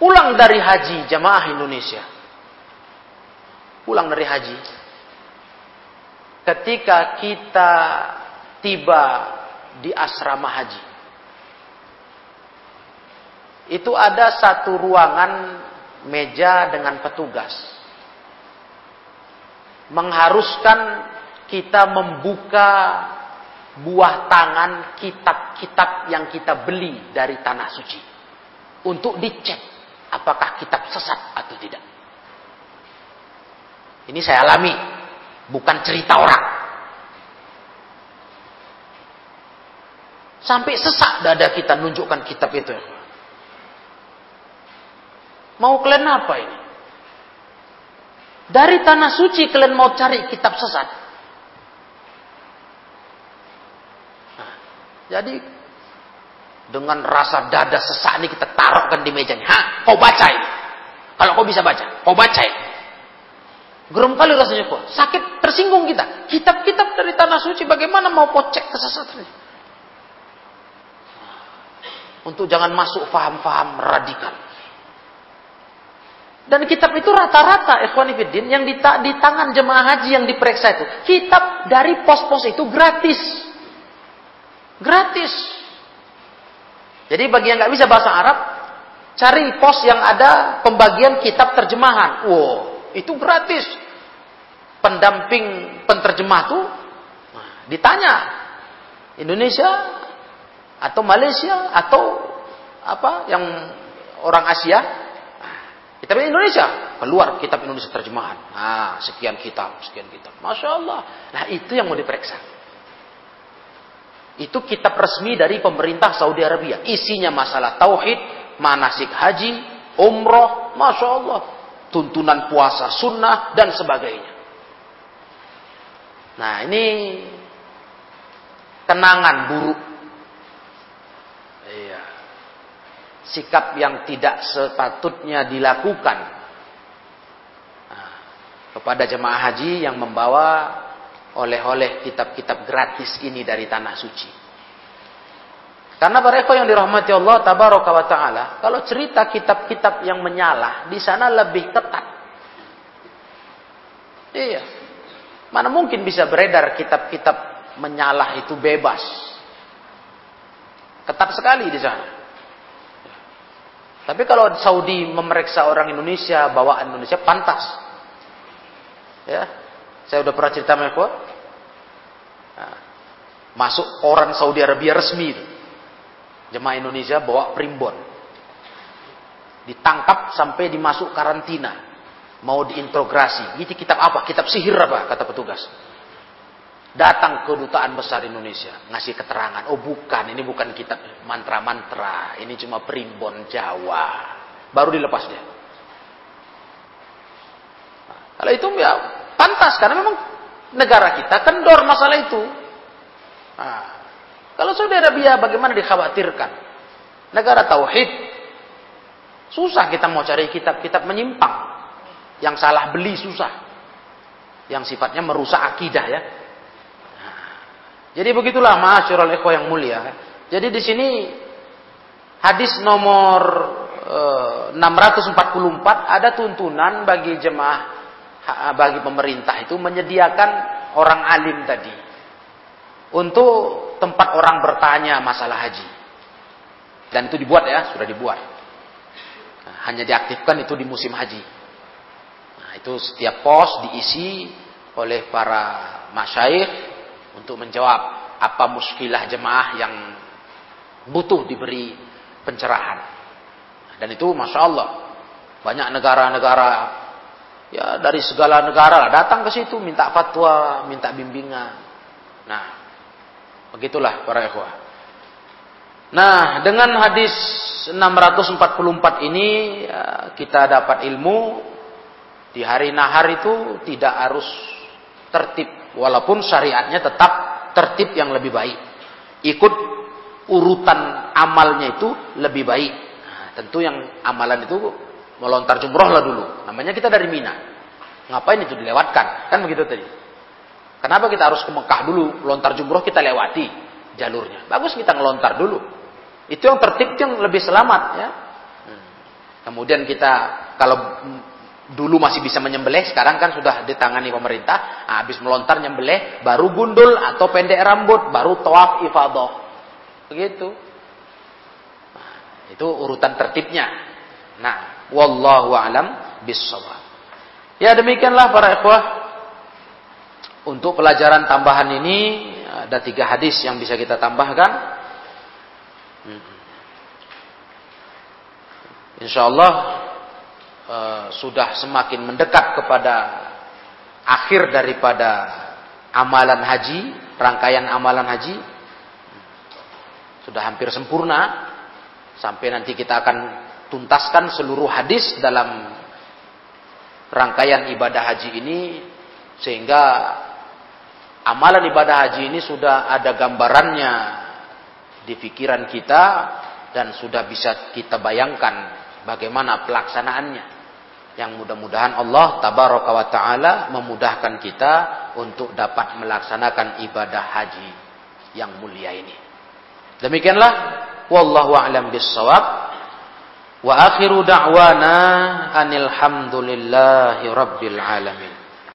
Pulang 0.00 0.32
dari 0.36 0.56
haji 0.56 1.08
jamaah 1.12 1.52
Indonesia. 1.52 2.00
Pulang 3.84 4.08
dari 4.08 4.24
haji. 4.24 4.56
Ketika 6.40 7.20
kita 7.20 7.72
tiba 8.64 9.04
di 9.80 9.90
asrama 9.90 10.48
haji. 10.48 10.82
Itu 13.70 13.94
ada 13.94 14.34
satu 14.34 14.74
ruangan 14.76 15.32
meja 16.10 16.68
dengan 16.74 16.98
petugas. 17.00 17.54
Mengharuskan 19.90 20.78
kita 21.46 21.86
membuka 21.90 22.70
buah 23.82 24.26
tangan 24.26 24.72
kitab-kitab 24.98 26.10
yang 26.10 26.26
kita 26.30 26.66
beli 26.66 27.14
dari 27.14 27.38
tanah 27.38 27.68
suci. 27.70 28.00
Untuk 28.90 29.22
dicek 29.22 29.58
apakah 30.10 30.58
kitab 30.58 30.90
sesat 30.90 31.38
atau 31.38 31.54
tidak. 31.62 31.82
Ini 34.10 34.18
saya 34.18 34.42
alami, 34.42 34.74
bukan 35.50 35.76
cerita 35.82 36.16
orang. 36.16 36.44
Sampai 40.40 40.78
sesak 40.80 41.20
dada 41.20 41.52
kita 41.52 41.76
nunjukkan 41.76 42.24
kitab 42.24 42.48
itu. 42.56 42.72
Mau 45.60 45.84
kalian 45.84 46.08
apa 46.08 46.34
ini? 46.40 46.56
Dari 48.50 48.82
tanah 48.82 49.12
suci 49.14 49.46
kalian 49.52 49.76
mau 49.76 49.92
cari 49.94 50.26
kitab 50.32 50.56
sesat. 50.56 50.88
Nah, 54.40 54.52
jadi 55.12 55.34
dengan 56.72 57.04
rasa 57.04 57.52
dada 57.52 57.78
sesak 57.78 58.18
ini 58.18 58.32
kita 58.32 58.56
taruhkan 58.56 59.04
di 59.04 59.12
mejanya. 59.12 59.44
Hah, 59.44 59.64
kau 59.86 60.00
baca 60.00 60.26
ini. 60.32 60.46
Kalau 61.20 61.36
kau 61.36 61.44
bisa 61.44 61.60
baca, 61.60 62.00
kau 62.00 62.16
baca 62.16 62.40
ini. 62.40 62.59
Geram 63.90 64.14
kali 64.14 64.38
rasanya 64.38 64.70
kok. 64.70 64.86
Sakit, 64.94 65.42
tersinggung 65.42 65.82
kita. 65.90 66.30
Kitab-kitab 66.30 66.94
dari 66.94 67.12
tanah 67.18 67.42
suci 67.42 67.66
bagaimana 67.66 68.06
mau 68.06 68.30
kau 68.30 68.46
cek 68.46 68.70
kesesatannya? 68.70 69.28
Untuk 72.30 72.46
jangan 72.46 72.70
masuk 72.70 73.10
faham-faham 73.10 73.82
radikal. 73.82 74.34
Dan 76.50 76.66
kitab 76.66 76.90
itu 76.98 77.10
rata-rata 77.10 77.82
ikhwanifiddin 77.90 78.50
yang 78.50 78.62
di, 78.66 78.74
di 78.78 79.12
tangan 79.22 79.54
jemaah 79.54 79.84
haji 79.94 80.10
yang 80.18 80.26
diperiksa 80.26 80.66
itu. 80.74 80.84
Kitab 81.06 81.70
dari 81.70 82.02
pos-pos 82.06 82.46
itu 82.46 82.62
gratis. 82.70 83.18
Gratis. 84.82 85.30
Jadi 87.10 87.26
bagi 87.26 87.50
yang 87.50 87.58
nggak 87.58 87.74
bisa 87.74 87.86
bahasa 87.90 88.10
Arab, 88.10 88.36
cari 89.18 89.58
pos 89.58 89.82
yang 89.82 89.98
ada 89.98 90.62
pembagian 90.62 91.18
kitab 91.22 91.58
terjemahan. 91.58 92.26
Wow, 92.30 92.86
itu 92.94 93.14
gratis. 93.18 93.66
Pendamping 94.80 95.44
penterjemah 95.84 96.40
tuh 96.48 96.64
nah, 97.36 97.68
ditanya 97.68 98.14
Indonesia 99.20 99.68
atau 100.80 101.04
Malaysia 101.04 101.68
atau 101.76 102.02
apa 102.80 103.28
yang 103.28 103.44
orang 104.24 104.48
Asia 104.48 104.80
Kitab 106.00 106.16
Indonesia 106.16 106.96
keluar 106.96 107.36
kitab 107.36 107.60
Indonesia 107.60 107.92
terjemahan. 107.92 108.56
Nah, 108.56 108.92
sekian 109.04 109.36
kitab, 109.36 109.84
sekian 109.84 110.08
kitab. 110.08 110.32
Masya 110.40 110.68
Allah. 110.80 111.00
Nah, 111.28 111.44
itu 111.52 111.76
yang 111.76 111.92
mau 111.92 111.94
diperiksa. 111.94 112.40
Itu 114.40 114.64
kitab 114.64 114.96
resmi 114.96 115.36
dari 115.36 115.60
pemerintah 115.60 116.16
Saudi 116.16 116.40
Arabia. 116.40 116.80
Isinya 116.88 117.28
masalah 117.28 117.76
tauhid, 117.76 118.16
manasik 118.56 119.12
haji, 119.12 119.60
umroh, 120.00 120.72
masya 120.80 121.08
Allah, 121.20 121.40
tuntunan 121.92 122.48
puasa 122.48 122.88
sunnah 122.96 123.52
dan 123.52 123.68
sebagainya. 123.76 124.29
Nah, 126.40 126.64
ini 126.64 126.84
kenangan 128.88 129.36
buruk 129.52 129.90
sikap 133.30 133.78
yang 133.78 134.02
tidak 134.04 134.42
sepatutnya 134.42 135.46
dilakukan 135.46 136.18
nah, 137.86 138.12
kepada 138.74 139.06
jemaah 139.06 139.40
haji 139.50 139.86
yang 139.86 139.94
membawa 139.94 140.46
oleh-oleh 141.38 142.02
kitab-kitab 142.02 142.66
gratis 142.66 143.22
ini 143.22 143.46
dari 143.46 143.70
tanah 143.70 143.94
suci. 143.94 144.30
Karena 146.00 146.18
mereka 146.24 146.56
yang 146.56 146.66
dirahmati 146.66 147.12
Allah 147.12 147.44
tabaraka 147.44 147.90
wa 147.92 148.04
taala, 148.08 148.44
kalau 148.58 148.82
cerita 148.88 149.28
kitab-kitab 149.28 150.02
yang 150.02 150.18
menyalah 150.24 150.90
di 150.90 150.98
sana 150.98 151.28
lebih 151.28 151.70
ketat. 151.70 152.04
Iya. 154.32 154.79
Mana 155.50 155.66
mungkin 155.66 156.06
bisa 156.06 156.30
beredar 156.30 156.78
kitab-kitab 156.78 157.36
menyalah 157.82 158.38
itu 158.38 158.54
bebas. 158.54 159.02
Ketat 161.06 161.30
sekali 161.34 161.66
di 161.66 161.80
sana. 161.82 162.06
Tapi 164.06 164.22
kalau 164.26 164.54
Saudi 164.58 165.06
memeriksa 165.10 165.66
orang 165.66 165.90
Indonesia, 165.90 166.50
bawaan 166.50 166.94
Indonesia 166.94 167.18
pantas. 167.22 167.62
Ya, 169.26 169.46
saya 170.06 170.22
udah 170.22 170.34
pernah 170.34 170.52
cerita 170.54 170.74
mereka. 170.78 171.06
Nah, 172.58 172.76
masuk 173.54 174.06
orang 174.06 174.34
Saudi 174.34 174.62
Arabia 174.62 174.98
resmi 174.98 175.34
itu. 175.34 175.44
Jemaah 176.50 176.78
Indonesia 176.78 177.22
bawa 177.22 177.54
primbon. 177.54 177.94
Ditangkap 179.66 180.34
sampai 180.34 180.66
dimasuk 180.70 181.14
karantina. 181.14 181.89
Mau 182.40 182.64
diintrograsi. 182.64 183.60
Ini 183.60 183.68
kitab 183.76 184.00
apa? 184.00 184.24
Kitab 184.24 184.48
sihir 184.48 184.72
apa? 184.72 185.04
Kata 185.12 185.28
petugas. 185.28 185.60
Datang 186.96 187.44
ke 187.44 187.52
dutaan 187.52 187.92
besar 187.92 188.24
Indonesia. 188.24 188.88
Ngasih 188.88 189.12
keterangan. 189.12 189.68
Oh 189.68 189.76
bukan. 189.76 190.32
Ini 190.32 190.40
bukan 190.40 190.72
kitab 190.72 191.20
mantra-mantra. 191.28 192.40
Ini 192.40 192.56
cuma 192.64 192.80
primbon 192.80 193.44
Jawa. 193.52 194.08
Baru 194.72 194.88
dilepas 194.88 195.24
dia. 195.28 195.42
Kalau 198.40 198.52
itu 198.56 198.66
ya 198.80 198.90
pantas. 199.36 199.76
Karena 199.76 200.00
memang 200.00 200.16
negara 200.80 201.20
kita 201.20 201.44
kendor 201.44 201.84
masalah 201.84 202.16
itu. 202.24 202.42
Nah, 203.60 203.84
kalau 204.56 204.72
Saudi 204.72 204.96
Arabia 204.96 205.36
bagaimana 205.36 205.76
dikhawatirkan? 205.76 206.50
Negara 207.36 207.68
tauhid. 207.68 208.32
Susah 209.52 209.92
kita 209.92 210.08
mau 210.08 210.24
cari 210.24 210.48
kitab-kitab 210.48 211.04
menyimpang 211.04 211.69
yang 212.40 212.56
salah 212.56 212.92
beli 212.92 213.16
susah 213.16 213.68
yang 214.72 214.84
sifatnya 214.84 215.20
merusak 215.20 215.60
akidah 215.60 216.04
ya 216.08 216.20
jadi 218.10 218.34
begitulah 218.34 218.74
ma'asyiral 218.82 219.30
ikhwah 219.38 219.52
yang 219.54 219.66
mulia. 219.70 220.00
Jadi 220.50 220.66
di 220.74 220.80
sini 220.82 221.08
hadis 222.42 222.82
nomor 222.82 223.40
e, 224.02 224.20
eh, 224.74 224.82
644 224.82 225.86
ada 225.86 226.28
tuntunan 226.34 227.06
bagi 227.06 227.38
jemaah 227.38 228.02
bagi 228.74 228.98
pemerintah 229.04 229.62
itu 229.62 229.78
menyediakan 229.78 230.50
orang 230.98 231.20
alim 231.22 231.62
tadi 231.68 231.92
untuk 233.14 233.94
tempat 234.02 234.34
orang 234.34 234.58
bertanya 234.58 235.22
masalah 235.22 235.70
haji. 235.70 235.86
Dan 237.14 237.30
itu 237.30 237.38
dibuat 237.38 237.66
ya, 237.66 237.94
sudah 237.94 238.06
dibuat. 238.06 238.38
Nah, 239.66 239.76
hanya 239.86 240.02
diaktifkan 240.02 240.62
itu 240.62 240.74
di 240.78 240.86
musim 240.86 241.14
haji. 241.14 241.42
Nah, 242.70 242.78
itu 242.78 242.94
setiap 243.02 243.42
pos 243.42 243.82
diisi 243.90 244.46
oleh 244.94 245.26
para 245.26 245.62
masyaikh 246.14 246.70
untuk 247.34 247.58
menjawab 247.58 247.98
apa 248.38 248.64
muskilah 248.70 249.26
jemaah 249.26 249.68
yang 249.74 249.94
butuh 251.10 251.50
diberi 251.50 251.98
pencerahan. 252.46 253.02
Dan 253.98 254.14
itu 254.14 254.30
masya 254.30 254.60
Allah 254.62 254.88
banyak 255.66 255.90
negara-negara 255.98 256.70
ya 257.74 257.98
dari 257.98 258.22
segala 258.22 258.62
negara 258.62 259.10
datang 259.10 259.42
ke 259.42 259.50
situ 259.50 259.82
minta 259.82 260.14
fatwa, 260.14 260.86
minta 260.86 261.10
bimbingan. 261.10 261.74
Nah, 262.46 262.64
begitulah 263.74 264.22
para 264.22 264.46
ikhwah. 264.46 264.72
Nah, 266.14 266.62
dengan 266.62 266.94
hadis 267.02 267.34
644 267.90 269.26
ini 269.26 269.48
ya, 269.90 270.34
kita 270.38 270.70
dapat 270.70 271.10
ilmu 271.10 271.69
di 272.50 272.62
hari 272.66 272.90
nahar 272.90 273.26
itu 273.30 273.82
tidak 273.86 274.14
harus 274.14 274.46
tertib 275.30 275.80
Walaupun 275.90 276.38
syariatnya 276.46 277.02
tetap 277.02 277.32
tertib 277.74 278.14
yang 278.14 278.30
lebih 278.30 278.54
baik. 278.54 278.78
Ikut 279.42 279.74
urutan 280.46 281.30
amalnya 281.34 281.98
itu 281.98 282.08
lebih 282.38 282.62
baik. 282.62 282.92
Nah, 283.26 283.46
tentu 283.58 283.82
yang 283.82 284.22
amalan 284.22 284.70
itu 284.70 284.76
melontar 285.42 285.82
jumroh 285.82 286.10
lah 286.10 286.22
dulu. 286.22 286.44
Namanya 286.70 286.94
kita 286.94 287.10
dari 287.10 287.26
Mina. 287.26 287.54
Ngapain 288.30 288.62
itu 288.62 288.78
dilewatkan? 288.78 289.50
Kan 289.50 289.66
begitu 289.66 289.82
tadi. 289.82 290.06
Kenapa 291.02 291.26
kita 291.26 291.50
harus 291.50 291.66
ke 291.66 291.72
Mekah 291.74 292.00
dulu? 292.06 292.46
Lontar 292.46 292.78
jumroh 292.78 293.02
kita 293.02 293.18
lewati 293.18 293.66
jalurnya. 294.14 294.70
Bagus 294.70 294.94
kita 294.94 295.10
ngelontar 295.10 295.58
dulu. 295.58 295.78
Itu 296.46 296.70
yang 296.70 296.78
tertib 296.78 297.18
yang 297.18 297.34
lebih 297.42 297.58
selamat 297.58 298.02
ya. 298.14 298.28
Hmm. 298.86 299.02
Kemudian 299.66 300.06
kita 300.06 300.32
kalau 300.78 301.18
dulu 301.94 302.22
masih 302.22 302.38
bisa 302.42 302.62
menyembelih, 302.62 303.10
sekarang 303.10 303.42
kan 303.42 303.54
sudah 303.54 303.82
ditangani 303.86 304.30
pemerintah. 304.30 305.06
Nah, 305.06 305.16
habis 305.22 305.42
melontar 305.42 305.82
nyembelih, 305.82 306.44
baru 306.46 306.70
gundul 306.70 307.18
atau 307.18 307.50
pendek 307.50 307.80
rambut, 307.82 308.30
baru 308.30 308.62
tawaf 308.62 309.02
ifadah. 309.06 309.50
Begitu. 310.30 310.68
Nah, 312.14 312.32
itu 312.70 312.86
urutan 312.86 313.34
tertibnya. 313.34 313.86
Nah, 314.62 315.08
wallahu 315.10 315.74
alam 315.74 316.38
bissawab. 316.46 317.00
Ya 317.80 317.96
demikianlah 317.96 318.52
para 318.52 318.68
ikhwah. 318.78 319.02
Untuk 320.60 321.00
pelajaran 321.00 321.48
tambahan 321.48 321.88
ini 322.04 322.18
ada 322.68 323.00
tiga 323.00 323.24
hadis 323.24 323.56
yang 323.64 323.80
bisa 323.80 323.96
kita 323.96 324.20
tambahkan. 324.20 325.00
Insya 329.24 329.48
Allah 329.48 329.72
uh, 330.90 331.24
sudah 331.38 331.78
semakin 331.78 332.26
mendekat 332.26 332.82
kepada 332.82 333.14
akhir 334.26 334.74
daripada 334.74 335.30
amalan 336.10 336.60
haji, 336.66 337.00
rangkaian 337.38 337.86
amalan 337.86 338.26
haji. 338.26 338.58
Sudah 340.42 340.66
hampir 340.66 340.90
sempurna. 340.90 341.70
Sampai 342.40 342.72
nanti 342.72 342.96
kita 342.96 343.20
akan 343.20 343.36
tuntaskan 343.92 344.56
seluruh 344.56 344.88
hadis 344.88 345.38
dalam 345.38 345.94
rangkaian 347.30 347.94
ibadah 347.94 348.34
haji 348.34 348.58
ini. 348.58 348.80
Sehingga 349.60 350.02
amalan 351.44 351.86
ibadah 351.92 352.26
haji 352.26 352.48
ini 352.50 352.58
sudah 352.64 353.12
ada 353.12 353.36
gambarannya 353.36 354.12
di 355.28 355.36
pikiran 355.36 355.84
kita 355.92 356.22
dan 356.96 357.12
sudah 357.14 357.44
bisa 357.46 357.92
kita 357.92 358.18
bayangkan 358.18 358.96
bagaimana 359.28 359.84
pelaksanaannya. 359.84 360.79
Yang 361.40 361.64
mudah-mudahan 361.64 362.20
Allah 362.20 362.60
tabaraka 362.60 363.10
wa 363.16 363.26
taala 363.32 363.72
memudahkan 363.96 364.60
kita 364.60 364.92
untuk 365.40 365.72
dapat 365.72 366.20
melaksanakan 366.20 367.00
ibadah 367.08 367.40
haji 367.56 367.90
yang 368.52 368.76
mulia 368.76 369.16
ini. 369.16 369.32
Demikianlah 370.20 370.72
wallahu 371.32 371.72
a'lam 371.72 372.12
bissawab. 372.12 372.92
Wa 373.80 373.94
akhiru 374.12 374.44
da'wana 374.44 375.16
anil 375.72 376.12
hamdulillahi 376.12 377.48
rabbil 377.48 377.96
alamin. 377.96 378.49